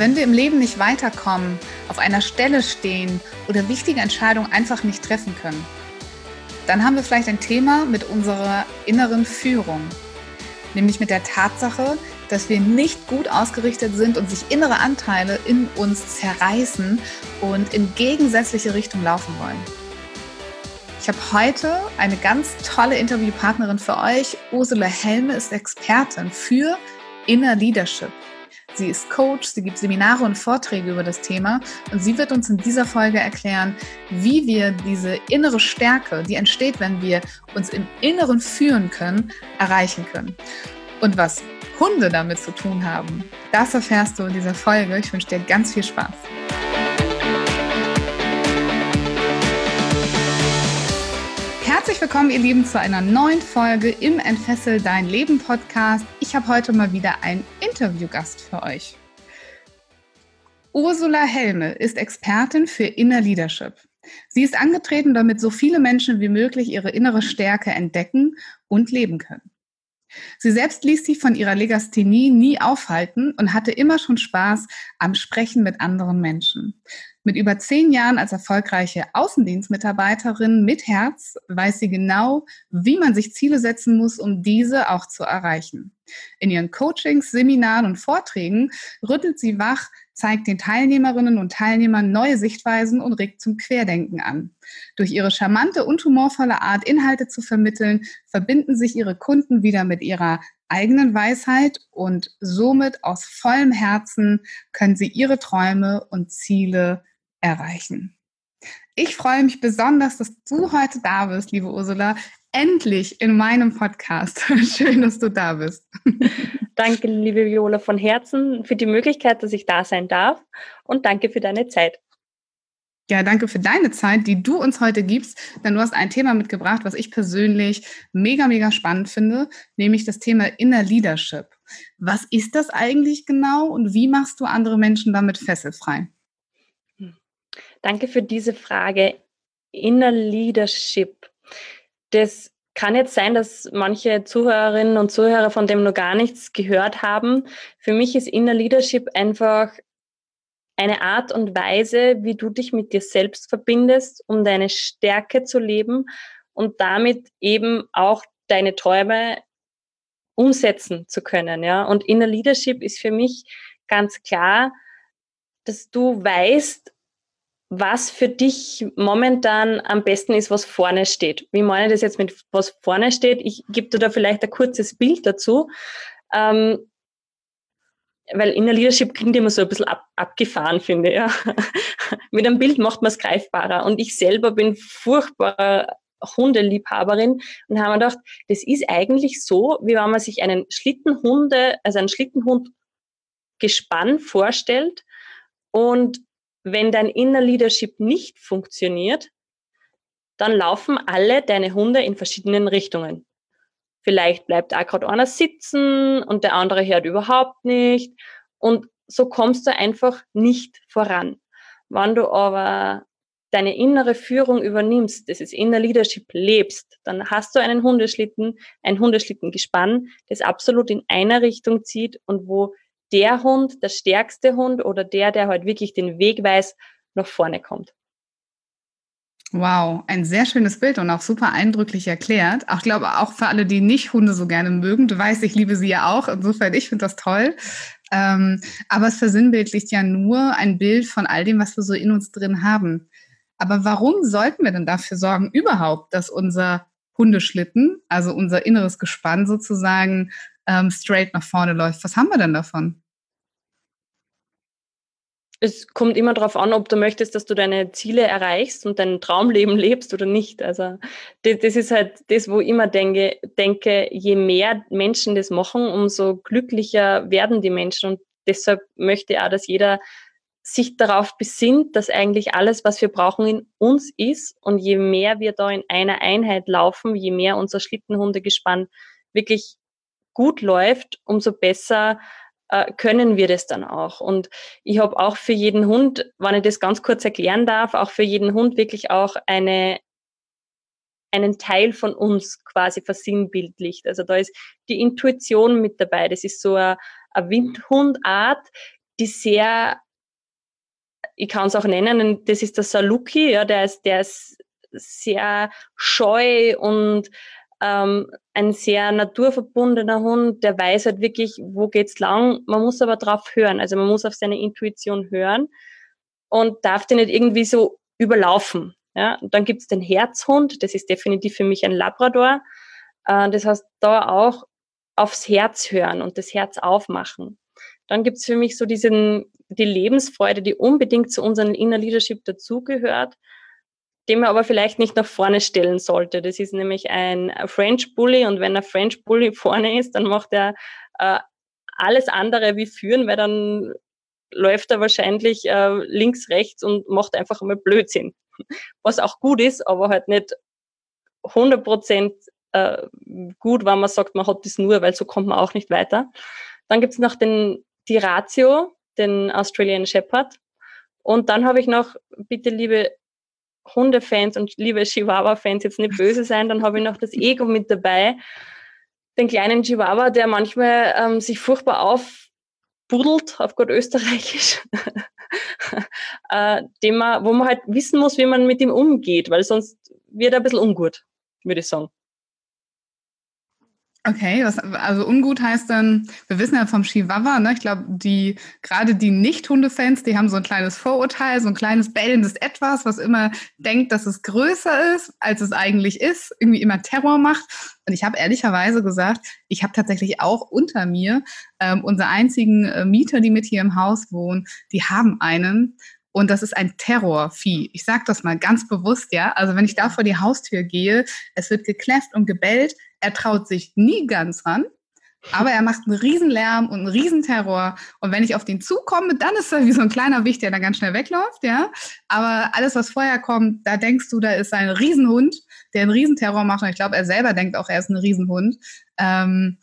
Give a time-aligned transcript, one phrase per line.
[0.00, 5.04] Wenn wir im Leben nicht weiterkommen, auf einer Stelle stehen oder wichtige Entscheidungen einfach nicht
[5.04, 5.62] treffen können,
[6.66, 9.82] dann haben wir vielleicht ein Thema mit unserer inneren Führung,
[10.72, 11.98] nämlich mit der Tatsache,
[12.30, 16.98] dass wir nicht gut ausgerichtet sind und sich innere Anteile in uns zerreißen
[17.42, 19.60] und in gegensätzliche Richtung laufen wollen.
[21.02, 24.38] Ich habe heute eine ganz tolle Interviewpartnerin für euch.
[24.50, 26.78] Ursula Helme ist Expertin für
[27.26, 28.10] Inner Leadership.
[28.74, 31.60] Sie ist Coach, sie gibt Seminare und Vorträge über das Thema
[31.92, 33.74] und sie wird uns in dieser Folge erklären,
[34.10, 37.20] wie wir diese innere Stärke, die entsteht, wenn wir
[37.54, 40.34] uns im Inneren führen können, erreichen können.
[41.00, 41.42] Und was
[41.78, 44.98] Hunde damit zu tun haben, das erfährst du in dieser Folge.
[44.98, 46.12] Ich wünsche dir ganz viel Spaß.
[51.80, 56.04] Herzlich willkommen, ihr Lieben, zu einer neuen Folge im Entfessel Dein Leben Podcast.
[56.20, 58.98] Ich habe heute mal wieder einen Interviewgast für euch.
[60.74, 63.76] Ursula Helme ist Expertin für Inner Leadership.
[64.28, 68.36] Sie ist angetreten, damit so viele Menschen wie möglich ihre innere Stärke entdecken
[68.68, 69.49] und leben können.
[70.38, 74.66] Sie selbst ließ sich von ihrer Legasthenie nie aufhalten und hatte immer schon Spaß
[74.98, 76.82] am Sprechen mit anderen Menschen.
[77.22, 83.34] Mit über zehn Jahren als erfolgreiche Außendienstmitarbeiterin mit Herz weiß sie genau, wie man sich
[83.34, 85.92] Ziele setzen muss, um diese auch zu erreichen.
[86.38, 88.70] In ihren Coachings, Seminaren und Vorträgen
[89.06, 94.54] rüttelt sie wach, zeigt den Teilnehmerinnen und Teilnehmern neue Sichtweisen und regt zum Querdenken an.
[94.96, 100.02] Durch ihre charmante und humorvolle Art, Inhalte zu vermitteln, verbinden sich ihre Kunden wieder mit
[100.02, 104.40] ihrer eigenen Weisheit und somit aus vollem Herzen
[104.72, 107.02] können sie ihre Träume und Ziele
[107.40, 108.16] erreichen.
[108.94, 112.16] Ich freue mich besonders, dass du heute da bist, liebe Ursula.
[112.52, 114.40] Endlich in meinem Podcast.
[114.76, 115.86] Schön, dass du da bist.
[116.74, 120.42] Danke, liebe Viola, von Herzen für die Möglichkeit, dass ich da sein darf
[120.84, 121.98] und danke für deine Zeit.
[123.10, 126.32] Ja, danke für deine Zeit, die du uns heute gibst, denn du hast ein Thema
[126.32, 131.48] mitgebracht, was ich persönlich mega, mega spannend finde, nämlich das Thema Inner Leadership.
[131.98, 136.08] Was ist das eigentlich genau und wie machst du andere Menschen damit fesselfrei?
[137.82, 139.20] Danke für diese Frage.
[139.72, 141.30] Inner Leadership.
[142.10, 147.02] Das kann jetzt sein, dass manche Zuhörerinnen und Zuhörer von dem noch gar nichts gehört
[147.02, 147.46] haben.
[147.78, 149.72] Für mich ist Inner Leadership einfach
[150.76, 155.58] eine Art und Weise, wie du dich mit dir selbst verbindest, um deine Stärke zu
[155.58, 156.06] leben
[156.54, 159.38] und damit eben auch deine Träume
[160.36, 161.62] umsetzen zu können.
[161.62, 161.84] Ja?
[161.84, 163.44] Und Inner Leadership ist für mich
[163.88, 164.72] ganz klar,
[165.64, 166.92] dass du weißt,
[167.70, 171.48] was für dich momentan am besten ist, was vorne steht.
[171.52, 173.40] Wie meine ich das jetzt mit was vorne steht?
[173.42, 175.70] Ich gebe dir da vielleicht ein kurzes Bild dazu.
[176.34, 176.90] Ähm,
[178.32, 181.14] weil Inner Leadership klingt immer so ein bisschen ab, abgefahren, finde ich.
[181.14, 181.32] Ja.
[182.32, 183.84] mit einem Bild macht man es greifbarer.
[183.84, 185.96] Und ich selber bin furchtbar
[186.36, 191.78] Hundeliebhaberin und habe mir gedacht, das ist eigentlich so, wie wenn man sich einen Schlittenhunde,
[191.84, 192.68] also einen Schlittenhund
[193.58, 195.04] Gespann vorstellt
[195.70, 196.18] und
[196.62, 199.28] wenn dein Inner Leadership nicht funktioniert,
[200.36, 203.26] dann laufen alle deine Hunde in verschiedenen Richtungen.
[204.02, 208.18] Vielleicht bleibt auch gerade einer sitzen und der andere hört überhaupt nicht.
[208.58, 211.36] Und so kommst du einfach nicht voran.
[211.90, 213.04] Wenn du aber
[213.50, 219.00] deine innere Führung übernimmst, das ist Inner Leadership lebst, dann hast du einen Hundeschlitten, ein
[219.00, 222.74] Hundeschlittengespann, das absolut in einer Richtung zieht und wo
[223.12, 226.76] der Hund, der stärkste Hund oder der, der halt wirklich den Weg weiß,
[227.14, 227.92] nach vorne kommt.
[229.52, 232.68] Wow, ein sehr schönes Bild und auch super eindrücklich erklärt.
[232.68, 235.08] Auch glaube auch für alle, die nicht Hunde so gerne mögen.
[235.08, 236.28] Du weißt, ich liebe sie ja auch.
[236.28, 237.56] Insofern, ich finde das toll.
[238.12, 242.12] Ähm, aber es versinnbildlicht ja nur ein Bild von all dem, was wir so in
[242.12, 243.08] uns drin haben.
[243.58, 246.86] Aber warum sollten wir denn dafür sorgen, überhaupt, dass unser
[247.18, 250.30] Hundeschlitten, also unser inneres Gespann sozusagen,
[250.70, 252.04] ähm, straight nach vorne läuft?
[252.04, 253.02] Was haben wir denn davon?
[255.60, 259.20] es kommt immer darauf an, ob du möchtest, dass du deine Ziele erreichst und dein
[259.20, 260.62] Traumleben lebst oder nicht.
[260.62, 260.96] Also
[261.42, 266.36] das, ist halt das, wo ich immer denke, denke, je mehr Menschen das machen, umso
[266.36, 268.12] glücklicher werden die Menschen.
[268.12, 270.00] Und deshalb möchte ich auch, dass jeder
[270.62, 274.56] sich darauf besinnt, dass eigentlich alles, was wir brauchen, in uns ist.
[274.62, 278.88] Und je mehr wir da in einer Einheit laufen, je mehr unser Schlittenhundegespann
[279.32, 279.76] wirklich
[280.40, 282.18] gut läuft, umso besser
[282.70, 284.22] äh, können wir das dann auch.
[284.22, 284.48] Und
[284.84, 288.22] ich habe auch für jeden Hund, wenn ich das ganz kurz erklären darf, auch für
[288.22, 290.00] jeden Hund wirklich auch eine,
[291.30, 294.06] einen Teil von uns quasi versinnbildlicht.
[294.06, 294.56] Also da ist
[294.88, 296.28] die Intuition mit dabei.
[296.28, 296.96] Das ist so eine,
[297.32, 298.66] eine Windhundart,
[299.18, 300.00] die sehr
[301.36, 304.56] ich kann es auch nennen, das ist der Saluki, ja, der ist, der ist
[304.92, 307.30] sehr scheu und
[307.80, 312.60] ähm, ein sehr naturverbundener Hund, der weiß halt wirklich, wo geht's lang.
[312.66, 315.68] Man muss aber drauf hören, also man muss auf seine Intuition hören
[316.48, 318.94] und darf den nicht irgendwie so überlaufen.
[319.14, 322.62] Ja, und dann gibt's den Herzhund, das ist definitiv für mich ein Labrador.
[323.26, 324.64] Äh, das heißt, da auch
[325.16, 327.58] aufs Herz hören und das Herz aufmachen.
[328.06, 333.34] Dann gibt's für mich so diesen die Lebensfreude, die unbedingt zu unserem Inner Leadership dazugehört,
[334.28, 336.42] den man aber vielleicht nicht nach vorne stellen sollte.
[336.42, 340.52] Das ist nämlich ein French Bully und wenn ein French Bully vorne ist, dann macht
[340.52, 340.74] er
[341.18, 341.38] äh,
[341.96, 343.92] alles andere wie führen, weil dann
[344.52, 348.34] läuft er wahrscheinlich äh, links, rechts und macht einfach einmal Blödsinn.
[349.02, 350.52] Was auch gut ist, aber halt nicht
[351.42, 352.34] 100 Prozent
[352.72, 353.06] äh,
[353.58, 356.30] gut, wenn man sagt, man hat das nur, weil so kommt man auch nicht weiter.
[356.88, 360.56] Dann gibt's noch den, die Ratio, den Australian Shepherd.
[361.22, 363.10] Und dann habe ich noch, bitte liebe
[363.94, 367.90] Hundefans und liebe Chihuahua-Fans jetzt nicht böse sein, dann habe ich noch das Ego mit
[367.90, 368.36] dabei.
[369.38, 374.82] Den kleinen Chihuahua, der manchmal ähm, sich furchtbar aufbuddelt, auf gut österreichisch,
[376.50, 379.98] äh, dem man, wo man halt wissen muss, wie man mit ihm umgeht, weil sonst
[380.28, 381.24] wird er ein bisschen ungut,
[381.64, 382.10] würde ich sagen.
[384.28, 387.72] Okay, was, also ungut heißt dann, wir wissen ja vom Chihuahua, ne?
[387.72, 392.12] ich glaube, die, gerade die Nicht-Hundefans, die haben so ein kleines Vorurteil, so ein kleines
[392.12, 397.00] bellendes Etwas, was immer denkt, dass es größer ist, als es eigentlich ist, irgendwie immer
[397.00, 397.64] Terror macht.
[398.06, 401.42] Und ich habe ehrlicherweise gesagt, ich habe tatsächlich auch unter mir
[401.80, 405.96] ähm, unsere einzigen äh, Mieter, die mit hier im Haus wohnen, die haben einen.
[406.32, 407.90] Und das ist ein Terrorvieh.
[407.94, 409.52] Ich sage das mal ganz bewusst, ja.
[409.52, 411.24] Also wenn ich da vor die Haustür gehe,
[411.54, 414.84] es wird gekläfft und gebellt, er traut sich nie ganz ran,
[415.52, 417.96] aber er macht einen Riesenlärm und einen Riesenterror.
[418.20, 420.70] Und wenn ich auf den zukomme, dann ist er wie so ein kleiner Wicht, der
[420.70, 421.90] da ganz schnell wegläuft, ja.
[422.28, 425.56] Aber alles, was vorher kommt, da denkst du, da ist ein Riesenhund,
[425.94, 426.82] der einen Riesenterror macht.
[426.82, 428.76] Und ich glaube, er selber denkt auch, er ist ein Riesenhund.
[429.18, 429.78] Ähm,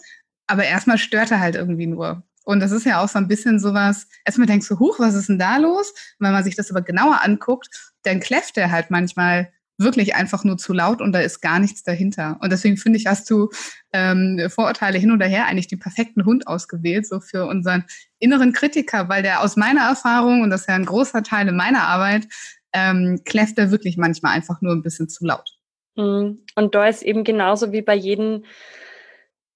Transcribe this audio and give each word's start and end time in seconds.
aber 0.45 0.63
erstmal 0.63 0.98
stört 0.98 1.31
er 1.31 1.40
halt 1.40 1.56
irgendwie 1.56 1.88
nur. 1.88 2.24
Und 2.45 2.62
das 2.62 2.72
ist 2.72 2.86
ja 2.86 3.04
auch 3.04 3.10
so 3.10 3.18
ein 3.18 3.28
bisschen 3.28 3.60
sowas, 3.60 4.07
erstmal 4.24 4.48
denkst 4.48 4.69
du, 4.69 4.80
huch, 4.80 5.00
was 5.00 5.16
ist 5.16 5.28
denn 5.28 5.40
da 5.40 5.57
los? 5.57 5.90
Und 5.90 6.25
wenn 6.25 6.31
man 6.31 6.45
sich 6.45 6.56
das 6.56 6.72
aber 6.72 6.81
genauer 6.81 7.22
anguckt, 7.22 7.68
dann 8.04 8.22
kläfft 8.22 8.57
er 8.57 8.72
halt 8.72 8.90
manchmal 8.90 9.51
wirklich 9.77 10.15
einfach 10.15 10.44
nur 10.44 10.57
zu 10.57 10.74
laut 10.74 11.01
und 11.01 11.12
da 11.13 11.19
ist 11.19 11.41
gar 11.41 11.59
nichts 11.59 11.83
dahinter. 11.83 12.38
Und 12.41 12.51
deswegen 12.51 12.77
finde 12.77 12.97
ich, 12.97 13.06
hast 13.06 13.29
du 13.29 13.50
ähm, 13.94 14.50
Vorurteile 14.50 14.97
hin 14.97 15.12
oder 15.12 15.25
her 15.25 15.45
eigentlich 15.45 15.68
den 15.68 15.79
perfekten 15.79 16.25
Hund 16.25 16.47
ausgewählt, 16.47 17.07
so 17.07 17.19
für 17.19 17.45
unseren 17.45 17.85
inneren 18.19 18.53
Kritiker, 18.53 19.07
weil 19.09 19.24
der 19.24 19.41
aus 19.41 19.56
meiner 19.56 19.81
Erfahrung, 19.81 20.41
und 20.41 20.50
das 20.50 20.62
ist 20.62 20.68
ja 20.68 20.75
ein 20.75 20.85
großer 20.85 21.24
Teil 21.24 21.47
in 21.47 21.56
meiner 21.56 21.83
Arbeit, 21.83 22.27
ähm, 22.74 23.21
kläfft 23.25 23.57
er 23.57 23.71
wirklich 23.71 23.97
manchmal 23.97 24.33
einfach 24.33 24.62
nur 24.62 24.74
ein 24.74 24.83
bisschen 24.83 25.09
zu 25.09 25.25
laut. 25.25 25.57
Mhm. 25.95 26.39
Und 26.56 26.75
da 26.75 26.88
ist 26.88 27.03
eben 27.03 27.23
genauso 27.23 27.71
wie 27.71 27.81
bei 27.81 27.95
jedem, 27.95 28.45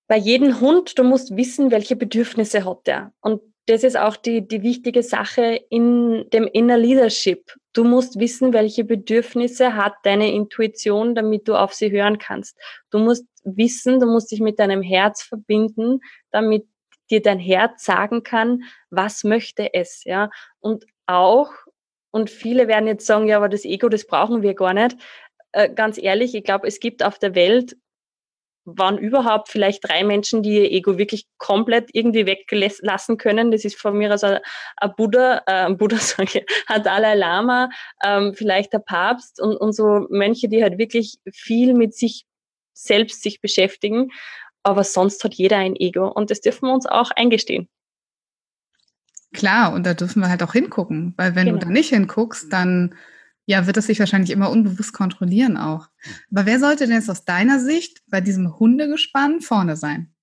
bei 0.07 0.17
jedem 0.17 0.59
Hund, 0.59 0.97
du 1.00 1.03
musst 1.03 1.35
wissen, 1.35 1.71
welche 1.71 1.95
Bedürfnisse 1.95 2.65
hat 2.65 2.85
der. 2.85 3.13
Und 3.21 3.41
das 3.68 3.84
ist 3.84 3.98
auch 3.98 4.16
die, 4.16 4.48
die 4.48 4.63
wichtige 4.63 5.04
Sache 5.04 5.60
in 5.69 6.30
dem 6.31 6.48
Inner 6.48 6.78
Leadership. 6.78 7.54
Du 7.74 7.84
musst 7.84 8.19
wissen, 8.19 8.54
welche 8.54 8.84
Bedürfnisse 8.84 9.75
hat 9.75 9.94
deine 10.04 10.31
Intuition, 10.31 11.16
damit 11.16 11.48
du 11.48 11.56
auf 11.56 11.74
sie 11.74 11.92
hören 11.92 12.18
kannst. 12.18 12.58
Du 12.90 13.00
musst 13.00 13.25
wissen, 13.44 14.00
du 14.00 14.08
musst 14.08 14.31
dich 14.31 14.42
mit 14.42 14.60
deinem 14.60 14.81
Herz 14.81 15.24
verbinden, 15.24 16.00
damit 16.31 16.66
dir 17.10 17.22
dein 17.22 17.40
Herz 17.40 17.86
sagen 17.86 18.24
kann, 18.24 18.63
was 18.90 19.24
möchte 19.24 19.74
es, 19.74 20.04
ja. 20.06 20.30
Und 20.60 20.86
auch, 21.06 21.51
und 22.12 22.30
viele 22.30 22.68
werden 22.68 22.88
jetzt 22.88 23.06
sagen, 23.06 23.27
ja, 23.27 23.38
aber 23.38 23.50
das 23.50 23.65
Ego, 23.65 23.89
das 23.89 24.06
brauchen 24.06 24.41
wir 24.41 24.53
gar 24.53 24.74
nicht. 24.74 24.98
Äh, 25.51 25.70
ganz 25.74 25.98
ehrlich, 25.98 26.34
ich 26.34 26.44
glaube, 26.44 26.68
es 26.68 26.80
gibt 26.80 27.03
auf 27.03 27.20
der 27.20 27.36
Welt 27.36 27.75
waren 28.65 28.98
überhaupt 28.98 29.50
vielleicht 29.50 29.88
drei 29.88 30.03
Menschen, 30.03 30.44
die 30.44 30.58
ihr 30.58 30.72
Ego 30.72 30.98
wirklich 30.98 31.25
komplett 31.38 31.89
irgendwie 31.94 32.25
weglassen 32.25 33.18
können. 33.18 33.51
Das 33.51 33.65
ist 33.65 33.80
von 33.80 33.98
mir 33.98 34.12
also 34.12 34.38
ein 34.77 34.94
Buddha, 34.96 35.41
äh, 35.48 35.65
ein 35.65 35.77
Buddha 35.77 35.98
sage 36.00 36.39
ich, 36.39 36.46
ein 36.68 36.84
Dalai 36.84 37.15
Lama, 37.15 37.70
ähm, 38.03 38.34
vielleicht 38.36 38.74
der 38.74 38.80
Papst 38.80 39.41
und, 39.41 39.56
und 39.56 39.74
so 39.74 40.06
Mönche, 40.10 40.48
die 40.48 40.63
halt 40.63 40.77
wirklich 40.77 41.18
viel 41.32 41.74
mit 41.74 41.96
sich 41.96 42.25
selbst 42.74 43.24
sich 43.24 43.41
beschäftigen. 43.41 44.12
Aber 44.63 44.84
sonst 44.84 45.24
hat 45.24 45.34
jeder 45.34 45.58
ein 45.58 45.75
Ego 45.75 46.08
und 46.08 46.30
das 46.30 46.41
dürfen 46.41 46.68
wir 46.68 46.74
uns 46.74 46.86
auch 46.86 47.12
eingestehen. 47.12 47.68
Klar, 49.34 49.74
und 49.74 49.86
da 49.86 49.94
dürfen 49.94 50.22
wir 50.22 50.30
halt 50.30 50.44
auch 50.44 50.53
hingucken, 50.53 51.13
weil 51.18 51.36
wenn 51.36 51.46
genau. 51.46 51.60
du 51.60 51.65
da 51.65 51.72
nicht 51.72 51.89
hinguckst, 51.89 52.51
dann 52.51 52.96
ja, 53.45 53.65
wird 53.67 53.77
es 53.77 53.88
sich 53.88 54.00
wahrscheinlich 54.00 54.31
immer 54.31 54.50
unbewusst 54.50 54.93
kontrollieren 54.93 55.57
auch. 55.57 55.88
Aber 56.31 56.45
wer 56.45 56.60
sollte 56.60 56.86
denn 56.86 56.95
jetzt 56.95 57.10
aus 57.10 57.25
deiner 57.25 57.60
Sicht 57.60 58.01
bei 58.07 58.21
diesem 58.21 58.60
Hundegespann 58.60 59.41
vorne 59.41 59.75
sein? 59.75 60.13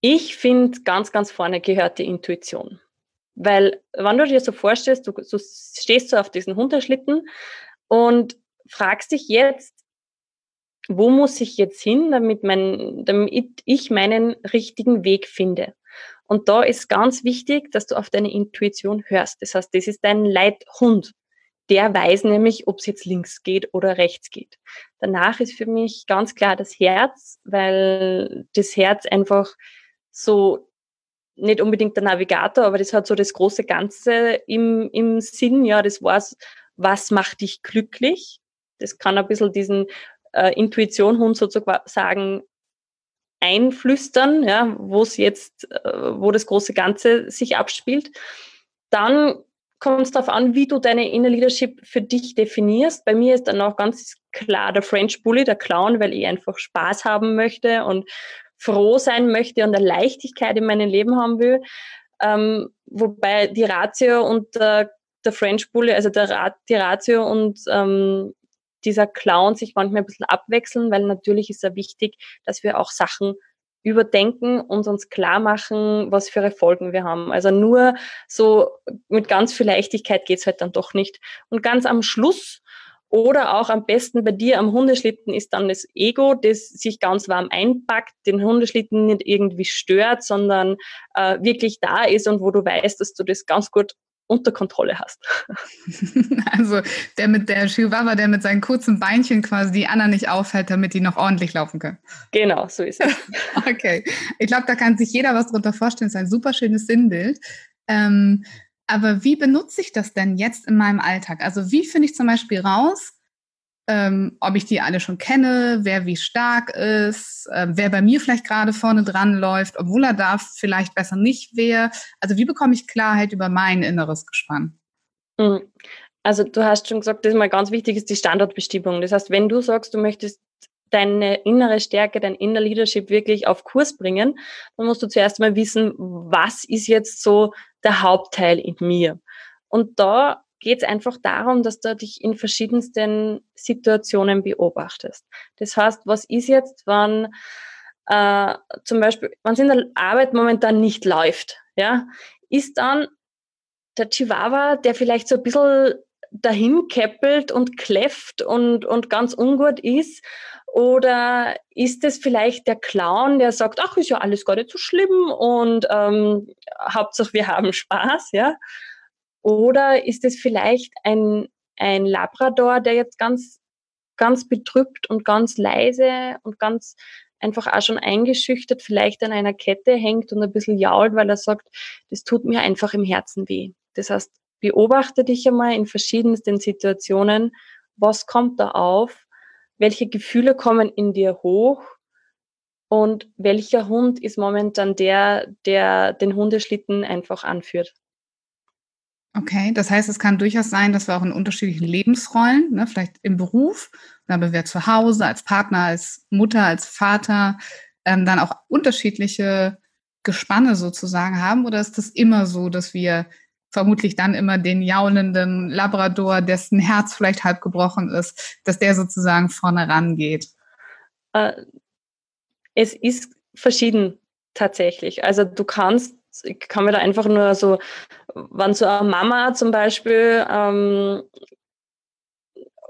Ich 0.00 0.36
finde, 0.36 0.80
ganz, 0.82 1.12
ganz 1.12 1.30
vorne 1.30 1.60
gehört 1.60 1.98
die 1.98 2.06
Intuition. 2.06 2.80
Weil, 3.34 3.80
wenn 3.92 4.18
du 4.18 4.26
dir 4.26 4.40
so 4.40 4.52
vorstellst, 4.52 5.06
du, 5.06 5.12
du 5.12 5.38
stehst 5.38 6.10
so 6.10 6.16
auf 6.16 6.30
diesen 6.30 6.56
Hundeschlitten 6.56 7.28
und 7.88 8.36
fragst 8.68 9.12
dich 9.12 9.28
jetzt, 9.28 9.74
wo 10.88 11.08
muss 11.08 11.40
ich 11.40 11.56
jetzt 11.56 11.80
hin, 11.80 12.10
damit, 12.10 12.42
mein, 12.42 13.04
damit 13.04 13.62
ich 13.64 13.90
meinen 13.90 14.32
richtigen 14.52 15.04
Weg 15.04 15.28
finde? 15.28 15.74
Und 16.32 16.48
da 16.48 16.62
ist 16.62 16.88
ganz 16.88 17.24
wichtig, 17.24 17.70
dass 17.72 17.84
du 17.84 17.94
auf 17.94 18.08
deine 18.08 18.32
Intuition 18.32 19.04
hörst. 19.06 19.42
Das 19.42 19.54
heißt, 19.54 19.68
das 19.74 19.86
ist 19.86 20.02
dein 20.02 20.24
Leithund. 20.24 21.12
Der 21.68 21.92
weiß 21.92 22.24
nämlich, 22.24 22.66
ob 22.66 22.78
es 22.78 22.86
jetzt 22.86 23.04
links 23.04 23.42
geht 23.42 23.68
oder 23.74 23.98
rechts 23.98 24.30
geht. 24.30 24.58
Danach 24.98 25.40
ist 25.40 25.52
für 25.52 25.66
mich 25.66 26.06
ganz 26.06 26.34
klar 26.34 26.56
das 26.56 26.80
Herz, 26.80 27.38
weil 27.44 28.46
das 28.54 28.74
Herz 28.78 29.04
einfach 29.04 29.46
so 30.10 30.70
nicht 31.36 31.60
unbedingt 31.60 31.98
der 31.98 32.04
Navigator, 32.04 32.64
aber 32.64 32.78
das 32.78 32.94
hat 32.94 33.06
so 33.06 33.14
das 33.14 33.34
große 33.34 33.64
Ganze 33.64 34.40
im, 34.46 34.88
im 34.90 35.20
Sinn, 35.20 35.66
ja, 35.66 35.82
das 35.82 36.02
war's, 36.02 36.38
was 36.76 37.10
macht 37.10 37.42
dich 37.42 37.62
glücklich? 37.62 38.40
Das 38.78 38.96
kann 38.96 39.18
ein 39.18 39.28
bisschen 39.28 39.52
diesen 39.52 39.84
äh, 40.32 40.54
Intuition-Hund 40.58 41.36
sozusagen 41.36 42.42
einflüstern, 43.42 44.44
ja, 44.44 44.74
wo 44.78 45.02
es 45.02 45.16
jetzt, 45.16 45.70
äh, 45.70 45.90
wo 46.14 46.30
das 46.30 46.46
große 46.46 46.72
Ganze 46.72 47.30
sich 47.30 47.56
abspielt. 47.56 48.10
Dann 48.90 49.34
kommt 49.80 50.02
es 50.02 50.12
darauf 50.12 50.28
an, 50.28 50.54
wie 50.54 50.68
du 50.68 50.78
deine 50.78 51.10
Inner 51.10 51.28
Leadership 51.28 51.80
für 51.84 52.00
dich 52.00 52.36
definierst. 52.36 53.04
Bei 53.04 53.14
mir 53.14 53.34
ist 53.34 53.48
dann 53.48 53.60
auch 53.60 53.76
ganz 53.76 54.14
klar 54.30 54.72
der 54.72 54.82
French 54.82 55.24
Bully, 55.24 55.42
der 55.42 55.56
Clown, 55.56 55.98
weil 55.98 56.14
ich 56.14 56.24
einfach 56.24 56.56
Spaß 56.56 57.04
haben 57.04 57.34
möchte 57.34 57.84
und 57.84 58.08
froh 58.58 58.98
sein 58.98 59.32
möchte 59.32 59.64
und 59.64 59.74
eine 59.74 59.84
Leichtigkeit 59.84 60.56
in 60.56 60.66
meinem 60.66 60.88
Leben 60.88 61.16
haben 61.16 61.40
will. 61.40 61.60
Ähm, 62.22 62.68
wobei 62.86 63.48
die 63.48 63.64
Ratio 63.64 64.24
und 64.24 64.54
der, 64.54 64.92
der 65.24 65.32
French 65.32 65.72
Bully, 65.72 65.92
also 65.92 66.10
der, 66.10 66.54
die 66.68 66.76
Ratio 66.76 67.28
und 67.28 67.58
ähm, 67.68 68.32
dieser 68.84 69.06
Clown 69.06 69.54
sich 69.54 69.74
manchmal 69.74 70.02
ein 70.02 70.06
bisschen 70.06 70.26
abwechseln, 70.26 70.90
weil 70.90 71.04
natürlich 71.04 71.50
ist 71.50 71.62
ja 71.62 71.74
wichtig, 71.74 72.16
dass 72.44 72.62
wir 72.62 72.78
auch 72.78 72.90
Sachen 72.90 73.34
überdenken 73.82 74.60
und 74.60 74.86
uns 74.86 75.08
klar 75.08 75.40
machen, 75.40 76.12
was 76.12 76.28
für 76.28 76.50
Folgen 76.50 76.92
wir 76.92 77.04
haben. 77.04 77.32
Also 77.32 77.50
nur 77.50 77.94
so 78.28 78.70
mit 79.08 79.28
ganz 79.28 79.52
viel 79.52 79.66
Leichtigkeit 79.66 80.24
geht's 80.24 80.46
halt 80.46 80.60
dann 80.60 80.72
doch 80.72 80.94
nicht. 80.94 81.18
Und 81.48 81.62
ganz 81.62 81.84
am 81.84 82.02
Schluss 82.02 82.62
oder 83.12 83.58
auch 83.58 83.68
am 83.68 83.84
besten 83.84 84.24
bei 84.24 84.32
dir 84.32 84.58
am 84.58 84.72
Hundeschlitten 84.72 85.34
ist 85.34 85.52
dann 85.52 85.68
das 85.68 85.84
Ego, 85.94 86.34
das 86.34 86.68
sich 86.68 86.98
ganz 86.98 87.28
warm 87.28 87.48
einpackt, 87.50 88.14
den 88.26 88.42
Hundeschlitten 88.42 89.04
nicht 89.04 89.22
irgendwie 89.26 89.66
stört, 89.66 90.22
sondern 90.22 90.76
äh, 91.14 91.38
wirklich 91.42 91.78
da 91.80 92.04
ist 92.04 92.26
und 92.26 92.40
wo 92.40 92.50
du 92.50 92.64
weißt, 92.64 92.98
dass 93.00 93.12
du 93.12 93.22
das 93.22 93.44
ganz 93.44 93.70
gut 93.70 93.92
unter 94.26 94.52
Kontrolle 94.52 94.98
hast. 94.98 95.20
Also 96.52 96.80
der 97.16 97.28
mit 97.28 97.48
der 97.48 97.66
Chihuahua, 97.66 98.14
der 98.14 98.28
mit 98.28 98.42
seinen 98.42 98.60
kurzen 98.60 99.00
Beinchen 99.00 99.42
quasi 99.42 99.72
die 99.72 99.86
anderen 99.86 100.10
nicht 100.10 100.28
aufhält, 100.28 100.70
damit 100.70 100.94
die 100.94 101.00
noch 101.00 101.16
ordentlich 101.16 101.54
laufen 101.54 101.80
können. 101.80 101.98
Genau, 102.30 102.68
so 102.68 102.82
ist 102.82 103.00
es. 103.00 103.14
okay. 103.56 104.04
Ich 104.38 104.46
glaube, 104.46 104.64
da 104.66 104.74
kann 104.74 104.98
sich 104.98 105.12
jeder 105.12 105.34
was 105.34 105.50
drunter 105.50 105.72
vorstellen. 105.72 106.10
Das 106.10 106.14
ist 106.14 106.20
ein 106.20 106.30
super 106.30 106.52
schönes 106.52 106.86
Sinnbild. 106.86 107.38
Ähm, 107.88 108.44
aber 108.86 109.24
wie 109.24 109.36
benutze 109.36 109.80
ich 109.80 109.92
das 109.92 110.12
denn 110.12 110.36
jetzt 110.36 110.68
in 110.68 110.76
meinem 110.76 111.00
Alltag? 111.00 111.40
Also 111.42 111.72
wie 111.72 111.86
finde 111.86 112.06
ich 112.06 112.14
zum 112.14 112.26
Beispiel 112.26 112.60
raus, 112.60 113.14
ähm, 113.88 114.36
ob 114.40 114.54
ich 114.54 114.64
die 114.64 114.80
alle 114.80 115.00
schon 115.00 115.18
kenne, 115.18 115.80
wer 115.82 116.06
wie 116.06 116.16
stark 116.16 116.70
ist, 116.70 117.48
äh, 117.52 117.66
wer 117.70 117.90
bei 117.90 118.00
mir 118.00 118.20
vielleicht 118.20 118.46
gerade 118.46 118.72
vorne 118.72 119.02
dran 119.02 119.34
läuft, 119.34 119.78
obwohl 119.78 120.04
er 120.04 120.14
da 120.14 120.38
vielleicht 120.38 120.94
besser 120.94 121.16
nicht 121.16 121.56
wäre. 121.56 121.90
Also 122.20 122.36
wie 122.36 122.44
bekomme 122.44 122.74
ich 122.74 122.86
Klarheit 122.86 123.32
über 123.32 123.48
mein 123.48 123.82
inneres 123.82 124.26
Gespann? 124.26 124.78
Mhm. 125.38 125.62
Also 126.22 126.44
du 126.44 126.64
hast 126.64 126.88
schon 126.88 127.00
gesagt, 127.00 127.24
das 127.24 127.32
ist 127.32 127.38
mal 127.38 127.48
ganz 127.48 127.72
wichtig, 127.72 127.96
ist 127.96 128.10
die 128.10 128.16
Standortbestimmung. 128.16 129.00
Das 129.00 129.10
heißt, 129.10 129.30
wenn 129.30 129.48
du 129.48 129.60
sagst, 129.60 129.92
du 129.92 129.98
möchtest 129.98 130.40
deine 130.90 131.36
innere 131.42 131.80
Stärke, 131.80 132.20
dein 132.20 132.34
Inner 132.34 132.60
Leadership 132.60 133.10
wirklich 133.10 133.46
auf 133.46 133.64
Kurs 133.64 133.96
bringen, 133.96 134.38
dann 134.76 134.86
musst 134.86 135.02
du 135.02 135.08
zuerst 135.08 135.40
mal 135.40 135.56
wissen, 135.56 135.94
was 135.96 136.64
ist 136.64 136.86
jetzt 136.86 137.22
so 137.22 137.52
der 137.82 138.02
Hauptteil 138.02 138.58
in 138.58 138.76
mir. 138.80 139.18
Und 139.68 139.98
da 139.98 140.41
geht 140.62 140.82
es 140.82 140.88
einfach 140.88 141.18
darum, 141.20 141.62
dass 141.62 141.80
du 141.80 141.94
dich 141.94 142.22
in 142.22 142.36
verschiedensten 142.36 143.44
Situationen 143.54 144.42
beobachtest. 144.42 145.26
Das 145.56 145.76
heißt, 145.76 146.02
was 146.06 146.24
ist 146.24 146.48
jetzt, 146.48 146.86
wenn 146.86 147.28
äh, 148.06 148.54
zum 148.84 149.00
Beispiel, 149.00 149.32
wenn 149.42 149.52
es 149.52 149.58
in 149.58 149.68
der 149.68 149.86
Arbeit 149.94 150.32
momentan 150.32 150.80
nicht 150.80 151.04
läuft, 151.04 151.60
ja, 151.76 152.06
ist 152.48 152.78
dann 152.78 153.08
der 153.98 154.08
Chihuahua, 154.08 154.76
der 154.76 154.94
vielleicht 154.94 155.28
so 155.28 155.36
ein 155.36 155.42
bisschen 155.42 155.94
dahin 156.30 156.88
keppelt 156.88 157.52
und 157.52 157.76
kläfft 157.76 158.40
und, 158.40 158.84
und 158.84 159.10
ganz 159.10 159.34
ungut 159.34 159.80
ist? 159.80 160.24
Oder 160.72 161.56
ist 161.70 162.02
es 162.04 162.16
vielleicht 162.16 162.66
der 162.66 162.76
Clown, 162.76 163.38
der 163.38 163.52
sagt, 163.52 163.78
ach, 163.82 163.98
ist 163.98 164.08
ja 164.08 164.18
alles 164.18 164.46
gar 164.46 164.56
nicht 164.56 164.70
so 164.70 164.78
schlimm 164.78 165.30
und 165.30 165.86
ähm, 165.90 166.48
Hauptsache 166.80 167.34
wir 167.34 167.48
haben 167.48 167.72
Spaß, 167.74 168.30
ja? 168.32 168.56
Oder 169.42 170.06
ist 170.06 170.24
es 170.24 170.38
vielleicht 170.38 170.92
ein, 171.04 171.48
ein 171.76 172.06
Labrador, 172.06 172.80
der 172.80 172.94
jetzt 172.94 173.18
ganz, 173.18 173.60
ganz 174.16 174.48
betrübt 174.48 175.10
und 175.10 175.24
ganz 175.24 175.58
leise 175.58 176.36
und 176.42 176.58
ganz 176.58 176.96
einfach 177.40 177.66
auch 177.66 177.82
schon 177.82 177.98
eingeschüchtert 177.98 178.82
vielleicht 178.82 179.22
an 179.22 179.32
einer 179.32 179.52
Kette 179.52 179.94
hängt 179.94 180.32
und 180.32 180.42
ein 180.42 180.52
bisschen 180.52 180.78
jault, 180.78 181.14
weil 181.14 181.28
er 181.28 181.36
sagt, 181.36 181.66
das 182.08 182.22
tut 182.22 182.44
mir 182.44 182.60
einfach 182.60 182.94
im 182.94 183.04
Herzen 183.04 183.48
weh. 183.48 183.72
Das 183.94 184.10
heißt, 184.10 184.30
beobachte 184.60 185.24
dich 185.24 185.46
einmal 185.46 185.74
in 185.74 185.86
verschiedensten 185.86 186.58
Situationen, 186.60 187.52
was 187.96 188.26
kommt 188.26 188.60
da 188.60 188.70
auf, 188.70 189.26
welche 189.76 190.06
Gefühle 190.08 190.54
kommen 190.54 190.88
in 190.88 191.12
dir 191.12 191.40
hoch 191.42 191.82
und 192.88 193.28
welcher 193.36 193.88
Hund 193.88 194.22
ist 194.22 194.38
momentan 194.38 194.94
der, 194.94 195.48
der 195.66 196.12
den 196.12 196.36
Hundeschlitten 196.36 197.04
einfach 197.04 197.42
anführt. 197.42 197.92
Okay, 199.34 199.72
das 199.72 199.90
heißt, 199.90 200.10
es 200.10 200.18
kann 200.18 200.38
durchaus 200.38 200.68
sein, 200.68 200.92
dass 200.92 201.08
wir 201.08 201.16
auch 201.16 201.22
in 201.22 201.32
unterschiedlichen 201.32 201.86
Lebensrollen, 201.86 202.70
ne, 202.72 202.86
vielleicht 202.86 203.16
im 203.22 203.38
Beruf, 203.38 203.90
aber 204.28 204.52
wir 204.52 204.64
zu 204.64 204.86
Hause, 204.86 205.24
als 205.24 205.42
Partner, 205.42 205.78
als 205.84 206.26
Mutter, 206.30 206.64
als 206.64 206.86
Vater, 206.86 207.58
ähm, 208.04 208.26
dann 208.26 208.38
auch 208.38 208.56
unterschiedliche 208.68 209.78
Gespanne 210.22 210.76
sozusagen 210.76 211.40
haben? 211.40 211.66
Oder 211.66 211.80
ist 211.80 211.98
das 211.98 212.08
immer 212.08 212.46
so, 212.46 212.68
dass 212.68 212.94
wir 212.94 213.26
vermutlich 213.70 214.16
dann 214.16 214.34
immer 214.34 214.58
den 214.58 214.82
jaulenden 214.82 215.70
Labrador, 215.70 216.42
dessen 216.42 216.78
Herz 216.78 217.14
vielleicht 217.14 217.44
halb 217.44 217.60
gebrochen 217.60 218.10
ist, 218.10 218.60
dass 218.64 218.78
der 218.78 218.94
sozusagen 218.94 219.48
vorne 219.48 219.88
rangeht? 219.88 220.48
Äh, 221.32 221.52
es 222.74 222.94
ist 222.94 223.34
verschieden 223.54 224.18
tatsächlich. 224.54 225.24
Also 225.24 225.44
du 225.44 225.64
kannst 225.64 226.16
ich 226.44 226.58
kann 226.60 226.84
mir 226.84 226.92
da 226.92 226.98
einfach 226.98 227.26
nur 227.26 227.54
so, 227.54 227.78
wenn 228.34 228.74
so 228.74 228.86
eine 228.86 229.08
Mama 229.08 229.54
zum 229.54 229.70
Beispiel, 229.70 230.46
ähm, 230.48 231.22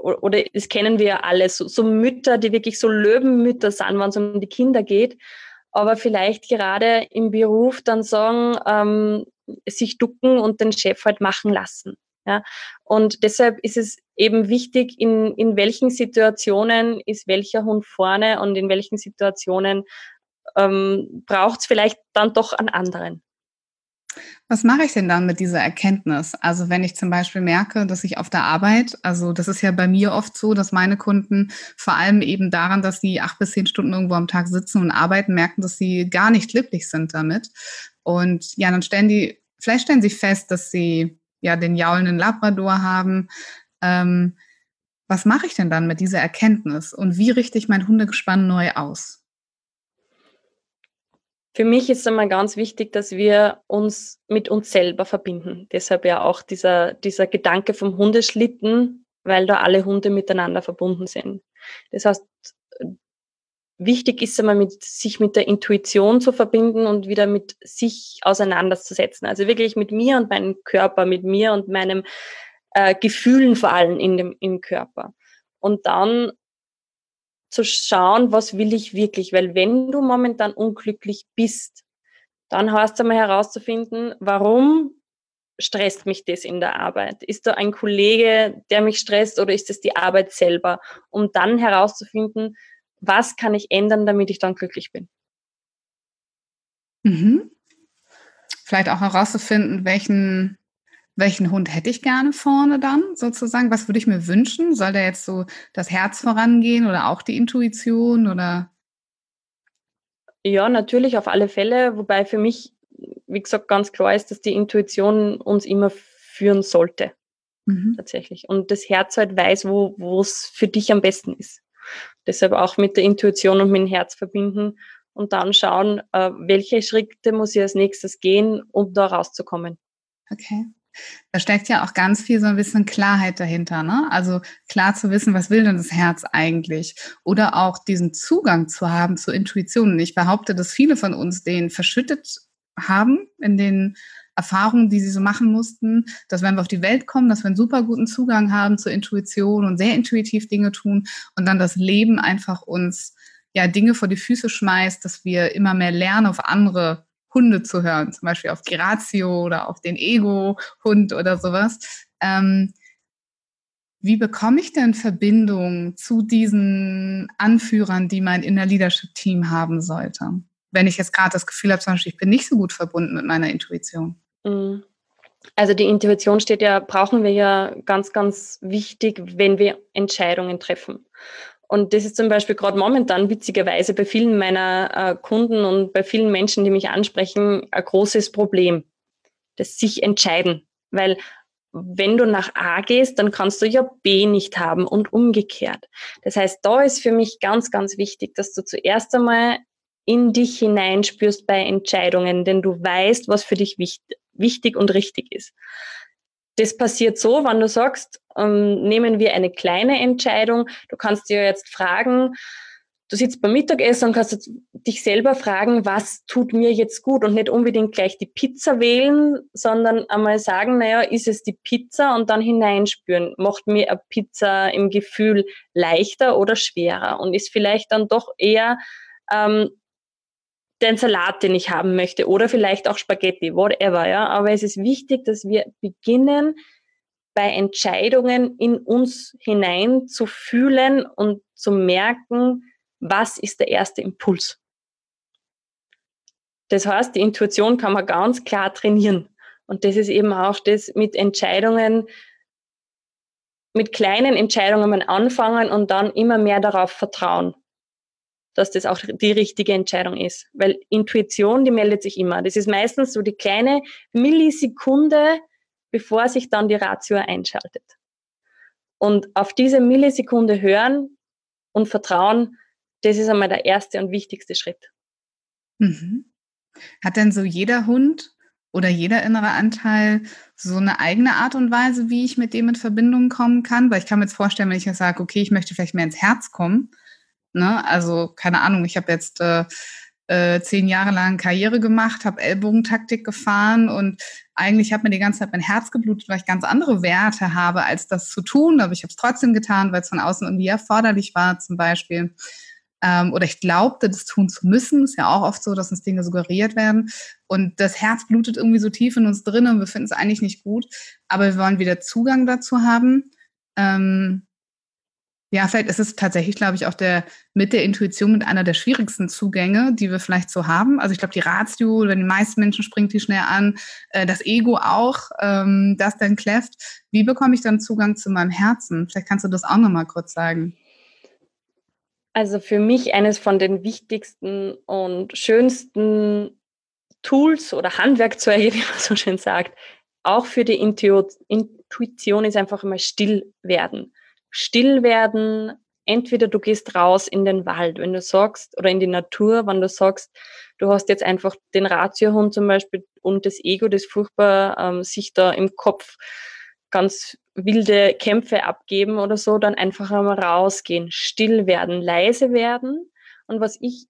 oder 0.02 0.42
das 0.52 0.68
kennen 0.68 0.98
wir 0.98 1.06
ja 1.06 1.20
alle, 1.20 1.48
so, 1.48 1.68
so 1.68 1.84
Mütter, 1.84 2.38
die 2.38 2.52
wirklich 2.52 2.78
so 2.78 2.88
Löwenmütter 2.88 3.70
sind, 3.70 3.98
wenn 3.98 4.08
es 4.08 4.16
um 4.16 4.40
die 4.40 4.48
Kinder 4.48 4.82
geht, 4.82 5.16
aber 5.70 5.96
vielleicht 5.96 6.48
gerade 6.48 7.06
im 7.10 7.30
Beruf 7.30 7.82
dann 7.82 8.02
sagen, 8.02 8.58
ähm, 8.66 9.24
sich 9.68 9.98
ducken 9.98 10.38
und 10.38 10.60
den 10.60 10.72
Chef 10.72 11.04
halt 11.04 11.20
machen 11.20 11.52
lassen. 11.52 11.96
Ja? 12.26 12.42
Und 12.84 13.22
deshalb 13.22 13.58
ist 13.62 13.76
es 13.76 13.98
eben 14.16 14.48
wichtig, 14.48 14.94
in, 14.98 15.34
in 15.34 15.56
welchen 15.56 15.90
Situationen 15.90 17.00
ist 17.06 17.26
welcher 17.26 17.64
Hund 17.64 17.86
vorne 17.86 18.40
und 18.40 18.56
in 18.56 18.68
welchen 18.68 18.98
Situationen 18.98 19.84
ähm, 20.56 21.24
braucht 21.26 21.60
es 21.60 21.66
vielleicht 21.66 21.98
dann 22.12 22.32
doch 22.32 22.52
einen 22.52 22.68
anderen. 22.68 23.22
Was 24.48 24.64
mache 24.64 24.82
ich 24.84 24.92
denn 24.92 25.08
dann 25.08 25.24
mit 25.24 25.40
dieser 25.40 25.60
Erkenntnis? 25.60 26.34
Also 26.34 26.68
wenn 26.68 26.84
ich 26.84 26.94
zum 26.94 27.08
Beispiel 27.08 27.40
merke, 27.40 27.86
dass 27.86 28.04
ich 28.04 28.18
auf 28.18 28.28
der 28.28 28.44
Arbeit, 28.44 28.98
also 29.02 29.32
das 29.32 29.48
ist 29.48 29.62
ja 29.62 29.70
bei 29.70 29.88
mir 29.88 30.12
oft 30.12 30.36
so, 30.36 30.52
dass 30.52 30.72
meine 30.72 30.98
Kunden 30.98 31.50
vor 31.76 31.94
allem 31.94 32.20
eben 32.20 32.50
daran, 32.50 32.82
dass 32.82 33.00
sie 33.00 33.20
acht 33.20 33.38
bis 33.38 33.52
zehn 33.52 33.66
Stunden 33.66 33.94
irgendwo 33.94 34.14
am 34.14 34.26
Tag 34.26 34.48
sitzen 34.48 34.82
und 34.82 34.90
arbeiten, 34.90 35.32
merken, 35.32 35.62
dass 35.62 35.78
sie 35.78 36.10
gar 36.10 36.30
nicht 36.30 36.50
glücklich 36.50 36.90
sind 36.90 37.14
damit. 37.14 37.48
Und 38.02 38.54
ja, 38.56 38.70
dann 38.70 38.82
stellen 38.82 39.08
die, 39.08 39.40
vielleicht 39.58 39.84
stellen 39.84 40.02
sie 40.02 40.10
fest, 40.10 40.50
dass 40.50 40.70
sie 40.70 41.18
ja 41.40 41.56
den 41.56 41.74
jaulenden 41.74 42.18
Labrador 42.18 42.82
haben. 42.82 43.28
Ähm, 43.80 44.36
was 45.08 45.24
mache 45.24 45.46
ich 45.46 45.54
denn 45.54 45.70
dann 45.70 45.86
mit 45.86 46.00
dieser 46.00 46.20
Erkenntnis 46.20 46.92
und 46.92 47.16
wie 47.16 47.30
richte 47.30 47.58
ich 47.58 47.68
mein 47.68 47.88
Hundegespann 47.88 48.46
neu 48.46 48.72
aus? 48.72 49.21
Für 51.54 51.64
mich 51.64 51.90
ist 51.90 52.06
einmal 52.08 52.28
ganz 52.28 52.56
wichtig, 52.56 52.92
dass 52.92 53.12
wir 53.12 53.62
uns 53.66 54.20
mit 54.26 54.48
uns 54.48 54.70
selber 54.70 55.04
verbinden. 55.04 55.68
Deshalb 55.70 56.04
ja 56.06 56.22
auch 56.22 56.40
dieser, 56.40 56.94
dieser 56.94 57.26
Gedanke 57.26 57.74
vom 57.74 57.98
Hundeschlitten, 57.98 59.04
weil 59.22 59.46
da 59.46 59.58
alle 59.58 59.84
Hunde 59.84 60.08
miteinander 60.08 60.62
verbunden 60.62 61.06
sind. 61.06 61.42
Das 61.90 62.06
heißt, 62.06 62.24
wichtig 63.78 64.22
ist 64.22 64.38
einmal 64.40 64.54
mit, 64.54 64.82
sich 64.82 65.20
mit 65.20 65.36
der 65.36 65.46
Intuition 65.46 66.20
zu 66.20 66.32
verbinden 66.32 66.86
und 66.86 67.06
wieder 67.06 67.26
mit 67.26 67.56
sich 67.62 68.20
auseinanderzusetzen. 68.22 69.28
Also 69.28 69.46
wirklich 69.46 69.76
mit 69.76 69.92
mir 69.92 70.16
und 70.16 70.30
meinem 70.30 70.56
Körper, 70.64 71.04
mit 71.04 71.22
mir 71.22 71.52
und 71.52 71.68
meinem 71.68 72.04
äh, 72.70 72.94
Gefühlen 72.94 73.56
vor 73.56 73.72
allem 73.72 73.98
in 73.98 74.16
dem, 74.16 74.36
im 74.40 74.62
Körper. 74.62 75.12
Und 75.58 75.86
dann 75.86 76.32
zu 77.52 77.64
schauen, 77.64 78.32
was 78.32 78.56
will 78.56 78.72
ich 78.72 78.94
wirklich, 78.94 79.32
weil 79.32 79.54
wenn 79.54 79.92
du 79.92 80.00
momentan 80.00 80.52
unglücklich 80.52 81.26
bist, 81.36 81.84
dann 82.48 82.72
hast 82.72 82.98
du 82.98 83.04
mal 83.04 83.16
herauszufinden, 83.16 84.14
warum 84.20 84.94
stresst 85.60 86.06
mich 86.06 86.24
das 86.24 86.44
in 86.44 86.60
der 86.60 86.80
Arbeit? 86.80 87.22
Ist 87.22 87.46
da 87.46 87.52
ein 87.52 87.70
Kollege, 87.70 88.62
der 88.70 88.80
mich 88.80 88.98
stresst 88.98 89.38
oder 89.38 89.52
ist 89.52 89.68
es 89.68 89.80
die 89.80 89.94
Arbeit 89.96 90.32
selber? 90.32 90.80
Um 91.10 91.30
dann 91.32 91.58
herauszufinden, 91.58 92.56
was 93.00 93.36
kann 93.36 93.54
ich 93.54 93.70
ändern, 93.70 94.06
damit 94.06 94.30
ich 94.30 94.38
dann 94.38 94.54
glücklich 94.54 94.90
bin. 94.90 95.08
Mhm. 97.02 97.50
Vielleicht 98.64 98.88
auch 98.88 99.00
herauszufinden, 99.00 99.84
welchen 99.84 100.56
welchen 101.22 101.52
Hund 101.52 101.72
hätte 101.72 101.88
ich 101.88 102.02
gerne 102.02 102.32
vorne 102.32 102.80
dann 102.80 103.14
sozusagen? 103.14 103.70
Was 103.70 103.86
würde 103.86 103.98
ich 103.98 104.08
mir 104.08 104.26
wünschen? 104.26 104.74
Soll 104.74 104.92
der 104.92 105.04
jetzt 105.04 105.24
so 105.24 105.46
das 105.72 105.88
Herz 105.88 106.20
vorangehen 106.20 106.84
oder 106.86 107.08
auch 107.08 107.22
die 107.22 107.36
Intuition 107.36 108.26
oder? 108.26 108.72
Ja, 110.42 110.68
natürlich 110.68 111.16
auf 111.16 111.28
alle 111.28 111.48
Fälle, 111.48 111.96
wobei 111.96 112.24
für 112.24 112.38
mich, 112.38 112.72
wie 113.28 113.40
gesagt, 113.40 113.68
ganz 113.68 113.92
klar 113.92 114.12
ist, 114.16 114.32
dass 114.32 114.40
die 114.40 114.52
Intuition 114.52 115.40
uns 115.40 115.64
immer 115.64 115.90
führen 115.90 116.62
sollte. 116.62 117.12
Mhm. 117.66 117.94
Tatsächlich. 117.96 118.48
Und 118.48 118.72
das 118.72 118.88
Herz 118.88 119.16
halt 119.16 119.36
weiß, 119.36 119.66
wo 119.66 120.20
es 120.20 120.50
für 120.52 120.66
dich 120.66 120.90
am 120.90 121.00
besten 121.00 121.34
ist. 121.34 121.62
Deshalb 122.26 122.52
auch 122.52 122.78
mit 122.78 122.96
der 122.96 123.04
Intuition 123.04 123.60
und 123.60 123.70
mit 123.70 123.82
dem 123.82 123.86
Herz 123.86 124.16
verbinden 124.16 124.76
und 125.12 125.32
dann 125.32 125.52
schauen, 125.52 126.00
äh, 126.10 126.32
welche 126.36 126.82
Schritte 126.82 127.30
muss 127.30 127.54
ich 127.54 127.62
als 127.62 127.76
nächstes 127.76 128.18
gehen, 128.18 128.64
um 128.72 128.92
da 128.92 129.06
rauszukommen. 129.06 129.78
Okay. 130.28 130.66
Da 131.32 131.40
steckt 131.40 131.68
ja 131.68 131.84
auch 131.84 131.94
ganz 131.94 132.22
viel 132.22 132.40
so 132.40 132.46
ein 132.46 132.56
bisschen 132.56 132.84
Klarheit 132.84 133.40
dahinter, 133.40 133.82
ne? 133.82 134.08
Also 134.10 134.40
klar 134.68 134.94
zu 134.94 135.10
wissen, 135.10 135.34
was 135.34 135.50
will 135.50 135.64
denn 135.64 135.76
das 135.76 135.92
Herz 135.92 136.24
eigentlich? 136.24 136.96
Oder 137.24 137.56
auch 137.56 137.78
diesen 137.78 138.12
Zugang 138.14 138.68
zu 138.68 138.90
haben 138.90 139.16
zur 139.16 139.34
Intuition. 139.34 139.92
Und 139.92 139.98
ich 139.98 140.14
behaupte, 140.14 140.54
dass 140.54 140.72
viele 140.72 140.96
von 140.96 141.14
uns 141.14 141.42
den 141.42 141.70
verschüttet 141.70 142.38
haben 142.78 143.26
in 143.38 143.56
den 143.56 143.96
Erfahrungen, 144.34 144.88
die 144.88 145.00
sie 145.00 145.10
so 145.10 145.20
machen 145.20 145.52
mussten, 145.52 146.06
dass 146.28 146.42
wenn 146.42 146.54
wir 146.54 146.62
auf 146.62 146.68
die 146.68 146.82
Welt 146.82 147.06
kommen, 147.06 147.28
dass 147.28 147.42
wir 147.42 147.48
einen 147.48 147.56
super 147.56 147.82
guten 147.82 148.06
Zugang 148.06 148.52
haben 148.52 148.78
zur 148.78 148.92
Intuition 148.92 149.64
und 149.66 149.76
sehr 149.76 149.94
intuitiv 149.94 150.48
Dinge 150.48 150.72
tun 150.72 151.04
und 151.36 151.46
dann 151.46 151.58
das 151.58 151.76
Leben 151.76 152.18
einfach 152.18 152.62
uns 152.62 153.14
ja 153.54 153.66
Dinge 153.66 153.94
vor 153.94 154.08
die 154.08 154.16
Füße 154.16 154.48
schmeißt, 154.48 155.04
dass 155.04 155.24
wir 155.24 155.54
immer 155.54 155.74
mehr 155.74 155.92
lernen, 155.92 156.26
auf 156.26 156.44
andere 156.46 157.06
Hunde 157.34 157.62
zu 157.62 157.82
hören, 157.82 158.12
zum 158.12 158.26
Beispiel 158.26 158.50
auf 158.50 158.62
die 158.62 158.74
Ratio 158.74 159.42
oder 159.42 159.68
auf 159.68 159.80
den 159.80 159.96
Ego-Hund 159.96 161.12
oder 161.12 161.38
sowas. 161.38 161.78
Ähm, 162.20 162.74
wie 164.00 164.16
bekomme 164.16 164.60
ich 164.60 164.72
denn 164.72 164.94
Verbindung 164.94 165.96
zu 165.96 166.22
diesen 166.22 167.28
Anführern, 167.38 168.08
die 168.08 168.20
mein 168.20 168.42
Inner 168.42 168.66
Leadership 168.66 169.14
Team 169.14 169.50
haben 169.50 169.80
sollte? 169.80 170.28
Wenn 170.72 170.88
ich 170.88 170.96
jetzt 170.96 171.12
gerade 171.12 171.30
das 171.30 171.46
Gefühl 171.46 171.70
habe, 171.70 171.80
zum 171.80 171.94
Beispiel, 171.94 172.12
ich 172.12 172.18
bin 172.18 172.28
nicht 172.28 172.48
so 172.48 172.56
gut 172.56 172.72
verbunden 172.72 173.14
mit 173.14 173.24
meiner 173.24 173.48
Intuition. 173.48 174.16
Mhm. 174.44 174.82
Also 175.56 175.74
die 175.74 175.84
Intuition 175.84 176.40
steht 176.40 176.62
ja, 176.62 176.80
brauchen 176.80 177.22
wir 177.22 177.32
ja 177.32 177.74
ganz, 177.84 178.12
ganz 178.12 178.58
wichtig, 178.60 179.22
wenn 179.36 179.58
wir 179.58 179.78
Entscheidungen 179.92 180.60
treffen. 180.60 181.06
Und 181.72 181.94
das 181.94 182.04
ist 182.04 182.16
zum 182.16 182.28
Beispiel 182.28 182.54
gerade 182.54 182.78
momentan 182.78 183.30
witzigerweise 183.30 183.94
bei 183.94 184.04
vielen 184.04 184.36
meiner 184.36 184.90
äh, 184.94 185.16
Kunden 185.16 185.64
und 185.64 185.94
bei 185.94 186.04
vielen 186.04 186.30
Menschen, 186.30 186.64
die 186.64 186.70
mich 186.70 186.90
ansprechen, 186.90 187.66
ein 187.70 187.82
großes 187.82 188.30
Problem. 188.30 188.84
Das 189.56 189.78
sich 189.78 190.02
entscheiden. 190.02 190.68
Weil 190.90 191.16
wenn 191.72 192.18
du 192.18 192.26
nach 192.26 192.54
A 192.54 192.82
gehst, 192.82 193.18
dann 193.18 193.30
kannst 193.30 193.62
du 193.62 193.66
ja 193.66 193.88
B 194.02 194.26
nicht 194.26 194.58
haben 194.58 194.86
und 194.86 195.14
umgekehrt. 195.14 195.88
Das 196.20 196.36
heißt, 196.36 196.58
da 196.60 196.82
ist 196.82 197.00
für 197.00 197.10
mich 197.10 197.40
ganz, 197.40 197.70
ganz 197.70 197.96
wichtig, 197.96 198.34
dass 198.34 198.52
du 198.52 198.62
zuerst 198.62 199.14
einmal 199.14 199.56
in 200.04 200.34
dich 200.34 200.58
hineinspürst 200.58 201.46
bei 201.46 201.64
Entscheidungen, 201.64 202.44
denn 202.44 202.60
du 202.60 202.82
weißt, 202.82 203.28
was 203.28 203.44
für 203.44 203.54
dich 203.54 203.78
wichtig, 203.78 204.18
wichtig 204.34 204.76
und 204.76 204.92
richtig 204.92 205.32
ist. 205.32 205.54
Das 206.56 206.76
passiert 206.76 207.18
so, 207.18 207.44
wenn 207.44 207.60
du 207.60 207.68
sagst, 207.68 208.20
ähm, 208.36 208.82
nehmen 208.82 209.18
wir 209.18 209.34
eine 209.34 209.50
kleine 209.50 210.00
Entscheidung. 210.00 210.68
Du 210.88 210.96
kannst 210.96 211.28
dir 211.30 211.44
jetzt 211.44 211.68
fragen, 211.72 212.34
du 213.12 213.16
sitzt 213.16 213.42
beim 213.42 213.52
Mittagessen 213.52 214.08
und 214.08 214.14
kannst 214.14 214.50
dich 214.72 215.02
selber 215.02 215.34
fragen, 215.34 215.84
was 215.84 216.24
tut 216.26 216.54
mir 216.54 216.72
jetzt 216.72 217.02
gut? 217.02 217.24
Und 217.24 217.34
nicht 217.34 217.50
unbedingt 217.50 217.94
gleich 217.94 218.16
die 218.16 218.26
Pizza 218.26 218.80
wählen, 218.80 219.38
sondern 219.52 220.06
einmal 220.08 220.38
sagen, 220.38 220.78
naja, 220.78 221.02
ist 221.02 221.28
es 221.28 221.42
die 221.42 221.58
Pizza? 221.62 222.14
Und 222.16 222.30
dann 222.30 222.40
hineinspüren, 222.40 223.34
macht 223.36 223.66
mir 223.66 223.90
eine 223.90 224.00
Pizza 224.08 224.72
im 224.72 224.88
Gefühl 224.88 225.44
leichter 225.74 226.38
oder 226.38 226.56
schwerer? 226.56 227.20
Und 227.20 227.34
ist 227.34 227.50
vielleicht 227.52 227.92
dann 227.92 228.08
doch 228.08 228.28
eher 228.38 228.78
ähm, 229.30 229.68
den 230.82 230.96
Salat, 230.96 231.42
den 231.42 231.54
ich 231.54 231.70
haben 231.70 231.96
möchte 231.96 232.28
oder 232.28 232.48
vielleicht 232.48 232.88
auch 232.88 232.98
Spaghetti, 232.98 233.54
whatever, 233.54 234.08
ja. 234.08 234.26
Aber 234.28 234.50
es 234.50 234.62
ist 234.62 234.76
wichtig, 234.76 235.24
dass 235.24 235.44
wir 235.44 235.72
beginnen, 235.80 236.56
bei 237.34 237.48
Entscheidungen 237.50 238.58
in 238.58 238.76
uns 238.76 239.34
hinein 239.40 240.06
zu 240.06 240.26
fühlen 240.26 241.06
und 241.06 241.42
zu 241.54 241.70
merken, 241.70 242.62
was 243.00 243.38
ist 243.38 243.60
der 243.60 243.68
erste 243.68 244.02
Impuls. 244.02 244.60
Das 246.68 246.86
heißt, 246.86 247.14
die 247.14 247.20
Intuition 247.20 247.78
kann 247.78 247.92
man 247.94 248.06
ganz 248.06 248.44
klar 248.44 248.72
trainieren. 248.74 249.28
Und 249.66 249.84
das 249.84 249.96
ist 249.96 250.08
eben 250.08 250.32
auch 250.32 250.60
das 250.60 250.92
mit 250.94 251.16
Entscheidungen, 251.16 252.06
mit 253.74 253.92
kleinen 253.92 254.36
Entscheidungen 254.36 255.02
anfangen 255.02 255.70
und 255.70 255.90
dann 255.90 256.10
immer 256.10 256.36
mehr 256.36 256.60
darauf 256.60 256.90
vertrauen 256.90 257.54
dass 258.54 258.70
das 258.70 258.86
auch 258.86 258.98
die 258.98 259.32
richtige 259.32 259.72
Entscheidung 259.72 260.16
ist. 260.16 260.46
Weil 260.52 260.78
Intuition, 260.88 261.64
die 261.64 261.70
meldet 261.70 262.02
sich 262.02 262.18
immer. 262.18 262.42
Das 262.42 262.56
ist 262.56 262.68
meistens 262.68 263.12
so 263.12 263.22
die 263.22 263.34
kleine 263.34 263.82
Millisekunde, 264.12 265.40
bevor 265.90 266.28
sich 266.28 266.50
dann 266.50 266.68
die 266.68 266.74
Ratio 266.74 267.16
einschaltet. 267.16 267.84
Und 268.98 269.28
auf 269.34 269.54
diese 269.54 269.80
Millisekunde 269.80 270.60
hören 270.60 271.18
und 271.72 271.88
vertrauen, 271.88 272.58
das 273.02 273.16
ist 273.16 273.28
einmal 273.28 273.48
der 273.48 273.64
erste 273.64 273.98
und 273.98 274.12
wichtigste 274.12 274.54
Schritt. 274.54 274.92
Mhm. 275.78 276.26
Hat 277.04 277.16
denn 277.16 277.32
so 277.32 277.42
jeder 277.42 277.86
Hund 277.86 278.32
oder 278.70 278.88
jeder 278.88 279.22
innere 279.22 279.48
Anteil 279.48 280.22
so 280.54 280.76
eine 280.76 281.00
eigene 281.00 281.34
Art 281.34 281.54
und 281.54 281.70
Weise, 281.70 282.08
wie 282.08 282.24
ich 282.24 282.38
mit 282.38 282.54
dem 282.54 282.68
in 282.68 282.76
Verbindung 282.76 283.28
kommen 283.28 283.62
kann? 283.62 283.90
Weil 283.90 283.98
ich 283.98 284.06
kann 284.06 284.18
mir 284.18 284.26
jetzt 284.26 284.34
vorstellen, 284.34 284.70
wenn 284.70 284.78
ich 284.78 284.84
jetzt 284.84 284.98
sage, 284.98 285.22
okay, 285.22 285.42
ich 285.42 285.50
möchte 285.50 285.74
vielleicht 285.74 285.94
mehr 285.94 286.04
ins 286.04 286.22
Herz 286.22 286.52
kommen, 286.52 286.90
Ne? 287.52 287.84
Also 287.86 288.28
keine 288.28 288.60
Ahnung, 288.60 288.84
ich 288.84 288.96
habe 288.96 289.10
jetzt 289.10 289.40
äh, 289.40 289.64
äh, 290.28 290.60
zehn 290.62 290.88
Jahre 290.88 291.10
lang 291.10 291.36
Karriere 291.36 291.80
gemacht, 291.80 292.24
habe 292.24 292.40
Ellbogentaktik 292.40 293.24
gefahren 293.24 293.88
und 293.88 294.22
eigentlich 294.54 294.92
hat 294.92 295.02
mir 295.02 295.10
die 295.10 295.18
ganze 295.18 295.40
Zeit 295.40 295.52
mein 295.52 295.60
Herz 295.60 295.90
geblutet, 295.90 296.28
weil 296.28 296.38
ich 296.38 296.46
ganz 296.46 296.64
andere 296.64 297.02
Werte 297.02 297.54
habe, 297.54 297.84
als 297.84 298.06
das 298.06 298.28
zu 298.28 298.42
tun. 298.42 298.80
Aber 298.80 298.92
ich 298.92 299.02
habe 299.02 299.10
es 299.10 299.16
trotzdem 299.16 299.52
getan, 299.54 299.92
weil 299.92 300.02
es 300.02 300.08
von 300.08 300.20
außen 300.20 300.46
irgendwie 300.46 300.68
erforderlich 300.68 301.34
war, 301.34 301.58
zum 301.58 301.76
Beispiel. 301.76 302.34
Ähm, 303.02 303.32
oder 303.32 303.44
ich 303.44 303.60
glaubte, 303.60 304.08
das 304.08 304.24
tun 304.24 304.48
zu 304.48 304.66
müssen. 304.66 305.04
Ist 305.04 305.18
ja 305.18 305.28
auch 305.28 305.42
oft 305.42 305.62
so, 305.62 305.74
dass 305.74 305.90
uns 305.90 306.02
Dinge 306.02 306.22
suggeriert 306.22 306.76
werden. 306.76 307.10
Und 307.48 307.80
das 307.80 308.00
Herz 308.00 308.26
blutet 308.26 308.56
irgendwie 308.56 308.78
so 308.78 308.90
tief 308.90 309.16
in 309.16 309.26
uns 309.26 309.42
drin 309.42 309.66
und 309.66 309.80
wir 309.80 309.86
finden 309.86 310.06
es 310.06 310.12
eigentlich 310.12 310.42
nicht 310.42 310.62
gut. 310.62 310.86
Aber 311.28 311.46
wir 311.46 311.58
wollen 311.58 311.78
wieder 311.78 312.00
Zugang 312.00 312.46
dazu 312.46 312.82
haben. 312.82 313.32
Ähm, 313.76 314.46
ja, 315.52 315.68
vielleicht 315.68 315.90
ist 315.90 316.00
es 316.00 316.16
tatsächlich, 316.16 316.56
glaube 316.56 316.76
ich, 316.76 316.86
auch 316.86 316.94
der 316.94 317.24
mit 317.52 317.74
der 317.74 317.84
Intuition 317.84 318.32
mit 318.32 318.46
einer 318.46 318.64
der 318.64 318.72
schwierigsten 318.72 319.28
Zugänge, 319.28 319.92
die 319.92 320.10
wir 320.10 320.18
vielleicht 320.18 320.48
so 320.48 320.66
haben. 320.66 320.98
Also 320.98 321.12
ich 321.12 321.18
glaube, 321.18 321.34
die 321.34 321.40
Ratio, 321.40 322.08
wenn 322.08 322.20
die 322.20 322.24
meisten 322.24 322.58
Menschen 322.58 322.82
springt 322.82 323.12
die 323.12 323.20
schnell 323.20 323.42
an, 323.46 323.76
äh, 324.12 324.24
das 324.24 324.40
Ego 324.46 324.78
auch, 324.78 325.28
ähm, 325.40 325.96
das 325.98 326.16
dann 326.16 326.36
kläfft. 326.36 327.02
Wie 327.10 327.22
bekomme 327.22 327.54
ich 327.54 327.60
dann 327.60 327.80
Zugang 327.80 328.16
zu 328.16 328.30
meinem 328.30 328.48
Herzen? 328.48 329.06
Vielleicht 329.10 329.28
kannst 329.28 329.44
du 329.44 329.48
das 329.48 329.62
auch 329.62 329.76
nochmal 329.76 330.06
kurz 330.06 330.32
sagen. 330.32 330.74
Also 332.32 332.58
für 332.58 332.78
mich 332.78 333.12
eines 333.12 333.36
von 333.36 333.58
den 333.58 333.84
wichtigsten 333.84 334.72
und 334.86 335.36
schönsten 335.36 336.58
Tools 337.20 337.74
oder 337.74 337.98
Handwerkzeuge, 337.98 338.62
wie 338.72 338.78
man 338.78 338.98
so 338.98 339.16
schön 339.16 339.36
sagt, 339.36 339.76
auch 340.22 340.46
für 340.46 340.64
die 340.64 340.80
Intuition 340.80 342.46
ist 342.46 342.56
einfach 342.56 342.84
immer 342.84 342.98
still 342.98 343.52
werden 343.62 344.14
still 344.52 345.02
werden. 345.02 345.72
Entweder 346.04 346.48
du 346.48 346.58
gehst 346.60 346.94
raus 346.94 347.26
in 347.26 347.44
den 347.44 347.64
Wald, 347.64 347.98
wenn 347.98 348.12
du 348.12 348.20
sagst, 348.20 348.76
oder 348.78 348.90
in 348.90 349.00
die 349.00 349.06
Natur, 349.06 349.66
wenn 349.66 349.80
du 349.80 349.88
sagst, 349.88 350.36
du 350.78 350.88
hast 350.88 351.08
jetzt 351.08 351.22
einfach 351.22 351.56
den 351.74 351.86
Ratiohund 351.86 352.54
zum 352.54 352.66
Beispiel 352.66 353.04
und 353.22 353.46
das 353.46 353.58
Ego, 353.62 353.88
das 353.88 354.04
furchtbar 354.04 354.76
ähm, 354.78 355.04
sich 355.04 355.32
da 355.32 355.52
im 355.52 355.74
Kopf 355.76 356.16
ganz 356.90 357.38
wilde 357.54 358.14
Kämpfe 358.14 358.64
abgeben 358.64 359.18
oder 359.18 359.36
so, 359.36 359.58
dann 359.58 359.74
einfach 359.74 360.10
einmal 360.10 360.38
rausgehen, 360.38 361.10
still 361.10 361.66
werden, 361.66 362.02
leise 362.02 362.52
werden. 362.52 363.10
Und 363.46 363.60
was 363.60 363.78
ich 363.80 364.06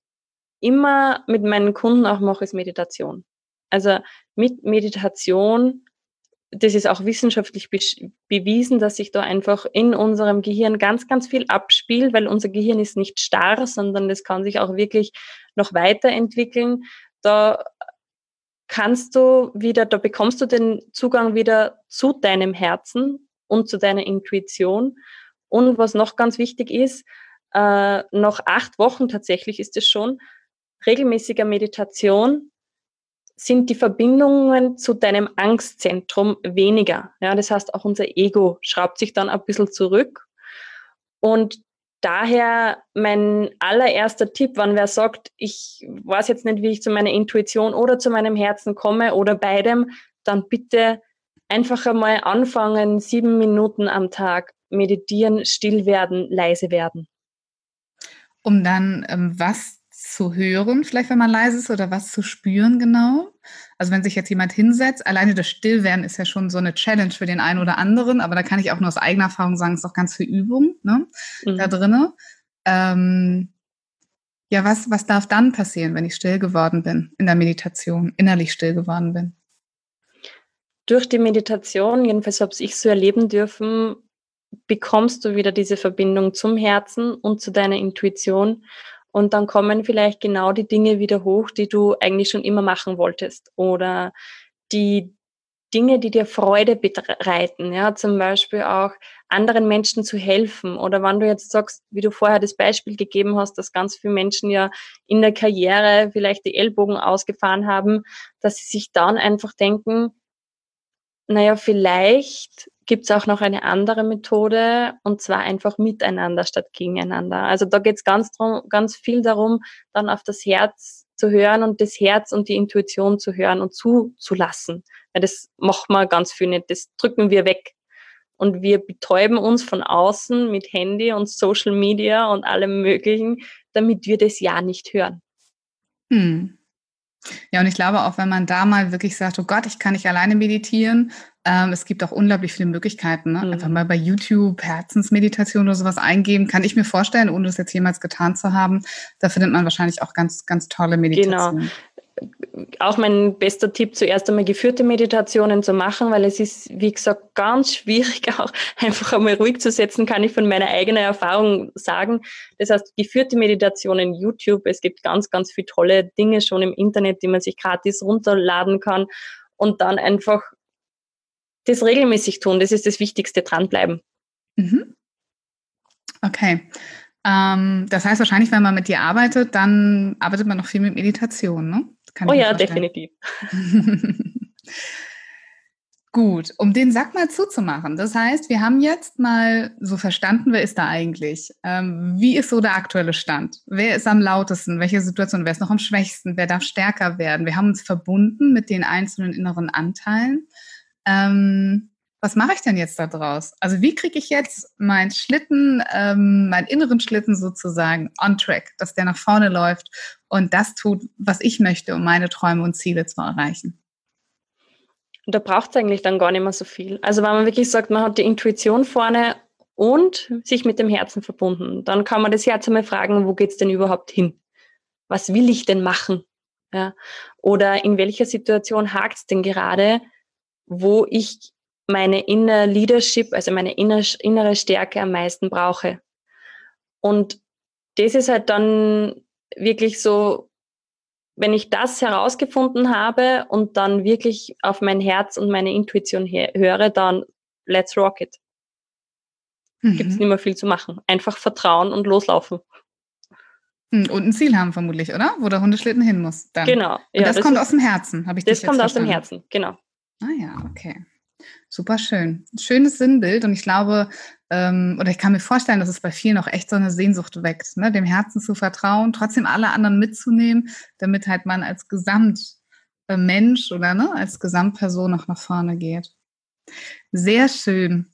immer 0.61 1.25
mit 1.27 1.43
meinen 1.43 1.75
Kunden 1.75 2.07
auch 2.07 2.21
mache, 2.21 2.45
ist 2.45 2.55
Meditation. 2.55 3.25
Also 3.71 3.99
mit 4.35 4.63
Meditation 4.65 5.85
das 6.55 6.75
ist 6.75 6.87
auch 6.87 7.05
wissenschaftlich 7.05 7.71
bewiesen, 8.29 8.79
dass 8.79 8.97
sich 8.97 9.11
da 9.11 9.23
einfach 9.23 9.65
in 9.73 9.95
unserem 9.95 10.43
Gehirn 10.43 10.79
ganz, 10.79 11.09
ganz 11.09 11.27
viel 11.27 11.47
abspielt, 11.49 12.13
weil 12.13 12.29
unser 12.29 12.51
Gehirn 12.51 12.79
ist 12.79 12.97
nicht 12.97 13.21
starr, 13.21 13.67
sondern 13.67 14.11
es 14.11 14.23
kann 14.23 14.45
sich 14.45 14.61
auch 14.61 14.77
wirklich 14.77 15.13
noch 15.57 15.73
weiterentwickeln. 15.73 16.83
Da 17.23 17.65
kannst 18.69 19.17
du 19.17 19.51
wieder, 19.55 19.87
da 19.87 19.97
bekommst 19.97 20.43
du 20.43 20.47
den 20.47 20.83
Zugang 20.93 21.35
wieder 21.35 21.81
zu 21.89 22.13
deinem 22.13 22.53
Herzen 22.53 23.29
und 23.47 23.71
zu 23.71 23.79
deiner 23.79 24.07
Intuition. 24.07 24.97
Und 25.49 25.79
was 25.79 25.95
noch 25.95 26.17
ganz 26.17 26.37
wichtig 26.37 26.71
ist, 26.71 27.03
äh, 27.55 28.03
nach 28.13 28.41
acht 28.45 28.79
Wochen 28.79 29.09
tatsächlich 29.09 29.59
ist 29.59 29.77
es 29.79 29.89
schon, 29.89 30.19
regelmäßiger 30.87 31.47
Meditation 31.47 32.52
sind 33.45 33.71
die 33.71 33.75
Verbindungen 33.75 34.79
zu 34.79 34.95
deinem 34.95 35.29
Angstzentrum 35.37 36.37
weniger. 36.45 37.13
Ja, 37.21 37.35
das 37.35 37.51
heißt, 37.51 37.75
auch 37.75 37.85
unser 37.85 38.17
Ego 38.17 38.59
schraubt 38.61 38.99
sich 38.99 39.13
dann 39.13 39.29
ein 39.29 39.45
bisschen 39.45 39.71
zurück. 39.71 40.29
Und 41.21 41.59
daher 42.03 42.83
mein 42.95 43.51
allererster 43.59 44.33
Tipp, 44.33 44.57
wenn 44.57 44.77
wer 44.77 44.87
sagt, 44.87 45.33
ich 45.37 45.85
weiß 45.89 46.29
jetzt 46.29 46.45
nicht, 46.45 46.63
wie 46.63 46.71
ich 46.71 46.83
zu 46.83 46.91
meiner 46.91 47.11
Intuition 47.11 47.75
oder 47.75 47.99
zu 47.99 48.11
meinem 48.11 48.37
Herzen 48.37 48.75
komme 48.77 49.15
oder 49.15 49.35
beidem, 49.35 49.91
dann 50.25 50.49
bitte 50.49 51.03
einfach 51.49 51.85
einmal 51.87 52.21
anfangen, 52.23 53.01
sieben 53.01 53.39
Minuten 53.39 53.89
am 53.89 54.11
Tag 54.11 54.55
meditieren, 54.71 55.45
still 55.45 55.85
werden, 55.85 56.29
leise 56.31 56.71
werden. 56.71 57.09
Um 58.43 58.63
dann 58.65 59.05
ähm, 59.09 59.35
was 59.37 59.82
zu 60.03 60.35
hören, 60.35 60.85
vielleicht 60.85 61.11
wenn 61.11 61.19
man 61.19 61.31
leise 61.31 61.59
ist, 61.59 61.71
oder 61.71 61.91
was 61.91 62.11
zu 62.11 62.23
spüren 62.23 62.79
genau? 62.79 63.33
Also 63.79 63.93
wenn 63.93 64.03
sich 64.03 64.15
jetzt 64.15 64.29
jemand 64.29 64.53
hinsetzt, 64.53 65.07
alleine 65.07 65.35
das 65.35 65.49
Stillwerden 65.49 66.05
ist 66.05 66.17
ja 66.17 66.25
schon 66.25 66.51
so 66.51 66.59
eine 66.59 66.75
Challenge 66.75 67.11
für 67.11 67.27
den 67.27 67.41
einen 67.41 67.61
oder 67.61 67.79
anderen, 67.79 68.21
aber 68.21 68.35
da 68.35 68.43
kann 68.43 68.61
ich 68.61 68.71
auch 68.71 68.81
nur 68.81 68.89
aus 68.89 68.97
eigener 68.97 69.25
Erfahrung 69.25 69.57
sagen, 69.57 69.75
es 69.75 69.81
ist 69.81 69.85
auch 69.85 69.95
ganz 69.95 70.17
viel 70.17 70.29
Übung 70.29 70.77
ne, 70.83 71.07
mhm. 71.45 71.57
da 71.57 71.69
drinne. 71.69 72.13
Ähm, 72.65 73.53
ja, 74.51 74.65
was, 74.65 74.91
was 74.91 75.07
darf 75.07 75.27
dann 75.27 75.53
passieren, 75.53 75.95
wenn 75.95 76.05
ich 76.05 76.15
still 76.15 76.39
geworden 76.39 76.83
bin 76.83 77.13
in 77.19 77.27
der 77.27 77.35
Meditation, 77.35 78.13
innerlich 78.17 78.53
still 78.53 78.75
geworden 78.75 79.15
bin? 79.15 79.35
Durch 80.87 81.09
die 81.09 81.19
Meditation, 81.19 82.05
jedenfalls 82.05 82.41
habe 82.41 82.53
ich 82.59 82.77
so 82.77 82.89
erleben 82.89 83.29
dürfen, 83.29 83.97
bekommst 84.67 85.25
du 85.25 85.35
wieder 85.35 85.53
diese 85.53 85.77
Verbindung 85.77 86.35
zum 86.35 86.57
Herzen 86.57 87.15
und 87.15 87.41
zu 87.41 87.51
deiner 87.51 87.77
Intuition 87.77 88.65
und 89.13 89.35
dann 89.35 89.47
kommen 89.47 89.85
vielleicht 89.85 90.21
genau 90.21 90.53
die 90.53 90.67
Dinge 90.67 90.99
wieder 90.99 91.23
hoch, 91.25 91.51
die 91.51 91.69
du 91.69 91.95
eigentlich 92.01 92.31
schon 92.31 92.43
immer 92.43 92.63
machen 92.63 92.99
wolltest. 92.99 93.53
Oder 93.57 94.13
die 94.73 95.15
Dinge, 95.75 95.99
die 95.99 96.11
dir 96.11 96.27
Freude 96.27 96.77
bereiten. 96.77 97.73
Ja, 97.73 97.95
zum 97.95 98.19
Beispiel 98.19 98.63
auch 98.63 98.91
anderen 99.29 99.69
Menschen 99.69 100.05
zu 100.05 100.19
helfen. 100.19 100.77
Oder 100.77 101.03
wenn 101.03 101.21
du 101.21 101.27
jetzt 101.27 101.51
sagst, 101.51 101.83
wie 101.91 102.03
du 102.03 102.11
vorher 102.11 102.39
das 102.39 102.57
Beispiel 102.57 102.97
gegeben 102.97 103.39
hast, 103.39 103.55
dass 103.55 103.73
ganz 103.73 103.97
viele 103.97 104.13
Menschen 104.13 104.51
ja 104.51 104.71
in 105.07 105.23
der 105.23 105.33
Karriere 105.33 106.11
vielleicht 106.13 106.45
die 106.45 106.55
Ellbogen 106.57 106.97
ausgefahren 106.97 107.67
haben, 107.67 108.03
dass 108.41 108.57
sie 108.57 108.67
sich 108.67 108.93
dann 108.93 109.17
einfach 109.17 109.53
denken, 109.55 110.11
naja, 111.33 111.57
vielleicht 111.57 112.71
gibt 112.87 113.05
es 113.05 113.11
auch 113.11 113.27
noch 113.27 113.41
eine 113.41 113.63
andere 113.63 114.05
Methode 114.05 114.95
und 115.03 115.21
zwar 115.21 115.39
einfach 115.39 115.79
miteinander 115.79 116.45
statt 116.45 116.67
gegeneinander. 116.73 117.43
Also 117.43 117.65
da 117.65 117.79
geht 117.79 117.97
es 117.97 118.05
ganz, 118.05 118.31
ganz 118.69 118.97
viel 118.97 119.23
darum, 119.23 119.61
dann 119.93 120.09
auf 120.09 120.23
das 120.23 120.45
Herz 120.45 121.07
zu 121.17 121.31
hören 121.31 121.63
und 121.63 121.81
das 121.81 122.01
Herz 122.01 122.33
und 122.33 122.49
die 122.49 122.57
Intuition 122.57 123.19
zu 123.19 123.35
hören 123.35 123.61
und 123.61 123.75
zuzulassen. 123.75 124.83
Weil 125.13 125.23
das 125.23 125.51
machen 125.57 125.93
wir 125.95 126.07
ganz 126.07 126.33
viel 126.33 126.49
nicht, 126.49 126.65
das 126.69 126.89
drücken 126.97 127.31
wir 127.31 127.45
weg. 127.45 127.75
Und 128.37 128.61
wir 128.61 128.79
betäuben 128.79 129.39
uns 129.39 129.63
von 129.63 129.83
außen 129.83 130.51
mit 130.51 130.73
Handy 130.73 131.13
und 131.13 131.29
Social 131.29 131.73
Media 131.73 132.33
und 132.33 132.43
allem 132.43 132.83
Möglichen, 132.83 133.43
damit 133.73 134.07
wir 134.07 134.19
das 134.19 134.41
ja 134.41 134.61
nicht 134.61 134.93
hören. 134.93 135.23
Hm. 136.11 136.59
Ja, 137.53 137.61
und 137.61 137.67
ich 137.67 137.75
glaube 137.75 138.03
auch, 138.03 138.19
wenn 138.19 138.29
man 138.29 138.47
da 138.47 138.65
mal 138.65 138.93
wirklich 138.93 139.17
sagt, 139.17 139.39
oh 139.39 139.45
Gott, 139.45 139.67
ich 139.67 139.79
kann 139.79 139.93
nicht 139.93 140.07
alleine 140.09 140.35
meditieren, 140.35 141.13
ähm, 141.45 141.73
es 141.73 141.85
gibt 141.85 142.05
auch 142.05 142.13
unglaublich 142.13 142.53
viele 142.53 142.69
Möglichkeiten. 142.69 143.33
Ne? 143.33 143.43
Mhm. 143.45 143.53
Einfach 143.53 143.69
mal 143.69 143.85
bei 143.85 143.97
YouTube 143.97 144.63
Herzensmeditation 144.63 145.67
oder 145.67 145.75
sowas 145.75 145.99
eingeben, 145.99 146.47
kann 146.47 146.65
ich 146.65 146.77
mir 146.77 146.85
vorstellen, 146.85 147.31
ohne 147.31 147.47
das 147.47 147.57
jetzt 147.57 147.73
jemals 147.73 148.01
getan 148.01 148.37
zu 148.37 148.53
haben. 148.53 148.85
Da 149.19 149.29
findet 149.29 149.53
man 149.53 149.65
wahrscheinlich 149.65 150.03
auch 150.03 150.15
ganz, 150.15 150.47
ganz 150.47 150.69
tolle 150.69 150.97
Meditationen. 150.97 151.59
Genau 151.59 151.71
auch 152.79 152.97
mein 152.97 153.39
bester 153.39 153.73
Tipp, 153.73 153.97
zuerst 153.97 154.29
einmal 154.29 154.45
geführte 154.45 154.85
Meditationen 154.85 155.63
zu 155.63 155.73
machen, 155.73 156.11
weil 156.11 156.25
es 156.25 156.41
ist, 156.41 156.69
wie 156.71 156.93
gesagt, 156.93 157.35
ganz 157.35 157.75
schwierig, 157.75 158.23
auch 158.39 158.53
einfach 158.77 159.15
einmal 159.15 159.35
ruhig 159.35 159.61
zu 159.61 159.71
setzen, 159.71 160.07
kann 160.07 160.23
ich 160.23 160.33
von 160.33 160.49
meiner 160.49 160.69
eigenen 160.69 161.03
Erfahrung 161.03 161.71
sagen. 161.75 162.21
Das 162.59 162.71
heißt, 162.71 162.95
geführte 162.97 163.37
Meditationen, 163.37 164.15
YouTube, 164.15 164.63
es 164.67 164.81
gibt 164.81 165.03
ganz, 165.03 165.31
ganz 165.31 165.53
viele 165.53 165.67
tolle 165.67 166.05
Dinge 166.19 166.41
schon 166.41 166.63
im 166.63 166.75
Internet, 166.75 167.23
die 167.23 167.29
man 167.29 167.41
sich 167.41 167.57
gratis 167.57 168.03
runterladen 168.03 168.81
kann 168.81 169.07
und 169.57 169.81
dann 169.81 169.99
einfach 169.99 170.43
das 171.65 171.83
regelmäßig 171.83 172.41
tun. 172.41 172.61
Das 172.61 172.73
ist 172.73 172.87
das 172.87 173.01
Wichtigste, 173.01 173.43
dranbleiben. 173.43 174.01
Mhm. 174.57 174.95
Okay. 176.21 176.69
Ähm, 177.25 177.87
das 177.89 178.05
heißt 178.05 178.19
wahrscheinlich, 178.19 178.51
wenn 178.51 178.63
man 178.63 178.75
mit 178.75 178.89
dir 178.89 179.01
arbeitet, 179.01 179.55
dann 179.55 180.17
arbeitet 180.19 180.47
man 180.47 180.57
noch 180.57 180.67
viel 180.67 180.81
mit 180.81 180.95
Meditation, 180.95 181.71
ne? 181.71 181.85
oh 182.27 182.33
ja, 182.33 182.53
definitiv. 182.53 183.11
Gut, 186.15 186.53
um 186.59 186.75
den 186.75 186.93
Sack 186.93 187.15
mal 187.15 187.31
zuzumachen. 187.31 187.97
Das 187.97 188.15
heißt, 188.15 188.51
wir 188.51 188.61
haben 188.61 188.83
jetzt 188.83 189.19
mal 189.19 189.75
so 189.81 189.97
verstanden, 189.97 190.53
wer 190.53 190.61
ist 190.63 190.77
da 190.77 190.87
eigentlich? 190.87 191.53
Ähm, 191.63 192.17
wie 192.19 192.37
ist 192.37 192.51
so 192.51 192.61
der 192.61 192.77
aktuelle 192.77 193.15
Stand? 193.15 193.63
Wer 193.65 193.97
ist 193.97 194.07
am 194.07 194.21
lautesten? 194.21 194.79
Welche 194.79 195.01
Situation? 195.01 195.47
Wer 195.47 195.53
ist 195.53 195.63
noch 195.63 195.71
am 195.71 195.79
schwächsten? 195.79 196.37
Wer 196.37 196.47
darf 196.47 196.65
stärker 196.65 197.17
werden? 197.17 197.47
Wir 197.47 197.57
haben 197.57 197.69
uns 197.69 197.81
verbunden 197.81 198.53
mit 198.53 198.69
den 198.69 198.85
einzelnen 198.85 199.33
inneren 199.33 199.71
Anteilen. 199.71 200.47
Ähm, 201.07 201.93
was 202.21 202.37
mache 202.37 202.53
ich 202.55 202.61
denn 202.61 202.77
jetzt 202.77 202.99
da 203.01 203.09
draus? 203.09 203.53
Also 203.59 203.83
wie 203.83 203.97
kriege 203.97 204.17
ich 204.17 204.31
jetzt 204.31 204.73
meinen 204.79 205.11
Schlitten, 205.11 205.83
ähm, 205.93 206.49
meinen 206.49 206.69
inneren 206.69 207.01
Schlitten 207.01 207.35
sozusagen 207.35 208.11
on 208.23 208.39
track, 208.39 208.71
dass 208.79 208.95
der 208.95 209.07
nach 209.07 209.17
vorne 209.17 209.49
läuft 209.49 209.89
und 210.29 210.55
das 210.55 210.77
tut, 210.77 211.03
was 211.19 211.41
ich 211.41 211.59
möchte, 211.59 211.97
um 211.97 212.05
meine 212.05 212.29
Träume 212.29 212.63
und 212.63 212.75
Ziele 212.75 213.07
zu 213.07 213.21
erreichen? 213.21 213.83
Und 215.27 215.35
da 215.35 215.41
braucht 215.41 215.71
es 215.71 215.77
eigentlich 215.77 216.03
dann 216.03 216.21
gar 216.21 216.31
nicht 216.31 216.43
mehr 216.43 216.53
so 216.53 216.65
viel. 216.65 217.01
Also 217.03 217.23
wenn 217.23 217.31
man 217.31 217.45
wirklich 217.45 217.71
sagt, 217.71 217.91
man 217.91 218.03
hat 218.03 218.19
die 218.19 218.23
Intuition 218.23 218.85
vorne 218.85 219.35
und 219.75 220.33
sich 220.45 220.65
mit 220.65 220.79
dem 220.79 220.89
Herzen 220.89 221.23
verbunden, 221.23 221.85
dann 221.85 222.05
kann 222.05 222.23
man 222.23 222.31
das 222.31 222.47
Herz 222.47 222.69
einmal 222.69 222.85
fragen, 222.85 223.27
wo 223.27 223.35
geht 223.35 223.51
es 223.51 223.57
denn 223.57 223.71
überhaupt 223.71 224.13
hin? 224.13 224.41
Was 225.09 225.35
will 225.35 225.51
ich 225.51 225.65
denn 225.65 225.83
machen? 225.83 226.23
Ja? 226.73 226.95
Oder 227.39 227.85
in 227.85 227.99
welcher 227.99 228.27
Situation 228.27 228.95
hakt 228.95 229.17
es 229.17 229.27
denn 229.27 229.43
gerade, 229.43 230.01
wo 230.67 231.07
ich 231.09 231.53
meine 231.87 232.21
Inner 232.21 232.67
Leadership, 232.67 233.33
also 233.33 233.51
meine 233.53 233.73
innere 233.73 234.57
Stärke 234.57 235.01
am 235.01 235.13
meisten 235.13 235.51
brauche. 235.51 236.01
Und 237.01 237.41
das 237.97 238.15
ist 238.15 238.29
halt 238.29 238.49
dann 238.49 239.23
wirklich 239.57 240.01
so, 240.01 240.51
wenn 241.37 241.53
ich 241.53 241.71
das 241.71 242.01
herausgefunden 242.01 242.95
habe 242.95 243.47
und 243.49 243.77
dann 243.77 244.05
wirklich 244.05 244.57
auf 244.63 244.81
mein 244.81 245.01
Herz 245.01 245.37
und 245.37 245.51
meine 245.51 245.73
Intuition 245.73 246.27
höre, 246.27 246.91
dann 246.91 247.25
let's 247.67 247.97
rock 247.97 248.21
it. 248.21 248.37
Mhm. 249.83 249.97
Gibt 249.97 250.11
es 250.11 250.19
nicht 250.19 250.29
mehr 250.29 250.39
viel 250.39 250.57
zu 250.57 250.67
machen. 250.67 251.01
Einfach 251.07 251.37
vertrauen 251.37 251.93
und 251.93 252.07
loslaufen. 252.07 252.61
Hm, 253.93 254.09
und 254.11 254.25
ein 254.25 254.33
Ziel 254.33 254.57
haben 254.57 254.73
vermutlich, 254.73 255.13
oder? 255.13 255.35
Wo 255.39 255.49
der 255.49 255.61
Hundeschlitten 255.61 256.03
hin 256.03 256.23
muss. 256.23 256.51
Dann. 256.53 256.67
Genau. 256.67 256.99
Ja, 257.13 257.25
das, 257.25 257.37
das, 257.37 257.45
kommt 257.45 257.59
aus 257.59 257.71
dem 257.71 257.79
Herzen, 257.79 258.27
habe 258.27 258.39
ich 258.39 258.45
Das 258.45 258.63
kommt 258.63 258.81
aus 258.81 258.95
dem 258.95 259.05
Herzen, 259.05 259.45
genau. 259.51 259.77
Ah 260.23 260.31
ja, 260.39 260.65
okay. 260.71 261.05
Super 261.69 261.99
schön. 261.99 262.45
Schönes 262.59 262.99
Sinnbild 262.99 263.45
und 263.45 263.53
ich 263.53 263.63
glaube, 263.63 264.09
ähm, 264.51 264.99
oder 265.01 265.11
ich 265.11 265.19
kann 265.19 265.33
mir 265.33 265.41
vorstellen, 265.41 265.81
dass 265.81 265.89
es 265.89 266.01
bei 266.01 266.13
vielen 266.13 266.39
auch 266.39 266.47
echt 266.47 266.71
so 266.71 266.77
eine 266.77 266.91
Sehnsucht 266.91 267.43
weckt, 267.43 267.77
ne? 267.77 267.91
dem 267.91 268.05
Herzen 268.05 268.41
zu 268.41 268.55
vertrauen, 268.55 269.13
trotzdem 269.13 269.47
alle 269.47 269.71
anderen 269.71 269.99
mitzunehmen, 269.99 270.69
damit 270.99 271.27
halt 271.27 271.47
man 271.47 271.63
als 271.65 271.89
Gesamtmensch 271.89 273.73
oder 273.73 273.95
ne, 273.95 274.13
als 274.15 274.39
Gesamtperson 274.39 275.11
noch 275.11 275.27
nach 275.27 275.39
vorne 275.39 275.77
geht. 275.77 276.13
Sehr 277.11 277.49
schön. 277.49 278.13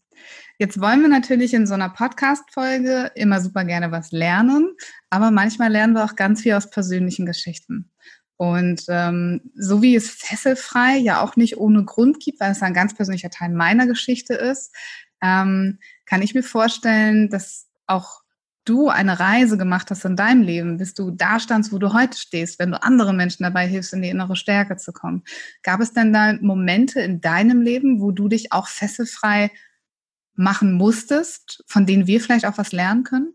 Jetzt 0.59 0.81
wollen 0.81 1.03
wir 1.03 1.09
natürlich 1.09 1.55
in 1.55 1.67
so 1.67 1.75
einer 1.75 1.91
Podcast-Folge 1.91 3.13
immer 3.15 3.41
super 3.41 3.65
gerne 3.65 3.93
was 3.93 4.11
lernen, 4.11 4.75
aber 5.11 5.31
manchmal 5.31 5.71
lernen 5.71 5.95
wir 5.95 6.05
auch 6.05 6.17
ganz 6.17 6.43
viel 6.43 6.55
aus 6.55 6.71
persönlichen 6.71 7.27
Geschichten. 7.27 7.93
Und 8.39 8.85
ähm, 8.89 9.51
so 9.57 9.83
wie 9.83 9.97
es 9.97 10.11
fesselfrei 10.11 10.97
ja 10.97 11.21
auch 11.21 11.35
nicht 11.35 11.59
ohne 11.59 11.85
Grund 11.85 12.21
gibt, 12.21 12.39
weil 12.39 12.53
es 12.53 12.63
ein 12.63 12.73
ganz 12.73 12.95
persönlicher 12.95 13.31
Teil 13.31 13.51
meiner 13.51 13.87
Geschichte 13.87 14.33
ist, 14.33 14.73
ähm, 15.21 15.81
kann 16.07 16.23
ich 16.23 16.35
mir 16.35 16.45
vorstellen, 16.45 17.31
dass 17.31 17.67
auch 17.89 18.23
du 18.65 18.89
eine 18.89 19.19
Reise 19.19 19.59
gemacht 19.59 19.91
hast 19.91 20.05
in 20.05 20.15
deinem 20.15 20.43
Leben, 20.43 20.77
bis 20.77 20.95
du 20.95 21.11
da 21.11 21.41
standst, 21.41 21.73
wo 21.73 21.79
du 21.79 21.93
heute 21.93 22.17
stehst, 22.17 22.61
wenn 22.61 22.71
du 22.71 22.81
anderen 22.81 23.17
Menschen 23.17 23.43
dabei 23.43 23.67
hilfst, 23.67 23.93
in 23.93 24.03
die 24.03 24.11
innere 24.11 24.37
Stärke 24.37 24.77
zu 24.77 24.93
kommen. 24.93 25.25
Gab 25.65 25.81
es 25.81 25.93
denn 25.93 26.13
da 26.13 26.35
Momente 26.41 27.01
in 27.01 27.21
deinem 27.21 27.61
Leben, 27.61 28.01
wo 28.01 28.13
du 28.13 28.29
dich 28.29 28.53
auch 28.53 28.69
fesselfrei 28.69 29.51
machen 30.35 30.73
musstest, 30.73 31.65
von 31.67 31.87
denen 31.87 32.07
wir 32.07 32.21
vielleicht 32.21 32.47
auch 32.47 32.59
was 32.59 32.71
lernen 32.71 33.03
können? 33.03 33.35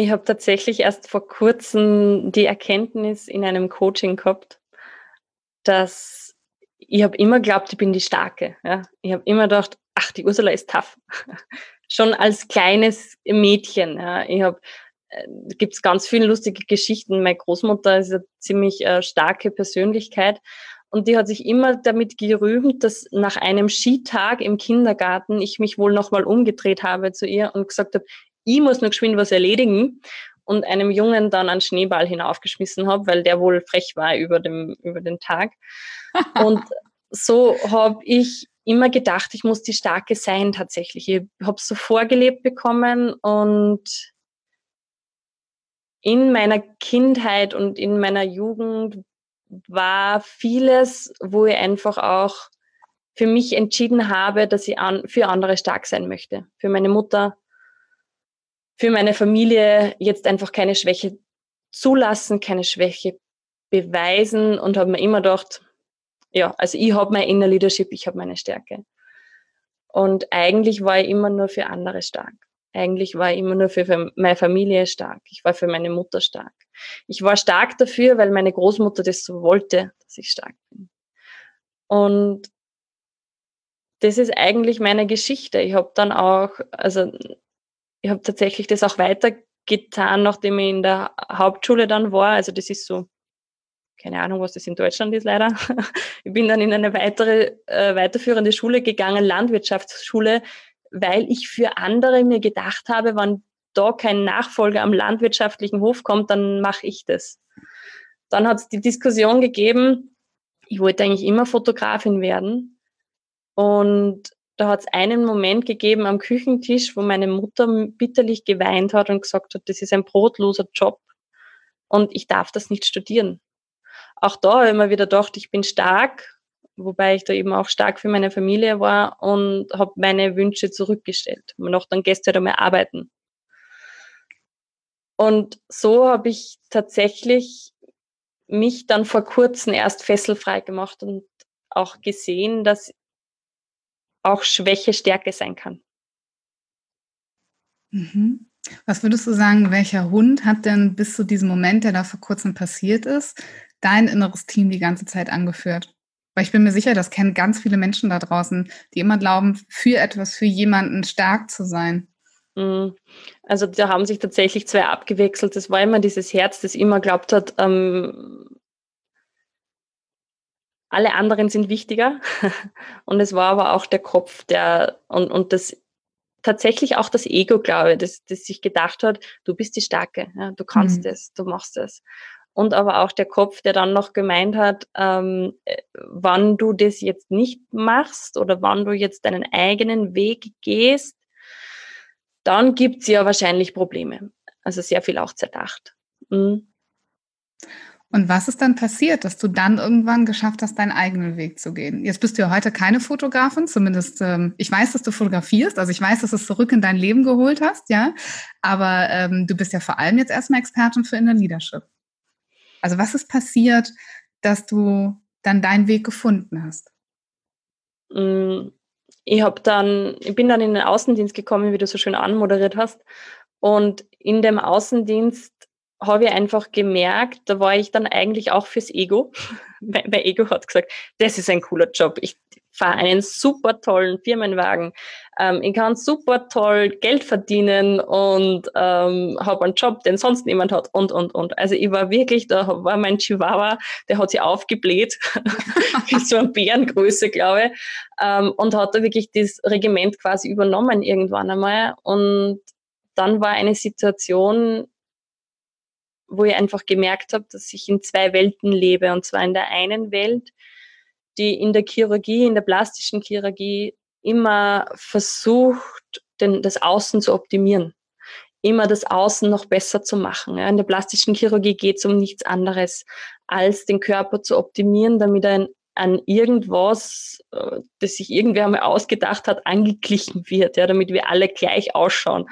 Ich 0.00 0.12
habe 0.12 0.22
tatsächlich 0.22 0.78
erst 0.78 1.10
vor 1.10 1.26
kurzem 1.26 2.30
die 2.30 2.44
Erkenntnis 2.44 3.26
in 3.26 3.44
einem 3.44 3.68
Coaching 3.68 4.14
gehabt, 4.14 4.60
dass 5.64 6.36
ich 6.78 7.02
habe 7.02 7.16
immer 7.16 7.40
geglaubt, 7.40 7.72
ich 7.72 7.78
bin 7.78 7.92
die 7.92 8.00
Starke. 8.00 8.56
Ja? 8.62 8.82
Ich 9.02 9.12
habe 9.12 9.24
immer 9.26 9.42
gedacht, 9.42 9.76
ach, 9.96 10.12
die 10.12 10.24
Ursula 10.24 10.52
ist 10.52 10.70
tough. 10.70 10.96
Schon 11.88 12.14
als 12.14 12.46
kleines 12.46 13.16
Mädchen. 13.24 13.96
Ja? 13.98 14.22
Ich 14.28 14.40
habe 14.40 14.60
äh, 15.08 15.26
gibt 15.56 15.74
es 15.74 15.82
ganz 15.82 16.06
viele 16.06 16.26
lustige 16.26 16.64
Geschichten. 16.64 17.24
Meine 17.24 17.34
Großmutter 17.34 17.98
ist 17.98 18.12
eine 18.12 18.24
ziemlich 18.38 18.86
äh, 18.86 19.02
starke 19.02 19.50
Persönlichkeit 19.50 20.40
Und 20.90 21.08
die 21.08 21.16
hat 21.16 21.26
sich 21.26 21.44
immer 21.44 21.74
damit 21.74 22.18
gerühmt, 22.18 22.84
dass 22.84 23.06
nach 23.10 23.36
einem 23.36 23.68
Skitag 23.68 24.42
im 24.42 24.58
Kindergarten 24.58 25.42
ich 25.42 25.58
mich 25.58 25.76
wohl 25.76 25.92
nochmal 25.92 26.22
umgedreht 26.22 26.84
habe 26.84 27.10
zu 27.10 27.26
ihr 27.26 27.50
und 27.54 27.66
gesagt 27.66 27.96
habe, 27.96 28.04
ich 28.48 28.60
muss 28.60 28.80
noch 28.80 28.90
geschwind 28.90 29.16
was 29.16 29.30
erledigen 29.30 30.00
und 30.44 30.64
einem 30.64 30.90
Jungen 30.90 31.30
dann 31.30 31.50
einen 31.50 31.60
Schneeball 31.60 32.06
hinaufgeschmissen 32.06 32.88
habe, 32.88 33.06
weil 33.06 33.22
der 33.22 33.38
wohl 33.38 33.60
frech 33.68 33.92
war 33.94 34.16
über, 34.16 34.40
dem, 34.40 34.76
über 34.82 35.00
den 35.00 35.18
Tag. 35.20 35.52
und 36.42 36.62
so 37.10 37.56
habe 37.70 37.98
ich 38.04 38.46
immer 38.64 38.88
gedacht, 38.88 39.34
ich 39.34 39.44
muss 39.44 39.62
die 39.62 39.74
Starke 39.74 40.14
sein 40.14 40.52
tatsächlich. 40.52 41.08
Ich 41.08 41.22
habe 41.42 41.56
es 41.56 41.66
so 41.66 41.74
vorgelebt 41.74 42.42
bekommen 42.42 43.12
und 43.12 44.12
in 46.00 46.32
meiner 46.32 46.60
Kindheit 46.80 47.52
und 47.52 47.78
in 47.78 48.00
meiner 48.00 48.22
Jugend 48.22 49.04
war 49.66 50.20
vieles, 50.22 51.12
wo 51.20 51.44
ich 51.44 51.56
einfach 51.56 51.98
auch 51.98 52.48
für 53.14 53.26
mich 53.26 53.54
entschieden 53.54 54.08
habe, 54.08 54.46
dass 54.46 54.68
ich 54.68 54.78
an, 54.78 55.02
für 55.08 55.26
andere 55.26 55.56
stark 55.56 55.86
sein 55.86 56.08
möchte. 56.08 56.46
Für 56.56 56.68
meine 56.68 56.88
Mutter, 56.88 57.36
für 58.78 58.90
meine 58.90 59.12
Familie 59.12 59.96
jetzt 59.98 60.26
einfach 60.26 60.52
keine 60.52 60.74
Schwäche 60.74 61.18
zulassen, 61.72 62.40
keine 62.40 62.64
Schwäche 62.64 63.18
beweisen 63.70 64.58
und 64.58 64.76
habe 64.76 64.92
mir 64.92 65.00
immer 65.00 65.18
gedacht, 65.18 65.62
ja, 66.30 66.54
also 66.58 66.78
ich 66.78 66.92
habe 66.92 67.12
mein 67.12 67.28
Inner 67.28 67.48
Leadership, 67.48 67.88
ich 67.90 68.06
habe 68.06 68.16
meine 68.16 68.36
Stärke. 68.36 68.84
Und 69.88 70.32
eigentlich 70.32 70.82
war 70.82 71.00
ich 71.00 71.08
immer 71.08 71.28
nur 71.28 71.48
für 71.48 71.66
andere 71.66 72.02
stark. 72.02 72.34
Eigentlich 72.72 73.16
war 73.16 73.32
ich 73.32 73.38
immer 73.38 73.56
nur 73.56 73.68
für 73.68 74.12
meine 74.14 74.36
Familie 74.36 74.86
stark. 74.86 75.22
Ich 75.30 75.42
war 75.42 75.54
für 75.54 75.66
meine 75.66 75.90
Mutter 75.90 76.20
stark. 76.20 76.52
Ich 77.06 77.22
war 77.22 77.36
stark 77.36 77.78
dafür, 77.78 78.16
weil 78.18 78.30
meine 78.30 78.52
Großmutter 78.52 79.02
das 79.02 79.24
so 79.24 79.42
wollte, 79.42 79.92
dass 80.04 80.18
ich 80.18 80.30
stark 80.30 80.54
bin. 80.70 80.88
Und 81.88 82.48
das 84.00 84.18
ist 84.18 84.36
eigentlich 84.36 84.78
meine 84.78 85.06
Geschichte. 85.06 85.60
Ich 85.60 85.74
habe 85.74 85.90
dann 85.94 86.12
auch, 86.12 86.50
also 86.70 87.10
ich 88.02 88.10
habe 88.10 88.22
tatsächlich 88.22 88.66
das 88.66 88.82
auch 88.82 88.98
weitergetan, 88.98 90.22
nachdem 90.22 90.58
ich 90.58 90.70
in 90.70 90.82
der 90.82 91.12
Hauptschule 91.30 91.86
dann 91.86 92.12
war. 92.12 92.30
Also 92.30 92.52
das 92.52 92.70
ist 92.70 92.86
so 92.86 93.08
keine 94.00 94.22
Ahnung, 94.22 94.40
was 94.40 94.52
das 94.52 94.66
in 94.66 94.74
Deutschland 94.74 95.14
ist 95.14 95.24
leider. 95.24 95.48
Ich 96.24 96.32
bin 96.32 96.48
dann 96.48 96.60
in 96.60 96.72
eine 96.72 96.94
weitere, 96.94 97.56
äh, 97.66 97.94
weiterführende 97.94 98.52
Schule 98.52 98.82
gegangen, 98.82 99.24
Landwirtschaftsschule, 99.24 100.42
weil 100.90 101.30
ich 101.30 101.48
für 101.48 101.76
andere 101.76 102.24
mir 102.24 102.40
gedacht 102.40 102.88
habe, 102.88 103.16
wenn 103.16 103.42
da 103.74 103.92
kein 103.92 104.24
Nachfolger 104.24 104.82
am 104.82 104.92
landwirtschaftlichen 104.92 105.80
Hof 105.80 106.02
kommt, 106.02 106.30
dann 106.30 106.60
mache 106.60 106.86
ich 106.86 107.04
das. 107.04 107.40
Dann 108.28 108.46
hat 108.46 108.58
es 108.58 108.68
die 108.68 108.80
Diskussion 108.80 109.40
gegeben, 109.40 110.16
ich 110.66 110.80
wollte 110.80 111.04
eigentlich 111.04 111.24
immer 111.24 111.46
Fotografin 111.46 112.20
werden. 112.20 112.78
Und 113.54 114.30
da 114.58 114.68
hat 114.68 114.80
es 114.80 114.86
einen 114.92 115.24
Moment 115.24 115.66
gegeben 115.66 116.06
am 116.06 116.18
Küchentisch, 116.18 116.96
wo 116.96 117.02
meine 117.02 117.26
Mutter 117.26 117.66
bitterlich 117.88 118.44
geweint 118.44 118.92
hat 118.94 119.08
und 119.10 119.22
gesagt 119.22 119.54
hat, 119.54 119.62
das 119.66 119.82
ist 119.82 119.92
ein 119.92 120.04
brotloser 120.04 120.66
Job 120.74 121.00
und 121.88 122.10
ich 122.14 122.26
darf 122.26 122.52
das 122.52 122.70
nicht 122.70 122.84
studieren 122.84 123.40
auch 124.20 124.36
da 124.36 124.66
immer 124.68 124.90
wieder 124.90 125.04
gedacht, 125.04 125.36
ich 125.36 125.50
bin 125.50 125.62
stark, 125.62 126.38
wobei 126.76 127.14
ich 127.14 127.24
da 127.24 127.32
eben 127.32 127.52
auch 127.52 127.68
stark 127.68 128.00
für 128.00 128.08
meine 128.08 128.30
Familie 128.30 128.80
war 128.80 129.22
und 129.22 129.72
habe 129.72 129.92
meine 129.96 130.36
Wünsche 130.36 130.70
zurückgestellt. 130.70 131.54
Man 131.56 131.72
noch 131.72 131.86
dann 131.86 132.02
gestern 132.02 132.36
einmal 132.36 132.54
arbeiten. 132.56 133.10
Und 135.16 135.58
so 135.68 136.08
habe 136.08 136.28
ich 136.28 136.58
tatsächlich 136.70 137.72
mich 138.46 138.86
dann 138.86 139.04
vor 139.04 139.24
kurzem 139.24 139.74
erst 139.74 140.04
fesselfrei 140.04 140.60
gemacht 140.60 141.02
und 141.02 141.24
auch 141.70 142.00
gesehen, 142.00 142.64
dass 142.64 142.92
auch 144.22 144.42
Schwäche 144.42 144.92
Stärke 144.92 145.32
sein 145.32 145.54
kann. 145.54 145.80
Mhm. 147.90 148.50
Was 148.86 149.02
würdest 149.02 149.26
du 149.26 149.32
sagen, 149.32 149.70
welcher 149.70 150.10
Hund 150.10 150.44
hat 150.44 150.64
denn 150.64 150.94
bis 150.94 151.14
zu 151.16 151.24
diesem 151.24 151.48
Moment, 151.48 151.84
der 151.84 151.92
da 151.92 152.04
vor 152.04 152.20
kurzem 152.20 152.54
passiert 152.54 153.06
ist, 153.06 153.42
dein 153.80 154.08
inneres 154.08 154.46
Team 154.46 154.70
die 154.70 154.78
ganze 154.78 155.06
Zeit 155.06 155.30
angeführt? 155.30 155.94
Weil 156.34 156.44
ich 156.44 156.52
bin 156.52 156.62
mir 156.62 156.72
sicher, 156.72 156.94
das 156.94 157.10
kennen 157.10 157.34
ganz 157.34 157.60
viele 157.60 157.76
Menschen 157.76 158.10
da 158.10 158.18
draußen, 158.18 158.70
die 158.94 159.00
immer 159.00 159.18
glauben, 159.18 159.60
für 159.68 159.96
etwas, 159.96 160.36
für 160.36 160.44
jemanden 160.44 161.02
stark 161.04 161.50
zu 161.50 161.64
sein. 161.64 162.08
Mhm. 162.54 162.94
Also 163.44 163.66
da 163.66 163.88
haben 163.88 164.04
sich 164.04 164.18
tatsächlich 164.18 164.68
zwei 164.68 164.84
abgewechselt. 164.84 165.56
Das 165.56 165.70
war 165.70 165.80
immer 165.80 166.00
dieses 166.00 166.32
Herz, 166.32 166.60
das 166.60 166.74
immer 166.74 167.00
glaubt 167.00 167.32
hat, 167.32 167.54
ähm, 167.58 168.48
alle 170.88 171.14
anderen 171.14 171.48
sind 171.48 171.68
wichtiger. 171.68 172.20
und 173.04 173.20
es 173.20 173.32
war 173.32 173.50
aber 173.50 173.74
auch 173.74 173.86
der 173.86 173.98
Kopf, 173.98 174.44
der 174.44 175.00
und, 175.08 175.30
und 175.30 175.52
das 175.52 175.76
tatsächlich 176.42 176.96
auch 176.96 177.08
das 177.08 177.26
Ego, 177.26 177.58
glaube 177.58 177.92
ich, 177.92 177.98
das, 177.98 178.24
das 178.24 178.44
sich 178.44 178.62
gedacht 178.62 179.02
hat, 179.02 179.20
du 179.44 179.54
bist 179.54 179.76
die 179.76 179.80
Starke, 179.80 180.28
ja, 180.36 180.52
du 180.52 180.64
kannst 180.64 181.04
mhm. 181.04 181.10
es, 181.10 181.32
du 181.32 181.44
machst 181.44 181.76
es 181.76 182.02
und 182.58 182.74
aber 182.74 183.04
auch 183.04 183.12
der 183.12 183.26
Kopf, 183.26 183.62
der 183.62 183.72
dann 183.72 183.92
noch 183.92 184.12
gemeint 184.12 184.56
hat, 184.56 184.88
ähm, 184.96 185.52
äh, 185.64 185.76
wann 185.94 186.56
du 186.56 186.72
das 186.72 187.00
jetzt 187.00 187.30
nicht 187.30 187.60
machst 187.72 188.36
oder 188.36 188.60
wann 188.62 188.84
du 188.84 188.90
jetzt 188.90 189.24
deinen 189.24 189.44
eigenen 189.52 190.16
Weg 190.16 190.54
gehst, 190.60 191.16
dann 192.42 192.74
gibt 192.74 193.02
es 193.02 193.06
ja 193.06 193.24
wahrscheinlich 193.24 193.74
Probleme. 193.74 194.32
Also 194.64 194.82
sehr 194.82 195.02
viel 195.02 195.18
auch 195.18 195.32
zerdacht. 195.34 195.94
Mhm. 196.30 196.67
Und 198.10 198.30
was 198.30 198.48
ist 198.48 198.62
dann 198.62 198.74
passiert, 198.74 199.24
dass 199.24 199.36
du 199.36 199.48
dann 199.48 199.76
irgendwann 199.76 200.24
geschafft 200.24 200.62
hast, 200.62 200.78
deinen 200.78 200.92
eigenen 200.92 201.36
Weg 201.36 201.58
zu 201.58 201.74
gehen? 201.74 202.06
Jetzt 202.06 202.20
bist 202.20 202.38
du 202.38 202.42
ja 202.42 202.50
heute 202.50 202.72
keine 202.72 203.00
Fotografin, 203.00 203.66
zumindest 203.66 204.22
ähm, 204.22 204.54
ich 204.56 204.72
weiß, 204.72 204.92
dass 204.92 205.02
du 205.02 205.10
fotografierst, 205.10 205.78
also 205.78 205.92
ich 205.92 206.00
weiß, 206.00 206.22
dass 206.22 206.30
du 206.30 206.36
es 206.36 206.46
zurück 206.46 206.72
in 206.72 206.80
dein 206.80 206.96
Leben 206.96 207.22
geholt 207.22 207.60
hast, 207.60 207.90
ja. 207.90 208.14
Aber 208.62 209.08
ähm, 209.10 209.46
du 209.46 209.54
bist 209.54 209.74
ja 209.74 209.80
vor 209.80 209.98
allem 209.98 210.16
jetzt 210.16 210.30
erstmal 210.30 210.60
Expertin 210.60 211.04
für 211.04 211.16
Inner 211.16 211.34
Leadership. 211.34 211.82
Also 212.80 212.96
was 212.96 213.14
ist 213.14 213.28
passiert, 213.28 213.90
dass 214.40 214.64
du 214.64 215.14
dann 215.42 215.60
deinen 215.60 215.86
Weg 215.86 216.04
gefunden 216.04 216.64
hast? 216.64 216.90
Mm, 218.10 218.68
ich 219.24 219.42
habe 219.42 219.60
dann, 219.60 220.16
ich 220.20 220.34
bin 220.34 220.48
dann 220.48 220.62
in 220.62 220.72
den 220.72 220.82
Außendienst 220.82 221.34
gekommen, 221.34 221.74
wie 221.74 221.78
du 221.78 221.86
so 221.86 221.98
schön 221.98 222.14
anmoderiert 222.14 222.76
hast. 222.76 223.04
Und 223.60 224.06
in 224.18 224.40
dem 224.40 224.58
Außendienst 224.58 225.67
habe 226.00 226.24
ich 226.24 226.30
einfach 226.30 226.70
gemerkt, 226.70 227.40
da 227.46 227.58
war 227.58 227.76
ich 227.76 227.90
dann 227.90 228.06
eigentlich 228.06 228.52
auch 228.52 228.66
fürs 228.66 228.90
Ego. 228.90 229.32
mein 229.80 230.12
Ego 230.12 230.48
hat 230.50 230.66
gesagt, 230.66 230.92
das 231.18 231.38
ist 231.38 231.50
ein 231.50 231.60
cooler 231.60 231.90
Job. 231.92 232.18
Ich 232.20 232.36
fahre 232.78 232.98
einen 232.98 233.20
super 233.22 233.80
tollen 233.80 234.18
Firmenwagen. 234.18 234.92
Ähm, 235.38 235.62
ich 235.62 235.74
kann 235.74 235.96
super 235.96 236.48
toll 236.48 236.90
Geld 237.00 237.24
verdienen 237.24 237.98
und 237.98 238.68
ähm, 238.74 239.36
habe 239.40 239.64
einen 239.64 239.74
Job, 239.74 240.02
den 240.04 240.16
sonst 240.16 240.46
niemand 240.46 240.70
hat 240.70 240.88
und, 240.92 241.10
und, 241.10 241.34
und. 241.34 241.58
Also 241.58 241.74
ich 241.74 241.90
war 241.90 242.10
wirklich, 242.10 242.46
da 242.46 242.66
war 242.84 242.96
mein 242.96 243.18
Chihuahua, 243.18 243.78
der 244.08 244.18
hat 244.18 244.30
sich 244.30 244.40
aufgebläht, 244.40 245.18
bis 246.10 246.28
zu 246.28 246.38
einer 246.38 246.48
Bärengröße, 246.48 247.30
glaube 247.30 247.64
ich, 247.72 247.80
ähm, 248.22 248.52
und 248.56 248.74
hat 248.74 248.94
da 248.94 249.02
wirklich 249.02 249.30
das 249.32 249.58
Regiment 249.64 250.20
quasi 250.20 250.48
übernommen 250.48 251.02
irgendwann 251.02 251.50
einmal. 251.50 251.94
Und 252.02 252.60
dann 253.14 253.40
war 253.40 253.50
eine 253.50 253.74
Situation, 253.74 254.86
wo 256.28 256.44
ich 256.44 256.54
einfach 256.54 256.86
gemerkt 256.86 257.32
habe, 257.32 257.46
dass 257.50 257.72
ich 257.72 257.88
in 257.88 258.02
zwei 258.02 258.32
Welten 258.32 258.70
lebe. 258.70 259.12
Und 259.12 259.24
zwar 259.24 259.42
in 259.42 259.54
der 259.54 259.68
einen 259.70 260.12
Welt, 260.12 260.50
die 261.38 261.54
in 261.54 261.72
der 261.72 261.84
Chirurgie, 261.86 262.44
in 262.44 262.54
der 262.54 262.62
plastischen 262.62 263.22
Chirurgie 263.22 263.94
immer 264.22 264.86
versucht, 264.94 266.22
den, 266.40 266.62
das 266.62 266.80
Außen 266.80 267.20
zu 267.22 267.32
optimieren. 267.32 267.94
Immer 268.60 268.86
das 268.86 269.04
Außen 269.04 269.48
noch 269.48 269.66
besser 269.66 270.02
zu 270.02 270.16
machen. 270.16 270.58
In 270.58 270.76
der 270.76 270.84
plastischen 270.84 271.34
Chirurgie 271.34 271.76
geht 271.76 271.98
es 271.98 272.04
um 272.04 272.16
nichts 272.16 272.44
anderes, 272.44 273.04
als 273.46 273.86
den 273.86 274.00
Körper 274.00 274.42
zu 274.42 274.58
optimieren, 274.58 275.18
damit 275.18 275.44
er 275.44 275.68
an 275.94 276.20
irgendwas, 276.26 277.40
äh, 277.52 277.80
das 278.00 278.16
sich 278.16 278.30
irgendwer 278.30 278.66
einmal 278.66 278.80
ausgedacht 278.80 279.48
hat, 279.48 279.66
angeglichen 279.66 280.44
wird, 280.48 280.76
ja, 280.76 280.86
damit 280.86 281.08
wir 281.08 281.28
alle 281.28 281.48
gleich 281.48 281.94
ausschauen. 281.94 282.46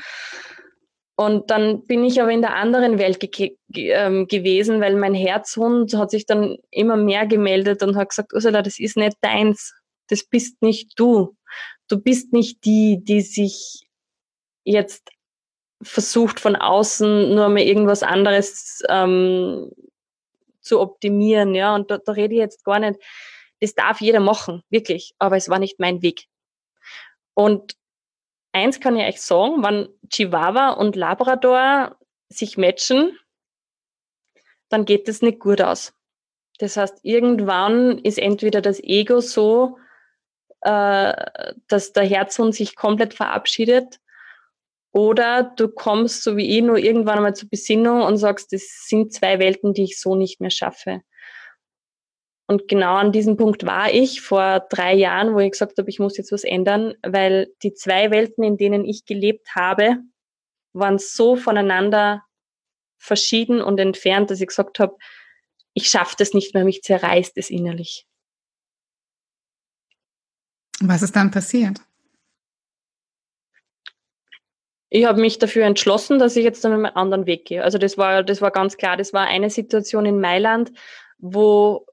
Und 1.19 1.51
dann 1.51 1.87
bin 1.87 2.05
ich 2.05 2.21
aber 2.21 2.31
in 2.31 2.43
der 2.43 2.55
anderen 2.55 2.99
Welt 2.99 3.21
ge 3.21 3.31
ge 3.31 3.91
ähm, 3.91 4.29
gewesen, 4.29 4.83
weil 4.83 4.97
mein 4.97 5.15
Herzhund 5.15 5.95
hat 5.95 6.11
sich 6.11 6.27
dann 6.27 6.59
immer 6.71 6.97
mehr 6.97 7.27
gemeldet 7.27 7.83
und 7.83 7.97
hat 7.97 8.11
gesagt, 8.11 8.35
Ursula, 8.35 8.61
das 8.61 8.79
ist 8.79 8.99
nicht 8.99 9.17
deins. 9.23 9.75
Das 10.09 10.25
bist 10.25 10.61
nicht 10.63 10.93
du. 11.01 11.35
Du 11.89 11.99
bist 11.99 12.35
nicht 12.35 12.65
die, 12.67 13.03
die 13.03 13.23
sich 13.23 13.89
jetzt 14.65 15.09
versucht 15.83 16.39
von 16.39 16.55
außen 16.55 17.35
nur 17.35 17.49
mal 17.49 17.61
irgendwas 17.61 18.03
anderes 18.03 18.83
ähm, 18.89 19.71
zu 20.61 20.81
optimieren, 20.81 21.55
ja. 21.55 21.75
Und 21.75 21.91
da, 21.91 21.97
da 21.97 22.13
rede 22.13 22.35
ich 22.35 22.41
jetzt 22.41 22.65
gar 22.65 22.79
nicht. 22.79 23.01
Das 23.61 23.75
darf 23.75 24.03
jeder 24.03 24.21
machen, 24.21 24.63
wirklich. 24.69 25.15
Aber 25.19 25.37
es 25.37 25.49
war 25.49 25.59
nicht 25.59 25.81
mein 25.81 26.03
Weg. 26.03 26.27
Und 27.33 27.75
eins 28.57 28.81
kann 28.81 28.97
ich 28.97 29.07
euch 29.07 29.21
sagen, 29.21 29.63
wenn 29.63 29.89
Chihuahua 30.11 30.71
und 30.71 30.97
Labrador 30.97 31.97
sich 32.29 32.57
matchen, 32.57 33.19
dann 34.69 34.85
geht 34.85 35.09
das 35.09 35.23
nicht 35.23 35.39
gut 35.39 35.61
aus. 35.61 35.93
Das 36.59 36.77
heißt, 36.77 37.01
irgendwann 37.03 37.99
ist 37.99 38.19
entweder 38.19 38.61
das 38.61 38.83
Ego 38.83 39.21
so, 39.21 39.79
äh, 40.63 41.13
dass 41.69 41.93
der 41.93 42.05
Herzhund 42.05 42.55
sich 42.55 42.75
komplett 42.75 43.15
verabschiedet, 43.15 44.01
oder 44.97 45.43
du 45.43 45.69
kommst, 45.69 46.23
so 46.23 46.39
wie 46.39 46.57
ich, 46.57 46.63
nur 46.63 46.79
irgendwann 46.79 47.19
einmal 47.19 47.37
zur 47.37 47.51
Besinnung 47.51 48.01
und 48.01 48.17
sagst, 48.17 48.55
das 48.55 48.87
sind 48.87 49.13
zwei 49.13 49.39
Welten, 49.39 49.75
die 49.75 49.85
ich 49.85 50.01
so 50.01 50.15
nicht 50.15 50.41
mehr 50.41 50.49
schaffe. 50.49 51.03
Und 52.49 52.69
genau 52.69 52.95
an 52.95 53.11
diesem 53.11 53.37
Punkt 53.37 53.67
war 53.67 53.93
ich 53.93 54.21
vor 54.21 54.61
drei 54.71 54.95
Jahren, 54.95 55.35
wo 55.35 55.41
ich 55.41 55.51
gesagt 55.51 55.79
habe, 55.79 55.91
ich 55.91 55.99
muss 55.99 56.17
jetzt 56.17 56.31
was 56.31 56.45
ändern, 56.45 56.95
weil 57.03 57.53
die 57.63 57.75
zwei 57.75 58.11
Welten, 58.13 58.45
in 58.45 58.57
denen 58.57 58.85
ich 58.85 59.05
gelebt 59.05 59.55
habe, 59.57 59.97
waren 60.73 60.99
so 60.99 61.35
voneinander 61.37 62.23
verschieden 62.99 63.61
und 63.61 63.79
entfernt, 63.79 64.31
dass 64.31 64.41
ich 64.41 64.47
gesagt 64.47 64.79
habe, 64.79 64.97
ich 65.75 65.89
schaffe 65.89 66.15
das 66.19 66.35
nicht 66.35 66.55
mehr, 66.55 66.65
mich 66.65 66.83
zerreißt 66.83 67.37
es 67.37 67.51
innerlich. 67.51 68.07
Was 70.81 71.03
ist 71.03 71.17
dann 71.17 71.31
passiert? 71.31 71.81
Ich 74.89 75.05
habe 75.05 75.21
mich 75.21 75.39
dafür 75.39 75.67
entschlossen, 75.67 76.19
dass 76.19 76.37
ich 76.37 76.45
jetzt 76.45 76.65
dann 76.65 76.73
einen 76.73 76.87
anderen 76.87 77.27
Weg 77.27 77.45
gehe. 77.47 77.65
Also 77.65 77.77
das 77.77 77.99
war, 77.99 78.23
das 78.23 78.41
war 78.41 78.53
ganz 78.53 78.77
klar. 78.77 78.97
Das 78.97 79.13
war 79.13 79.27
eine 79.27 79.51
Situation 79.51 80.07
in 80.07 80.21
Mailand, 80.21 80.73
wo 81.19 81.87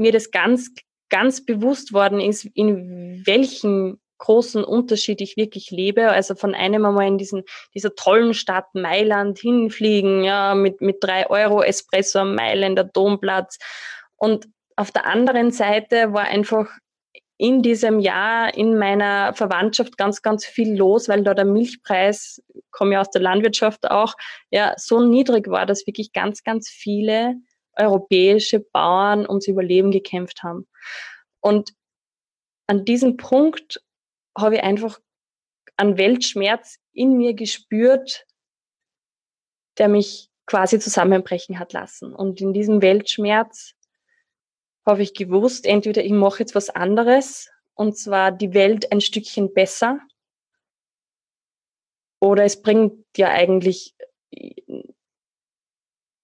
mir 0.00 0.12
das 0.12 0.30
ganz, 0.30 0.70
ganz 1.08 1.44
bewusst 1.44 1.92
worden 1.92 2.20
ist, 2.20 2.44
in 2.54 3.22
welchem 3.26 4.00
großen 4.18 4.62
Unterschied 4.62 5.20
ich 5.20 5.36
wirklich 5.36 5.70
lebe. 5.70 6.10
Also 6.10 6.34
von 6.34 6.54
einem 6.54 6.84
einmal 6.84 7.08
in 7.08 7.18
diesen, 7.18 7.42
dieser 7.74 7.94
tollen 7.94 8.34
Stadt 8.34 8.66
Mailand 8.74 9.38
hinfliegen, 9.38 10.22
ja, 10.22 10.54
mit, 10.54 10.80
mit 10.80 10.98
drei 11.00 11.28
Euro 11.28 11.62
Espresso 11.62 12.20
am 12.20 12.34
Mailänder 12.34 12.84
Domplatz. 12.84 13.58
Und 14.16 14.46
auf 14.76 14.92
der 14.92 15.06
anderen 15.06 15.50
Seite 15.50 16.12
war 16.12 16.24
einfach 16.24 16.68
in 17.40 17.62
diesem 17.62 18.00
Jahr 18.00 18.54
in 18.54 18.78
meiner 18.78 19.32
Verwandtschaft 19.32 19.96
ganz, 19.96 20.20
ganz 20.20 20.44
viel 20.44 20.76
los, 20.76 21.08
weil 21.08 21.22
da 21.22 21.32
der 21.32 21.46
Milchpreis, 21.46 22.42
komme 22.70 22.92
ja 22.92 23.00
aus 23.00 23.10
der 23.10 23.22
Landwirtschaft 23.22 23.90
auch, 23.90 24.14
ja, 24.50 24.74
so 24.76 25.00
niedrig 25.02 25.48
war, 25.48 25.64
dass 25.64 25.86
wirklich 25.86 26.12
ganz, 26.12 26.44
ganz 26.44 26.68
viele 26.68 27.36
europäische 27.76 28.60
Bauern 28.60 29.28
ums 29.28 29.48
Überleben 29.48 29.90
gekämpft 29.90 30.42
haben. 30.42 30.66
Und 31.40 31.72
an 32.66 32.84
diesem 32.84 33.16
Punkt 33.16 33.82
habe 34.36 34.56
ich 34.56 34.62
einfach 34.62 35.00
einen 35.76 35.96
Weltschmerz 35.96 36.78
in 36.92 37.16
mir 37.16 37.34
gespürt, 37.34 38.26
der 39.78 39.88
mich 39.88 40.30
quasi 40.46 40.78
zusammenbrechen 40.78 41.58
hat 41.58 41.72
lassen. 41.72 42.14
Und 42.14 42.40
in 42.40 42.52
diesem 42.52 42.82
Weltschmerz 42.82 43.74
habe 44.86 45.02
ich 45.02 45.14
gewusst, 45.14 45.66
entweder 45.66 46.04
ich 46.04 46.12
mache 46.12 46.40
jetzt 46.40 46.54
was 46.54 46.70
anderes, 46.70 47.50
und 47.74 47.96
zwar 47.96 48.32
die 48.32 48.52
Welt 48.52 48.92
ein 48.92 49.00
Stückchen 49.00 49.54
besser, 49.54 50.00
oder 52.20 52.44
es 52.44 52.60
bringt 52.60 53.04
ja 53.16 53.28
eigentlich, 53.28 53.94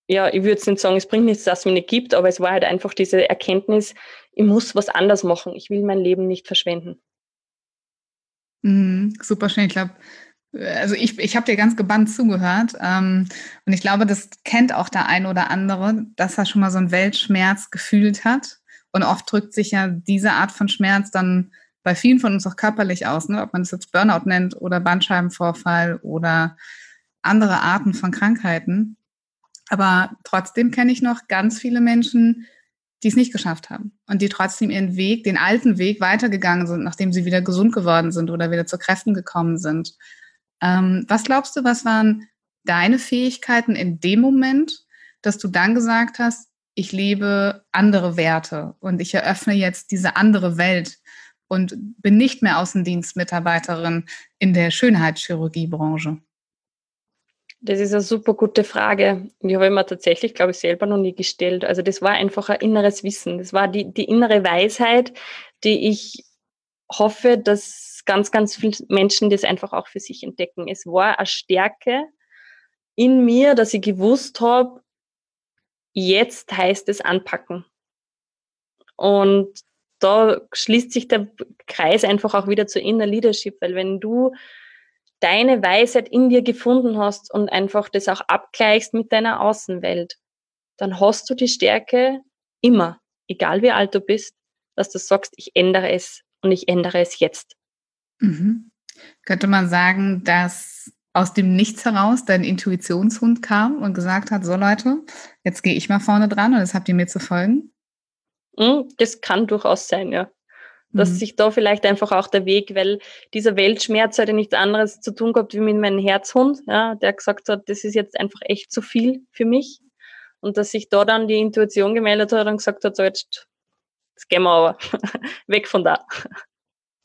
ja, 0.08 0.28
ich 0.28 0.42
würde 0.42 0.54
es 0.54 0.66
nicht 0.66 0.80
sagen, 0.80 0.96
es 0.96 1.08
bringt 1.08 1.24
nichts, 1.24 1.44
dass 1.44 1.60
es 1.60 1.64
mir 1.64 1.72
nicht 1.72 1.88
gibt, 1.88 2.14
aber 2.14 2.28
es 2.28 2.40
war 2.40 2.52
halt 2.52 2.64
einfach 2.64 2.94
diese 2.94 3.28
Erkenntnis, 3.28 3.94
ich 4.32 4.44
muss 4.44 4.74
was 4.74 4.88
anders 4.88 5.24
machen, 5.24 5.54
ich 5.54 5.70
will 5.70 5.82
mein 5.82 5.98
Leben 5.98 6.26
nicht 6.26 6.46
verschwenden. 6.46 7.00
Mhm, 8.62 9.14
super 9.22 9.48
schön. 9.48 9.64
Ich 9.64 9.72
glaube, 9.72 9.92
also 10.52 10.94
ich, 10.94 11.18
ich 11.18 11.36
habe 11.36 11.46
dir 11.46 11.56
ganz 11.56 11.76
gebannt 11.76 12.10
zugehört 12.10 12.74
ähm, 12.80 13.28
und 13.64 13.72
ich 13.72 13.80
glaube, 13.80 14.06
das 14.06 14.30
kennt 14.44 14.74
auch 14.74 14.88
der 14.88 15.06
ein 15.06 15.26
oder 15.26 15.50
andere, 15.50 16.04
dass 16.16 16.38
er 16.38 16.46
schon 16.46 16.60
mal 16.60 16.70
so 16.70 16.78
einen 16.78 16.90
Weltschmerz 16.90 17.70
gefühlt 17.70 18.24
hat. 18.24 18.58
Und 18.92 19.02
oft 19.02 19.30
drückt 19.30 19.52
sich 19.52 19.72
ja 19.72 19.88
diese 19.88 20.32
Art 20.32 20.52
von 20.52 20.68
Schmerz 20.68 21.10
dann 21.10 21.52
bei 21.82 21.94
vielen 21.94 22.18
von 22.18 22.32
uns 22.32 22.46
auch 22.46 22.56
körperlich 22.56 23.06
aus, 23.06 23.28
ne? 23.28 23.42
ob 23.42 23.52
man 23.52 23.62
es 23.62 23.70
jetzt 23.70 23.92
Burnout 23.92 24.24
nennt 24.24 24.60
oder 24.60 24.80
Bandscheibenvorfall 24.80 26.00
oder 26.02 26.56
andere 27.22 27.60
Arten 27.60 27.94
von 27.94 28.10
Krankheiten. 28.10 28.96
Aber 29.68 30.16
trotzdem 30.24 30.70
kenne 30.70 30.92
ich 30.92 31.02
noch 31.02 31.28
ganz 31.28 31.58
viele 31.58 31.80
Menschen, 31.80 32.46
die 33.02 33.08
es 33.08 33.16
nicht 33.16 33.32
geschafft 33.32 33.70
haben 33.70 33.98
und 34.06 34.22
die 34.22 34.28
trotzdem 34.28 34.70
ihren 34.70 34.96
Weg, 34.96 35.24
den 35.24 35.36
alten 35.36 35.78
Weg 35.78 36.00
weitergegangen 36.00 36.66
sind, 36.66 36.82
nachdem 36.82 37.12
sie 37.12 37.24
wieder 37.24 37.42
gesund 37.42 37.72
geworden 37.72 38.10
sind 38.10 38.30
oder 38.30 38.50
wieder 38.50 38.66
zu 38.66 38.78
Kräften 38.78 39.12
gekommen 39.12 39.58
sind. 39.58 39.94
Ähm, 40.62 41.04
was 41.08 41.24
glaubst 41.24 41.54
du, 41.56 41.64
was 41.64 41.84
waren 41.84 42.28
deine 42.64 42.98
Fähigkeiten 42.98 43.76
in 43.76 44.00
dem 44.00 44.20
Moment, 44.20 44.84
dass 45.22 45.38
du 45.38 45.48
dann 45.48 45.74
gesagt 45.74 46.18
hast, 46.18 46.48
ich 46.74 46.92
lebe 46.92 47.64
andere 47.72 48.16
Werte 48.16 48.74
und 48.80 49.00
ich 49.00 49.14
eröffne 49.14 49.54
jetzt 49.54 49.90
diese 49.90 50.16
andere 50.16 50.58
Welt 50.58 50.98
und 51.48 51.74
bin 52.02 52.16
nicht 52.16 52.42
mehr 52.42 52.58
Außendienstmitarbeiterin 52.58 54.06
in 54.38 54.52
der 54.52 54.70
Schönheitschirurgiebranche? 54.70 56.18
Das 57.60 57.80
ist 57.80 57.92
eine 57.92 58.02
super 58.02 58.34
gute 58.34 58.64
Frage. 58.64 59.28
Die 59.40 59.54
habe 59.54 59.66
ich 59.66 59.72
mir 59.72 59.86
tatsächlich, 59.86 60.34
glaube 60.34 60.50
ich, 60.50 60.58
selber 60.58 60.86
noch 60.86 60.98
nie 60.98 61.14
gestellt. 61.14 61.64
Also 61.64 61.82
das 61.82 62.02
war 62.02 62.10
einfach 62.10 62.48
ein 62.48 62.60
inneres 62.60 63.02
Wissen. 63.02 63.38
Das 63.38 63.52
war 63.52 63.66
die, 63.66 63.92
die 63.92 64.04
innere 64.04 64.44
Weisheit, 64.44 65.12
die 65.64 65.88
ich 65.88 66.24
hoffe, 66.92 67.38
dass 67.38 68.02
ganz, 68.04 68.30
ganz 68.30 68.56
viele 68.56 68.76
Menschen 68.88 69.30
das 69.30 69.44
einfach 69.44 69.72
auch 69.72 69.88
für 69.88 70.00
sich 70.00 70.22
entdecken. 70.22 70.68
Es 70.68 70.86
war 70.86 71.18
eine 71.18 71.26
Stärke 71.26 72.04
in 72.94 73.24
mir, 73.24 73.54
dass 73.54 73.74
ich 73.74 73.82
gewusst 73.82 74.40
habe, 74.40 74.82
jetzt 75.92 76.52
heißt 76.56 76.88
es 76.88 77.00
anpacken. 77.00 77.64
Und 78.96 79.60
da 79.98 80.42
schließt 80.52 80.92
sich 80.92 81.08
der 81.08 81.28
Kreis 81.66 82.04
einfach 82.04 82.34
auch 82.34 82.48
wieder 82.48 82.66
zur 82.66 82.82
Inner 82.82 83.06
Leadership, 83.06 83.56
weil 83.60 83.74
wenn 83.74 83.98
du 83.98 84.32
deine 85.20 85.62
Weisheit 85.62 86.08
in 86.08 86.28
dir 86.28 86.42
gefunden 86.42 86.98
hast 86.98 87.32
und 87.32 87.48
einfach 87.48 87.88
das 87.88 88.08
auch 88.08 88.20
abgleichst 88.22 88.94
mit 88.94 89.12
deiner 89.12 89.40
Außenwelt, 89.40 90.16
dann 90.76 91.00
hast 91.00 91.28
du 91.30 91.34
die 91.34 91.48
Stärke 91.48 92.20
immer, 92.60 93.00
egal 93.28 93.62
wie 93.62 93.70
alt 93.70 93.94
du 93.94 94.00
bist, 94.00 94.34
dass 94.76 94.90
du 94.90 94.98
sagst, 94.98 95.32
ich 95.36 95.52
ändere 95.54 95.90
es 95.90 96.22
und 96.42 96.52
ich 96.52 96.68
ändere 96.68 97.00
es 97.00 97.18
jetzt. 97.18 97.56
Mhm. 98.20 98.70
Könnte 99.24 99.46
man 99.46 99.68
sagen, 99.68 100.22
dass 100.24 100.92
aus 101.12 101.32
dem 101.32 101.56
Nichts 101.56 101.84
heraus 101.86 102.26
dein 102.26 102.44
Intuitionshund 102.44 103.40
kam 103.40 103.82
und 103.82 103.94
gesagt 103.94 104.30
hat, 104.30 104.44
so 104.44 104.54
Leute, 104.54 105.02
jetzt 105.44 105.62
gehe 105.62 105.74
ich 105.74 105.88
mal 105.88 106.00
vorne 106.00 106.28
dran 106.28 106.52
und 106.52 106.60
das 106.60 106.74
habt 106.74 106.88
ihr 106.88 106.94
mir 106.94 107.06
zu 107.06 107.20
folgen? 107.20 107.72
Hm, 108.58 108.88
das 108.98 109.22
kann 109.22 109.46
durchaus 109.46 109.88
sein, 109.88 110.12
ja 110.12 110.30
dass 110.96 111.10
mhm. 111.10 111.14
sich 111.14 111.36
da 111.36 111.50
vielleicht 111.50 111.84
einfach 111.84 112.12
auch 112.12 112.28
der 112.28 112.44
Weg, 112.44 112.74
weil 112.74 112.98
dieser 113.34 113.56
Weltschmerz 113.56 114.18
hatte 114.18 114.32
nichts 114.32 114.54
anderes 114.54 115.00
zu 115.00 115.14
tun 115.14 115.32
gehabt 115.32 115.54
wie 115.54 115.60
mit 115.60 115.76
meinem 115.76 115.98
Herzhund, 115.98 116.60
ja, 116.66 116.94
der 116.94 117.12
gesagt 117.12 117.48
hat, 117.48 117.68
das 117.68 117.84
ist 117.84 117.94
jetzt 117.94 118.18
einfach 118.18 118.40
echt 118.42 118.72
zu 118.72 118.82
viel 118.82 119.22
für 119.30 119.44
mich. 119.44 119.80
Und 120.40 120.56
dass 120.56 120.70
sich 120.70 120.88
da 120.88 121.04
dann 121.04 121.28
die 121.28 121.38
Intuition 121.38 121.94
gemeldet 121.94 122.32
hat 122.32 122.46
und 122.46 122.58
gesagt 122.58 122.84
hat, 122.84 122.96
so 122.96 123.02
jetzt, 123.02 123.48
jetzt 124.14 124.28
gehen 124.28 124.42
wir 124.42 124.50
aber 124.50 124.78
weg 125.46 125.66
von 125.66 125.82
da. 125.82 126.04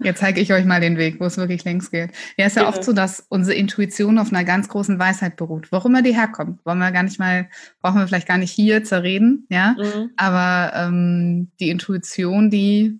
Jetzt 0.04 0.20
zeige 0.20 0.42
ich 0.42 0.52
euch 0.52 0.66
mal 0.66 0.82
den 0.82 0.98
Weg, 0.98 1.20
wo 1.20 1.26
es 1.26 1.38
wirklich 1.38 1.64
längst 1.64 1.92
geht. 1.92 2.12
Ja, 2.36 2.48
ist 2.48 2.56
ja, 2.56 2.64
ja 2.64 2.70
oft 2.70 2.84
so, 2.84 2.92
dass 2.92 3.26
unsere 3.30 3.56
Intuition 3.56 4.18
auf 4.18 4.32
einer 4.32 4.44
ganz 4.44 4.68
großen 4.68 4.98
Weisheit 4.98 5.36
beruht. 5.36 5.72
Warum 5.72 5.92
immer 5.92 6.02
die 6.02 6.16
herkommt, 6.16 6.66
wollen 6.66 6.80
wir 6.80 6.92
gar 6.92 7.04
nicht 7.04 7.20
mal, 7.20 7.50
brauchen 7.82 8.00
wir 8.00 8.08
vielleicht 8.08 8.28
gar 8.28 8.38
nicht 8.38 8.52
hier 8.52 8.84
zerreden, 8.84 9.46
ja. 9.50 9.76
Mhm. 9.78 10.12
Aber 10.18 10.74
ähm, 10.76 11.52
die 11.60 11.70
Intuition, 11.70 12.50
die 12.50 13.00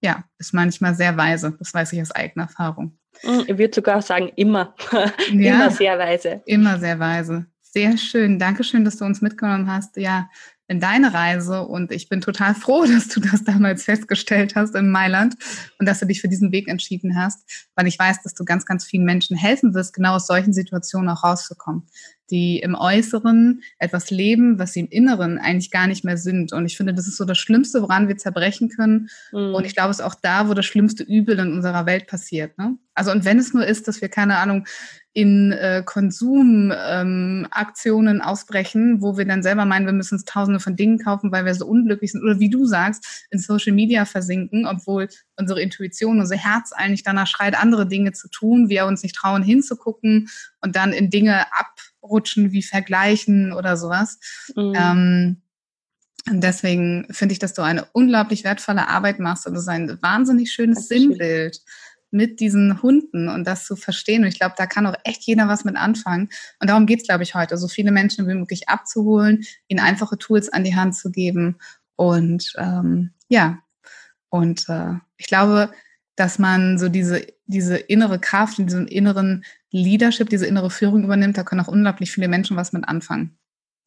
ja, 0.00 0.24
ist 0.38 0.54
manchmal 0.54 0.94
sehr 0.94 1.16
weise. 1.16 1.56
Das 1.58 1.72
weiß 1.72 1.92
ich 1.92 2.02
aus 2.02 2.12
eigener 2.12 2.44
Erfahrung. 2.44 2.98
Hm, 3.20 3.44
ich 3.46 3.58
würde 3.58 3.74
sogar 3.74 4.02
sagen, 4.02 4.30
immer. 4.36 4.74
Ja, 5.32 5.54
immer 5.54 5.70
sehr 5.70 5.98
weise. 5.98 6.42
Immer 6.46 6.78
sehr 6.78 6.98
weise. 6.98 7.46
Sehr 7.62 7.96
schön. 7.96 8.38
Dankeschön, 8.38 8.84
dass 8.84 8.96
du 8.96 9.04
uns 9.04 9.20
mitgenommen 9.20 9.70
hast. 9.70 9.96
Ja, 9.96 10.28
in 10.68 10.80
deine 10.80 11.14
Reise 11.14 11.62
und 11.62 11.92
ich 11.92 12.08
bin 12.08 12.20
total 12.20 12.54
froh, 12.54 12.84
dass 12.92 13.08
du 13.08 13.20
das 13.20 13.44
damals 13.44 13.84
festgestellt 13.84 14.54
hast 14.54 14.74
in 14.74 14.90
Mailand 14.90 15.36
und 15.78 15.86
dass 15.86 16.00
du 16.00 16.06
dich 16.06 16.20
für 16.20 16.28
diesen 16.28 16.52
Weg 16.52 16.68
entschieden 16.68 17.16
hast, 17.16 17.68
weil 17.74 17.86
ich 17.86 17.98
weiß, 17.98 18.22
dass 18.22 18.34
du 18.34 18.44
ganz, 18.44 18.66
ganz 18.66 18.84
vielen 18.84 19.04
Menschen 19.04 19.36
helfen 19.36 19.74
wirst, 19.74 19.94
genau 19.94 20.16
aus 20.16 20.26
solchen 20.26 20.52
Situationen 20.52 21.08
auch 21.08 21.24
rauszukommen, 21.24 21.86
die 22.30 22.58
im 22.58 22.74
Äußeren 22.74 23.62
etwas 23.78 24.10
leben, 24.10 24.58
was 24.58 24.72
sie 24.72 24.80
im 24.80 24.88
Inneren 24.88 25.38
eigentlich 25.38 25.70
gar 25.70 25.86
nicht 25.86 26.04
mehr 26.04 26.16
sind. 26.16 26.52
Und 26.52 26.66
ich 26.66 26.76
finde, 26.76 26.94
das 26.94 27.06
ist 27.06 27.16
so 27.16 27.24
das 27.24 27.38
Schlimmste, 27.38 27.82
woran 27.82 28.08
wir 28.08 28.16
zerbrechen 28.16 28.68
können. 28.68 29.08
Mhm. 29.32 29.54
Und 29.54 29.64
ich 29.64 29.74
glaube, 29.74 29.90
es 29.90 30.00
ist 30.00 30.04
auch 30.04 30.14
da, 30.14 30.48
wo 30.48 30.54
das 30.54 30.66
schlimmste 30.66 31.04
Übel 31.04 31.38
in 31.38 31.52
unserer 31.52 31.86
Welt 31.86 32.06
passiert. 32.06 32.56
Ne? 32.58 32.76
Also 32.94 33.10
und 33.10 33.24
wenn 33.24 33.38
es 33.38 33.52
nur 33.52 33.66
ist, 33.66 33.88
dass 33.88 34.00
wir 34.00 34.08
keine 34.08 34.38
Ahnung 34.38 34.66
in 35.16 35.50
äh, 35.52 35.82
Konsumaktionen 35.84 38.16
ähm, 38.16 38.22
ausbrechen, 38.22 39.00
wo 39.00 39.16
wir 39.16 39.24
dann 39.24 39.42
selber 39.42 39.64
meinen, 39.64 39.86
wir 39.86 39.94
müssen 39.94 40.16
uns 40.16 40.26
tausende 40.26 40.60
von 40.60 40.76
Dingen 40.76 40.98
kaufen, 40.98 41.32
weil 41.32 41.46
wir 41.46 41.54
so 41.54 41.66
unglücklich 41.66 42.12
sind 42.12 42.22
oder 42.22 42.38
wie 42.38 42.50
du 42.50 42.66
sagst, 42.66 43.26
in 43.30 43.38
Social 43.38 43.72
Media 43.72 44.04
versinken, 44.04 44.66
obwohl 44.66 45.08
unsere 45.38 45.62
Intuition, 45.62 46.20
unser 46.20 46.36
Herz 46.36 46.72
eigentlich 46.72 47.02
danach 47.02 47.26
schreit, 47.26 47.58
andere 47.58 47.88
Dinge 47.88 48.12
zu 48.12 48.28
tun, 48.28 48.68
wir 48.68 48.84
uns 48.84 49.02
nicht 49.02 49.16
trauen 49.16 49.42
hinzugucken 49.42 50.28
und 50.60 50.76
dann 50.76 50.92
in 50.92 51.08
Dinge 51.08 51.46
abrutschen 52.06 52.52
wie 52.52 52.62
vergleichen 52.62 53.52
oder 53.52 53.76
sowas. 53.76 54.18
Mhm. 54.54 54.72
Ähm, 54.76 55.42
Und 56.28 56.40
deswegen 56.42 57.06
finde 57.10 57.32
ich, 57.34 57.38
dass 57.38 57.54
du 57.54 57.62
eine 57.62 57.84
unglaublich 57.92 58.42
wertvolle 58.42 58.88
Arbeit 58.88 59.20
machst 59.20 59.46
und 59.46 59.54
das 59.54 59.62
ist 59.62 59.68
ein 59.68 59.98
wahnsinnig 60.02 60.50
schönes 60.52 60.88
Dankeschön. 60.88 61.10
Sinnbild 61.10 61.60
mit 62.10 62.40
diesen 62.40 62.82
Hunden 62.82 63.28
und 63.28 63.46
das 63.46 63.64
zu 63.64 63.76
verstehen. 63.76 64.22
Und 64.22 64.28
ich 64.28 64.38
glaube, 64.38 64.54
da 64.56 64.66
kann 64.66 64.86
auch 64.86 64.96
echt 65.04 65.22
jeder 65.24 65.48
was 65.48 65.64
mit 65.64 65.76
anfangen. 65.76 66.28
Und 66.60 66.70
darum 66.70 66.86
geht 66.86 67.00
es, 67.00 67.06
glaube 67.06 67.24
ich, 67.24 67.34
heute. 67.34 67.58
So 67.58 67.68
viele 67.68 67.92
Menschen 67.92 68.26
wie 68.26 68.34
möglich 68.34 68.68
abzuholen, 68.68 69.44
ihnen 69.68 69.80
einfache 69.80 70.16
Tools 70.16 70.48
an 70.48 70.64
die 70.64 70.76
Hand 70.76 70.96
zu 70.96 71.10
geben. 71.10 71.58
Und 71.96 72.54
ähm, 72.58 73.10
ja, 73.28 73.58
und 74.30 74.68
äh, 74.68 74.94
ich 75.16 75.26
glaube, 75.26 75.70
dass 76.14 76.38
man 76.38 76.78
so 76.78 76.88
diese, 76.88 77.26
diese 77.46 77.76
innere 77.76 78.18
Kraft, 78.18 78.58
diesen 78.58 78.88
inneren 78.88 79.44
Leadership, 79.70 80.28
diese 80.28 80.46
innere 80.46 80.70
Führung 80.70 81.04
übernimmt, 81.04 81.36
da 81.36 81.42
können 81.42 81.60
auch 81.60 81.68
unglaublich 81.68 82.12
viele 82.12 82.28
Menschen 82.28 82.56
was 82.56 82.72
mit 82.72 82.88
anfangen. 82.88 83.38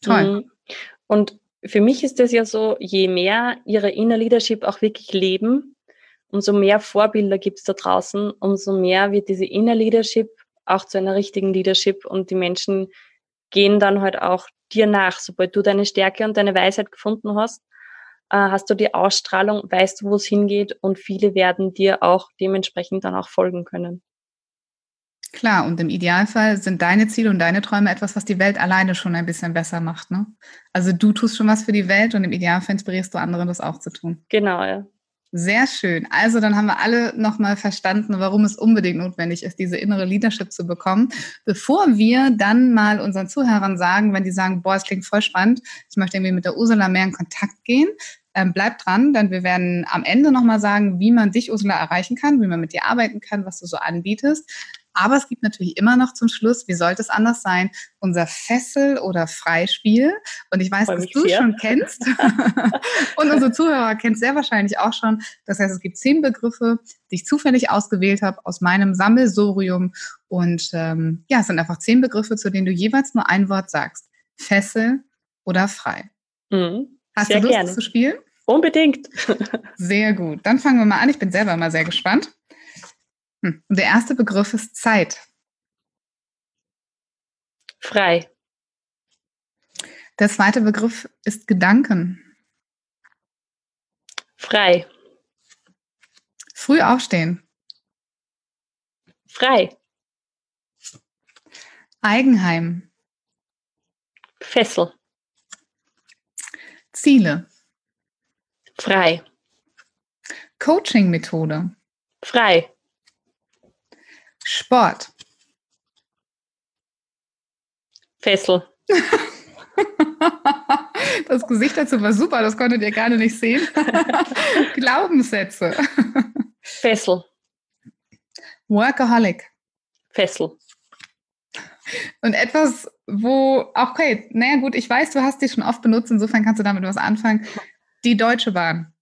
Toll. 0.02 0.42
Mhm. 0.42 0.52
Und 1.08 1.40
für 1.66 1.82
mich 1.82 2.04
ist 2.04 2.20
es 2.20 2.32
ja 2.32 2.46
so, 2.46 2.78
je 2.80 3.08
mehr 3.08 3.58
ihre 3.66 3.90
Inner 3.90 4.18
Leadership 4.18 4.64
auch 4.64 4.82
wirklich 4.82 5.12
leben, 5.14 5.76
umso 6.32 6.54
mehr 6.54 6.80
Vorbilder 6.80 7.38
gibt 7.38 7.60
es 7.60 7.64
da 7.64 7.74
draußen, 7.74 8.32
umso 8.32 8.80
mehr 8.80 9.12
wird 9.12 9.30
diese 9.30 9.46
Inner 9.46 9.76
Leadership 9.76 10.30
auch 10.66 10.86
zu 10.86 10.98
einer 10.98 11.16
richtigen 11.16 11.54
Leadership 11.54 12.06
und 12.06 12.30
die 12.30 12.36
Menschen 12.36 12.88
gehen 13.50 13.80
dann 13.80 14.02
halt 14.02 14.22
auch 14.22 14.48
dir 14.72 14.86
nach. 14.86 15.20
Sobald 15.20 15.56
du 15.56 15.62
deine 15.62 15.86
Stärke 15.86 16.24
und 16.24 16.38
deine 16.38 16.54
Weisheit 16.54 16.92
gefunden 16.92 17.36
hast, 17.36 17.64
äh, 18.30 18.38
hast 18.38 18.70
du 18.70 18.76
die 18.76 18.94
Ausstrahlung, 18.94 19.64
weißt 19.70 20.02
du, 20.02 20.06
wo 20.06 20.16
es 20.16 20.26
hingeht 20.26 20.78
und 20.82 21.00
viele 21.00 21.34
werden 21.34 21.74
dir 21.74 22.04
auch 22.04 22.30
dementsprechend 22.40 23.04
dann 23.04 23.16
auch 23.16 23.30
folgen 23.30 23.66
können. 23.66 24.04
Klar, 25.40 25.66
und 25.66 25.80
im 25.80 25.88
Idealfall 25.88 26.58
sind 26.58 26.82
deine 26.82 27.08
Ziele 27.08 27.30
und 27.30 27.40
deine 27.40 27.62
Träume 27.62 27.90
etwas, 27.90 28.14
was 28.18 28.26
die 28.26 28.40
Welt 28.40 28.60
alleine 28.60 28.94
schon 28.94 29.16
ein 29.16 29.26
bisschen 29.26 29.54
besser 29.54 29.80
macht. 29.80 30.12
Ne? 30.12 30.26
Also 30.74 30.92
du 30.92 31.14
tust 31.14 31.38
schon 31.38 31.48
was 31.48 31.64
für 31.64 31.72
die 31.72 31.88
Welt 31.88 32.14
und 32.14 32.26
im 32.26 32.34
Idealfall 32.34 32.74
inspirierst 32.74 33.14
du 33.14 33.20
andere, 33.20 33.46
das 33.46 33.62
auch 33.62 33.80
zu 33.80 33.90
tun. 33.90 34.26
Genau, 34.28 34.62
ja. 34.66 34.86
Sehr 35.32 35.66
schön. 35.66 36.10
Also 36.10 36.42
dann 36.42 36.58
haben 36.58 36.66
wir 36.66 36.82
alle 36.82 37.14
nochmal 37.16 37.56
verstanden, 37.56 38.20
warum 38.20 38.44
es 38.44 38.58
unbedingt 38.58 38.98
notwendig 38.98 39.44
ist, 39.44 39.60
diese 39.60 39.78
innere 39.78 40.04
Leadership 40.04 40.52
zu 40.52 40.68
bekommen. 40.68 41.08
Bevor 41.46 41.98
wir 41.98 42.32
dann 42.32 42.74
mal 42.74 43.00
unseren 43.00 43.30
Zuhörern 43.30 43.78
sagen, 43.78 44.12
wenn 44.12 44.26
die 44.26 44.32
sagen, 44.32 44.62
boah, 44.62 44.76
es 44.76 44.84
klingt 44.84 45.06
voll 45.06 45.22
spannend, 45.22 45.62
ich 45.90 45.96
möchte 45.96 46.18
irgendwie 46.18 46.34
mit 46.34 46.44
der 46.44 46.58
Ursula 46.58 46.90
mehr 46.90 47.06
in 47.06 47.14
Kontakt 47.14 47.64
gehen, 47.64 47.88
ähm, 48.34 48.54
bleib 48.54 48.78
dran, 48.80 49.14
denn 49.14 49.32
wir 49.32 49.44
werden 49.44 49.86
am 49.90 50.04
Ende 50.04 50.32
nochmal 50.32 50.60
sagen, 50.60 51.00
wie 51.00 51.12
man 51.12 51.32
dich, 51.32 51.52
Ursula, 51.52 51.76
erreichen 51.76 52.16
kann, 52.16 52.42
wie 52.42 52.48
man 52.48 52.60
mit 52.60 52.74
dir 52.74 52.86
arbeiten 52.86 53.22
kann, 53.22 53.46
was 53.46 53.60
du 53.60 53.68
so 53.68 53.78
anbietest. 53.78 54.50
Aber 55.02 55.16
es 55.16 55.30
gibt 55.30 55.43
natürlich 55.43 55.78
immer 55.78 55.95
noch 55.95 56.14
zum 56.14 56.28
Schluss, 56.28 56.68
wie 56.68 56.74
sollte 56.74 57.02
es 57.02 57.10
anders 57.10 57.41
sein, 57.41 57.72
unser 58.00 58.28
Fessel- 58.28 58.97
oder 58.97 59.28
Freispiel. 59.28 60.14
Und 60.52 60.60
ich 60.60 60.70
weiß, 60.70 60.88
dass 60.88 61.06
du 61.08 61.24
es 61.24 61.34
schon 61.34 61.56
kennst. 61.56 62.06
und 63.16 63.32
unsere 63.32 63.54
Zuhörer 63.54 63.95
kennen 63.95 64.16
es 64.16 64.20
sehr 64.20 64.36
wahrscheinlich 64.36 64.78
auch 64.78 64.91
schon. 64.91 65.22
Das 65.45 65.60
heißt, 65.60 65.74
es 65.74 65.80
gibt 65.80 65.97
zehn 65.97 66.22
Begriffe, 66.22 66.80
die 67.10 67.16
ich 67.16 67.26
zufällig 67.26 67.70
ausgewählt 67.70 68.22
habe 68.22 68.45
aus 68.45 68.60
meinem 68.60 68.93
Sammelsorium. 68.93 69.93
Und 70.28 70.70
ähm, 70.74 71.24
ja, 71.30 71.39
es 71.39 71.47
sind 71.47 71.60
einfach 71.60 71.80
zehn 71.80 72.02
Begriffe, 72.02 72.36
zu 72.36 72.50
denen 72.50 72.66
du 72.66 72.72
jeweils 72.74 73.14
nur 73.14 73.30
ein 73.30 73.47
Wort 73.47 73.70
sagst. 73.70 74.10
Fessel 74.36 75.02
oder 75.45 75.70
frei. 75.70 76.10
Mhm. 76.50 77.00
Hast 77.16 77.28
sehr 77.28 77.38
du 77.38 77.43
Lust 77.47 77.54
gerne. 77.54 77.72
zu 77.72 77.82
spielen? 77.82 78.18
Unbedingt. 78.45 79.08
sehr 79.76 80.12
gut. 80.12 80.41
Dann 80.43 80.60
fangen 80.60 80.80
wir 80.80 80.86
mal 80.86 81.00
an. 81.00 81.10
Ich 81.10 81.20
bin 81.20 81.32
selber 81.32 81.56
mal 81.56 81.72
sehr 81.72 81.86
gespannt. 81.86 82.32
Hm. 83.42 83.64
Der 83.70 83.86
erste 83.86 84.16
Begriff 84.16 84.54
ist 84.54 84.76
Zeit. 84.76 85.28
Frei. 87.80 88.30
Der 90.20 90.30
zweite 90.30 90.62
Begriff 90.62 91.10
ist 91.24 91.48
Gedanken. 91.48 92.36
Frei. 94.36 94.86
Früh 96.54 96.82
aufstehen. 96.82 97.48
Frei. 99.28 99.78
Eigenheim. 102.02 102.92
Fessel. 104.42 104.94
Ziele. 106.92 107.50
Frei. 108.78 109.24
Coaching-Methode. 110.60 111.76
Frei. 112.24 112.74
Sport. 114.52 115.12
Fessel. 118.20 118.68
Das 121.28 121.47
Gesicht 121.47 121.78
dazu 121.78 122.02
war 122.02 122.12
super, 122.12 122.41
das 122.41 122.58
konntet 122.58 122.82
ihr 122.82 122.91
gerade 122.91 123.18
nicht 123.18 123.39
sehen. 123.39 123.66
Glaubenssätze. 124.76 125.74
Fessel. 126.62 127.24
Workaholic. 128.68 129.50
Fessel. 130.10 130.58
Und 132.22 132.34
etwas, 132.34 132.91
wo, 133.08 133.72
okay, 133.74 134.30
naja 134.34 134.58
gut, 134.58 134.76
ich 134.76 134.89
weiß, 134.89 135.12
du 135.12 135.22
hast 135.22 135.41
die 135.41 135.47
schon 135.50 135.64
oft 135.64 135.82
benutzt, 135.82 136.12
insofern 136.12 136.43
kannst 136.43 136.60
du 136.60 136.64
damit 136.64 136.84
was 136.84 136.97
anfangen. 136.97 137.47
Die 138.04 138.18
Deutsche 138.18 138.52
Bahn. 138.52 138.93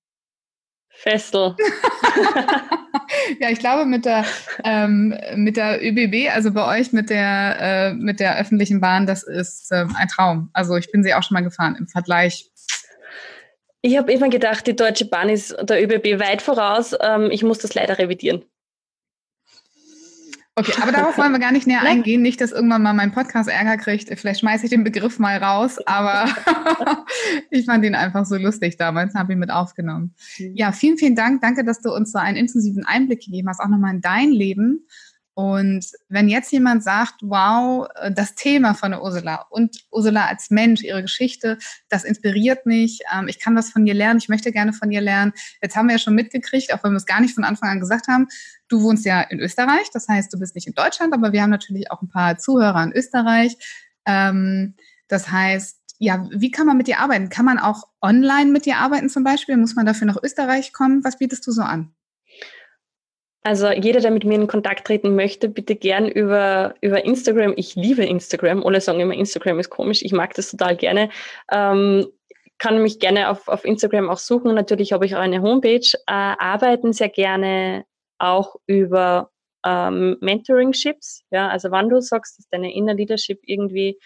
Fessel. 0.90 1.56
ja, 3.40 3.50
ich 3.50 3.60
glaube 3.60 3.86
mit 3.86 4.06
der 4.06 4.26
ähm, 4.64 5.16
mit 5.36 5.58
der 5.58 5.84
ÖBB, 5.84 6.34
also 6.34 6.52
bei 6.52 6.80
euch 6.80 6.94
mit 6.94 7.10
der 7.10 7.58
äh, 7.60 7.94
mit 7.94 8.20
der 8.20 8.40
öffentlichen 8.40 8.82
Bahn, 8.82 9.06
das 9.06 9.24
ist 9.24 9.72
ähm, 9.72 9.96
ein 9.98 10.08
Traum. 10.08 10.50
Also 10.54 10.76
ich 10.76 10.92
bin 10.92 11.04
sie 11.04 11.14
auch 11.14 11.24
schon 11.24 11.36
mal 11.36 11.44
gefahren 11.44 11.76
im 11.78 11.88
Vergleich. 11.88 12.50
Ich 13.82 13.98
habe 13.98 14.12
immer 14.12 14.30
gedacht, 14.30 14.68
die 14.68 14.76
Deutsche 14.76 15.06
Bahn 15.06 15.30
ist 15.30 15.56
der 15.62 15.82
ÖBB 15.82 16.20
weit 16.20 16.42
voraus. 16.42 16.96
Ähm, 17.02 17.30
ich 17.32 17.44
muss 17.44 17.60
das 17.60 17.74
leider 17.74 17.98
revidieren. 17.98 18.44
Okay, 20.60 20.74
aber 20.82 20.92
darauf 20.92 21.16
wollen 21.20 21.32
wir 21.34 21.40
gar 21.40 21.52
nicht 21.52 21.68
näher 21.68 21.82
eingehen. 21.84 22.24
Nicht, 22.24 22.42
dass 22.42 22.52
irgendwann 22.52 22.82
mal 22.82 22.94
mein 22.94 23.12
Podcast 23.12 23.48
Ärger 23.48 23.78
kriegt. 23.78 24.10
Vielleicht 24.20 24.40
schmeiße 24.40 24.66
ich 24.66 24.72
den 24.72 24.84
Begriff 24.84 25.20
mal 25.20 25.38
raus, 25.38 25.78
aber 25.86 26.26
ich 27.52 27.66
fand 27.66 27.86
ihn 27.86 27.94
einfach 27.94 28.26
so 28.26 28.38
lustig 28.38 28.76
damals, 28.76 29.14
habe 29.14 29.34
ihn 29.34 29.40
mit 29.40 29.52
aufgenommen. 29.52 30.16
Mhm. 30.40 30.56
Ja, 30.56 30.72
vielen, 30.72 30.98
vielen 30.98 31.16
Dank. 31.16 31.42
Danke, 31.42 31.64
dass 31.64 31.82
du 31.82 31.94
uns 31.94 32.12
so 32.12 32.18
einen 32.18 32.38
intensiven 32.38 32.88
Einblick 32.88 33.22
gegeben 33.24 33.50
hast, 33.50 33.60
auch 33.60 33.68
nochmal 33.68 33.94
in 33.94 34.02
dein 34.02 34.32
Leben. 34.32 34.88
Und 35.38 35.86
wenn 36.10 36.30
jetzt 36.30 36.52
jemand 36.52 36.84
sagt, 36.84 37.18
wow, 37.22 37.88
äh, 37.94 38.12
das 38.12 38.34
Thema 38.34 38.74
von 38.74 38.96
Ursula 38.96 39.46
und 39.52 39.86
Ursula 39.92 40.26
als 40.26 40.50
Mensch, 40.50 40.82
ihre 40.82 41.04
Geschichte, 41.04 41.60
das 41.90 42.06
inspiriert 42.06 42.66
mich, 42.66 43.02
ähm, 43.14 43.28
ich 43.28 43.38
kann 43.38 43.56
was 43.56 43.70
von 43.70 43.86
ihr 43.86 43.94
lernen, 43.94 44.18
ich 44.18 44.30
möchte 44.30 44.52
gerne 44.52 44.74
von 44.74 44.92
ihr 44.92 45.00
lernen. 45.00 45.34
Jetzt 45.62 45.76
haben 45.76 45.90
wir 45.90 45.94
ja 45.94 46.00
schon 46.00 46.16
mitgekriegt, 46.16 46.74
auch 46.74 46.84
wenn 46.84 46.94
wir 46.94 46.98
es 46.98 47.06
gar 47.06 47.22
nicht 47.22 47.36
von 47.36 47.44
Anfang 47.44 47.70
an 47.70 47.80
gesagt 47.80 48.08
haben, 48.08 48.28
du 48.68 48.82
wohnst 48.82 49.06
ja 49.06 49.22
in 49.22 49.40
Österreich, 49.40 49.92
das 49.94 50.08
heißt, 50.08 50.34
du 50.34 50.40
bist 50.40 50.56
nicht 50.56 50.66
in 50.66 50.74
Deutschland, 50.74 51.14
aber 51.14 51.32
wir 51.34 51.44
haben 51.44 51.52
natürlich 51.52 51.92
auch 51.92 52.02
ein 52.02 52.10
paar 52.10 52.40
Zuhörer 52.40 52.82
in 52.82 52.94
Österreich. 52.94 53.56
Ähm, 54.08 54.74
das 55.08 55.32
heißt, 55.32 55.78
ja, 56.00 56.28
wie 56.32 56.50
kann 56.50 56.66
man 56.66 56.78
mit 56.78 56.88
dir 56.88 56.98
arbeiten? 56.98 57.30
Kann 57.30 57.46
man 57.46 57.60
auch 57.60 57.84
online 58.02 58.50
mit 58.50 58.66
dir 58.66 58.78
arbeiten 58.78 59.08
zum 59.08 59.24
Beispiel? 59.24 59.56
Muss 59.56 59.76
man 59.76 59.86
dafür 59.86 60.08
nach 60.08 60.18
Österreich 60.24 60.74
kommen? 60.74 61.04
Was 61.04 61.20
bietest 61.20 61.46
du 61.46 61.52
so 61.52 61.62
an? 61.62 61.94
Also 63.44 63.72
jeder, 63.72 64.02
der 64.02 64.12
mit 64.12 64.26
mir 64.26 64.36
in 64.36 64.48
Kontakt 64.48 64.88
treten 64.88 65.16
möchte, 65.16 65.48
bitte 65.48 65.76
gern 65.76 66.08
über, 66.08 66.76
über 66.82 67.06
Instagram. 67.06 67.54
Ich 67.56 67.76
liebe 67.76 68.04
Instagram. 68.04 68.66
Alle 68.66 68.82
sagen 68.82 69.00
immer, 69.00 69.14
Instagram 69.14 69.60
ist 69.60 69.70
komisch. 69.70 70.02
Ich 70.02 70.12
mag 70.12 70.34
das 70.34 70.52
total 70.52 70.76
gerne. 70.76 71.10
Ähm, 71.52 72.08
kann 72.58 72.82
mich 72.82 73.00
gerne 73.00 73.30
auf, 73.30 73.48
auf 73.48 73.64
Instagram 73.64 74.10
auch 74.10 74.18
suchen. 74.18 74.54
Natürlich 74.56 74.92
habe 74.92 75.06
ich 75.06 75.16
auch 75.16 75.22
eine 75.22 75.42
Homepage. 75.42 75.88
Äh, 76.08 76.12
arbeiten 76.12 76.92
sehr 76.92 77.10
gerne 77.10 77.86
auch 78.18 78.56
über 78.66 79.32
ähm, 79.66 80.18
Mentoringships. 80.22 81.24
Ja, 81.32 81.50
also 81.50 81.72
wann 81.72 81.90
du 81.90 82.02
sagst, 82.02 82.40
dass 82.40 82.50
deine 82.50 82.74
Inner 82.74 82.96
Leadership 82.96 83.40
irgendwie 83.44 84.00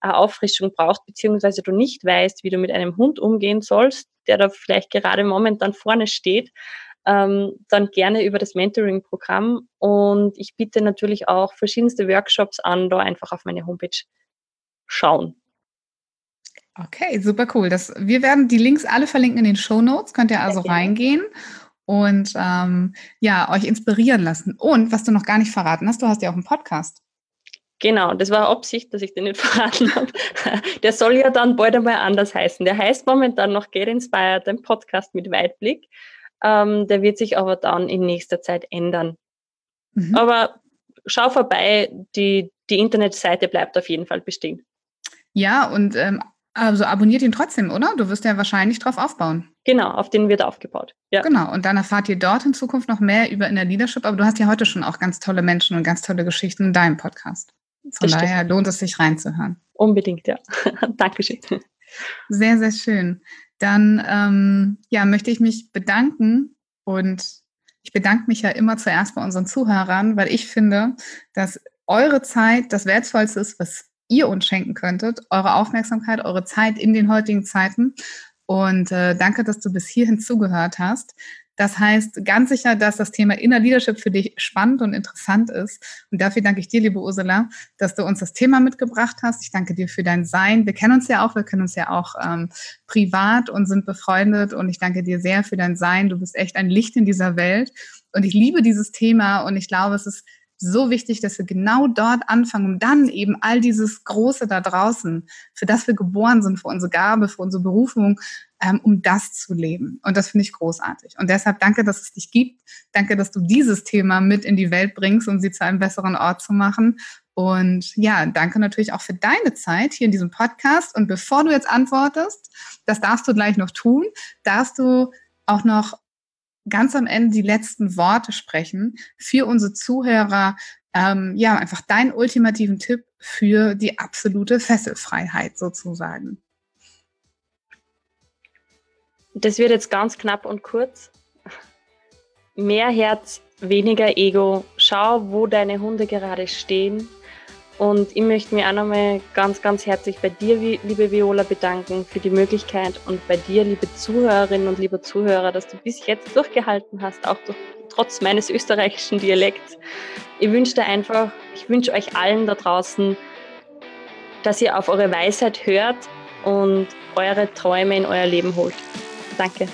eine 0.00 0.16
Auffrischung 0.16 0.72
braucht, 0.72 1.04
beziehungsweise 1.06 1.62
du 1.62 1.72
nicht 1.72 2.04
weißt, 2.04 2.44
wie 2.44 2.50
du 2.50 2.58
mit 2.58 2.70
einem 2.70 2.96
Hund 2.96 3.18
umgehen 3.18 3.60
sollst, 3.62 4.08
der 4.26 4.38
da 4.38 4.48
vielleicht 4.48 4.90
gerade 4.90 5.24
momentan 5.24 5.72
vorne 5.74 6.06
steht, 6.06 6.50
ähm, 7.08 7.54
dann 7.68 7.88
gerne 7.90 8.24
über 8.24 8.38
das 8.38 8.54
Mentoring-Programm. 8.54 9.66
Und 9.78 10.36
ich 10.36 10.56
biete 10.56 10.82
natürlich 10.82 11.26
auch 11.26 11.54
verschiedenste 11.54 12.06
Workshops 12.06 12.60
an, 12.60 12.90
da 12.90 12.98
einfach 12.98 13.32
auf 13.32 13.44
meine 13.46 13.66
Homepage 13.66 14.04
schauen. 14.86 15.34
Okay, 16.80 17.18
super 17.20 17.48
cool. 17.54 17.70
Das, 17.70 17.92
wir 17.98 18.22
werden 18.22 18.46
die 18.46 18.58
Links 18.58 18.84
alle 18.84 19.06
verlinken 19.06 19.38
in 19.38 19.44
den 19.44 19.56
Show 19.56 19.80
Notes. 19.80 20.12
Könnt 20.12 20.30
ihr 20.30 20.40
also 20.40 20.60
reingehen 20.60 21.22
und 21.86 22.34
ähm, 22.36 22.94
ja, 23.20 23.50
euch 23.50 23.64
inspirieren 23.64 24.22
lassen. 24.22 24.54
Und 24.58 24.92
was 24.92 25.02
du 25.02 25.10
noch 25.10 25.24
gar 25.24 25.38
nicht 25.38 25.50
verraten 25.50 25.88
hast, 25.88 26.02
du 26.02 26.06
hast 26.06 26.22
ja 26.22 26.28
auch 26.28 26.34
einen 26.34 26.44
Podcast. 26.44 27.02
Genau, 27.80 28.12
das 28.12 28.30
war 28.30 28.48
Absicht, 28.48 28.92
dass 28.92 29.02
ich 29.02 29.14
den 29.14 29.24
nicht 29.24 29.36
verraten 29.40 29.94
habe. 29.94 30.12
Der 30.82 30.92
soll 30.92 31.16
ja 31.16 31.30
dann 31.30 31.56
bald 31.56 31.74
einmal 31.74 31.94
anders 31.94 32.34
heißen. 32.34 32.64
Der 32.66 32.76
heißt 32.76 33.06
momentan 33.06 33.52
noch 33.52 33.70
Get 33.70 33.88
Inspired, 33.88 34.46
ein 34.46 34.62
Podcast 34.62 35.14
mit 35.14 35.30
Weitblick. 35.30 35.88
Ähm, 36.42 36.86
der 36.86 37.02
wird 37.02 37.18
sich 37.18 37.36
aber 37.38 37.56
dann 37.56 37.88
in 37.88 38.00
nächster 38.06 38.40
Zeit 38.42 38.66
ändern. 38.70 39.16
Mhm. 39.94 40.14
Aber 40.14 40.60
schau 41.06 41.30
vorbei, 41.30 41.90
die, 42.14 42.52
die 42.70 42.78
Internetseite 42.78 43.48
bleibt 43.48 43.76
auf 43.76 43.88
jeden 43.88 44.06
Fall 44.06 44.20
bestehen. 44.20 44.64
Ja, 45.32 45.68
und 45.68 45.96
ähm, 45.96 46.22
Also 46.54 46.84
abonniert 46.84 47.22
ihn 47.22 47.32
trotzdem, 47.32 47.70
oder? 47.70 47.94
Du 47.96 48.08
wirst 48.08 48.24
ja 48.24 48.36
wahrscheinlich 48.36 48.78
drauf 48.80 48.98
aufbauen. 48.98 49.48
Genau, 49.64 49.90
auf 49.90 50.10
den 50.10 50.28
wird 50.28 50.42
aufgebaut. 50.42 50.94
Ja. 51.10 51.22
Genau, 51.22 51.52
und 51.52 51.64
dann 51.64 51.76
erfahrt 51.76 52.08
ihr 52.08 52.18
dort 52.18 52.44
in 52.46 52.54
Zukunft 52.54 52.88
noch 52.88 53.00
mehr 53.00 53.30
über 53.30 53.48
Inner 53.48 53.64
Leadership, 53.64 54.04
aber 54.04 54.16
du 54.16 54.24
hast 54.24 54.38
ja 54.38 54.46
heute 54.46 54.64
schon 54.64 54.82
auch 54.82 54.98
ganz 54.98 55.20
tolle 55.20 55.42
Menschen 55.42 55.76
und 55.76 55.82
ganz 55.84 56.02
tolle 56.02 56.24
Geschichten 56.24 56.64
in 56.64 56.72
deinem 56.72 56.96
Podcast. 56.96 57.52
Von 57.82 58.08
das 58.08 58.12
daher 58.12 58.38
stimmt. 58.38 58.50
lohnt 58.50 58.66
es 58.66 58.78
sich 58.78 58.98
reinzuhören. 58.98 59.60
Unbedingt, 59.74 60.26
ja. 60.26 60.36
Dankeschön. 60.96 61.38
Sehr, 62.28 62.58
sehr 62.58 62.72
schön. 62.72 63.22
Dann 63.58 64.04
ähm, 64.06 64.78
ja, 64.88 65.04
möchte 65.04 65.30
ich 65.30 65.40
mich 65.40 65.72
bedanken 65.72 66.56
und 66.84 67.42
ich 67.82 67.92
bedanke 67.92 68.24
mich 68.26 68.42
ja 68.42 68.50
immer 68.50 68.76
zuerst 68.76 69.14
bei 69.14 69.22
unseren 69.22 69.46
Zuhörern, 69.46 70.16
weil 70.16 70.28
ich 70.28 70.46
finde, 70.46 70.94
dass 71.32 71.60
eure 71.86 72.22
Zeit 72.22 72.72
das 72.72 72.86
Wertvollste 72.86 73.40
ist, 73.40 73.58
was 73.58 73.86
ihr 74.08 74.28
uns 74.28 74.46
schenken 74.46 74.74
könntet, 74.74 75.20
eure 75.30 75.54
Aufmerksamkeit, 75.54 76.24
eure 76.24 76.44
Zeit 76.44 76.78
in 76.78 76.92
den 76.92 77.10
heutigen 77.10 77.44
Zeiten. 77.44 77.94
Und 78.46 78.92
äh, 78.92 79.14
danke, 79.14 79.44
dass 79.44 79.60
du 79.60 79.72
bis 79.72 79.88
hierhin 79.88 80.20
zugehört 80.20 80.78
hast. 80.78 81.14
Das 81.58 81.76
heißt 81.76 82.24
ganz 82.24 82.50
sicher, 82.50 82.76
dass 82.76 82.96
das 82.96 83.10
Thema 83.10 83.36
Inner 83.36 83.58
Leadership 83.58 84.00
für 84.00 84.12
dich 84.12 84.32
spannend 84.36 84.80
und 84.80 84.94
interessant 84.94 85.50
ist. 85.50 85.84
Und 86.12 86.20
dafür 86.20 86.40
danke 86.40 86.60
ich 86.60 86.68
dir, 86.68 86.80
liebe 86.80 87.00
Ursula, 87.00 87.48
dass 87.78 87.96
du 87.96 88.04
uns 88.04 88.20
das 88.20 88.32
Thema 88.32 88.60
mitgebracht 88.60 89.16
hast. 89.24 89.42
Ich 89.42 89.50
danke 89.50 89.74
dir 89.74 89.88
für 89.88 90.04
dein 90.04 90.24
Sein. 90.24 90.66
Wir 90.66 90.72
kennen 90.72 90.94
uns 90.94 91.08
ja 91.08 91.26
auch, 91.26 91.34
wir 91.34 91.42
kennen 91.42 91.62
uns 91.62 91.74
ja 91.74 91.90
auch 91.90 92.14
ähm, 92.24 92.50
privat 92.86 93.50
und 93.50 93.66
sind 93.66 93.86
befreundet. 93.86 94.54
Und 94.54 94.68
ich 94.68 94.78
danke 94.78 95.02
dir 95.02 95.18
sehr 95.18 95.42
für 95.42 95.56
dein 95.56 95.74
Sein. 95.74 96.08
Du 96.08 96.20
bist 96.20 96.36
echt 96.36 96.54
ein 96.54 96.70
Licht 96.70 96.94
in 96.94 97.04
dieser 97.04 97.34
Welt. 97.34 97.72
Und 98.12 98.24
ich 98.24 98.34
liebe 98.34 98.62
dieses 98.62 98.92
Thema 98.92 99.40
und 99.40 99.56
ich 99.56 99.66
glaube, 99.66 99.96
es 99.96 100.06
ist 100.06 100.24
so 100.58 100.90
wichtig, 100.90 101.20
dass 101.20 101.38
wir 101.38 101.44
genau 101.44 101.86
dort 101.86 102.22
anfangen, 102.26 102.66
um 102.66 102.78
dann 102.78 103.08
eben 103.08 103.36
all 103.40 103.60
dieses 103.60 104.04
Große 104.04 104.46
da 104.46 104.60
draußen, 104.60 105.28
für 105.54 105.66
das 105.66 105.86
wir 105.86 105.94
geboren 105.94 106.42
sind, 106.42 106.58
für 106.58 106.68
unsere 106.68 106.90
Gabe, 106.90 107.28
für 107.28 107.42
unsere 107.42 107.62
Berufung, 107.62 108.20
ähm, 108.60 108.80
um 108.82 109.02
das 109.02 109.32
zu 109.32 109.54
leben. 109.54 110.00
Und 110.02 110.16
das 110.16 110.30
finde 110.30 110.42
ich 110.42 110.52
großartig. 110.52 111.14
Und 111.18 111.30
deshalb 111.30 111.60
danke, 111.60 111.84
dass 111.84 112.00
es 112.00 112.12
dich 112.12 112.30
gibt. 112.30 112.60
Danke, 112.92 113.16
dass 113.16 113.30
du 113.30 113.40
dieses 113.40 113.84
Thema 113.84 114.20
mit 114.20 114.44
in 114.44 114.56
die 114.56 114.70
Welt 114.70 114.94
bringst, 114.94 115.28
um 115.28 115.38
sie 115.38 115.52
zu 115.52 115.64
einem 115.64 115.78
besseren 115.78 116.16
Ort 116.16 116.42
zu 116.42 116.52
machen. 116.52 116.98
Und 117.34 117.94
ja, 117.94 118.26
danke 118.26 118.58
natürlich 118.58 118.92
auch 118.92 119.00
für 119.00 119.14
deine 119.14 119.54
Zeit 119.54 119.94
hier 119.94 120.06
in 120.06 120.10
diesem 120.10 120.30
Podcast. 120.30 120.96
Und 120.96 121.06
bevor 121.06 121.44
du 121.44 121.52
jetzt 121.52 121.70
antwortest, 121.70 122.50
das 122.84 123.00
darfst 123.00 123.28
du 123.28 123.34
gleich 123.34 123.56
noch 123.56 123.70
tun, 123.70 124.04
darfst 124.42 124.78
du 124.78 125.12
auch 125.46 125.62
noch 125.62 125.98
ganz 126.68 126.94
am 126.94 127.06
Ende 127.06 127.34
die 127.34 127.42
letzten 127.42 127.96
Worte 127.96 128.32
sprechen 128.32 128.96
für 129.16 129.46
unsere 129.46 129.72
Zuhörer. 129.72 130.56
Ähm, 130.94 131.34
ja, 131.36 131.56
einfach 131.56 131.80
deinen 131.82 132.12
ultimativen 132.12 132.78
Tipp 132.78 133.04
für 133.18 133.74
die 133.74 133.98
absolute 133.98 134.60
Fesselfreiheit 134.60 135.58
sozusagen. 135.58 136.42
Das 139.34 139.58
wird 139.58 139.70
jetzt 139.70 139.90
ganz 139.90 140.18
knapp 140.18 140.46
und 140.46 140.62
kurz. 140.62 141.10
Mehr 142.56 142.88
Herz, 142.88 143.40
weniger 143.60 144.16
Ego. 144.16 144.64
Schau, 144.76 145.30
wo 145.30 145.46
deine 145.46 145.80
Hunde 145.80 146.06
gerade 146.06 146.48
stehen 146.48 147.08
und 147.78 148.14
ich 148.16 148.22
möchte 148.22 148.54
mich 148.54 148.64
auch 148.64 148.72
nochmal 148.72 149.20
ganz, 149.34 149.62
ganz 149.62 149.86
herzlich 149.86 150.18
bei 150.18 150.28
dir, 150.28 150.56
liebe 150.56 151.10
Viola, 151.10 151.44
bedanken 151.44 152.04
für 152.04 152.18
die 152.18 152.30
Möglichkeit 152.30 153.00
und 153.06 153.26
bei 153.28 153.36
dir, 153.36 153.62
liebe 153.62 153.86
Zuhörerinnen 153.94 154.66
und 154.66 154.78
liebe 154.78 155.00
Zuhörer, 155.00 155.52
dass 155.52 155.68
du 155.68 155.76
bis 155.76 156.04
jetzt 156.06 156.34
durchgehalten 156.36 157.00
hast, 157.00 157.26
auch 157.26 157.38
durch, 157.46 157.56
trotz 157.88 158.20
meines 158.20 158.50
österreichischen 158.50 159.18
Dialekts. 159.18 159.78
Ich 160.40 160.50
wünsche 160.50 160.74
dir 160.74 160.86
einfach, 160.86 161.30
ich 161.54 161.68
wünsche 161.68 161.92
euch 161.92 162.16
allen 162.16 162.46
da 162.46 162.56
draußen, 162.56 163.16
dass 164.42 164.60
ihr 164.60 164.76
auf 164.76 164.88
eure 164.88 165.12
Weisheit 165.12 165.64
hört 165.64 165.96
und 166.44 166.88
eure 167.14 167.52
Träume 167.54 167.96
in 167.96 168.06
euer 168.06 168.26
Leben 168.26 168.56
holt. 168.56 168.74
Danke. 169.36 169.68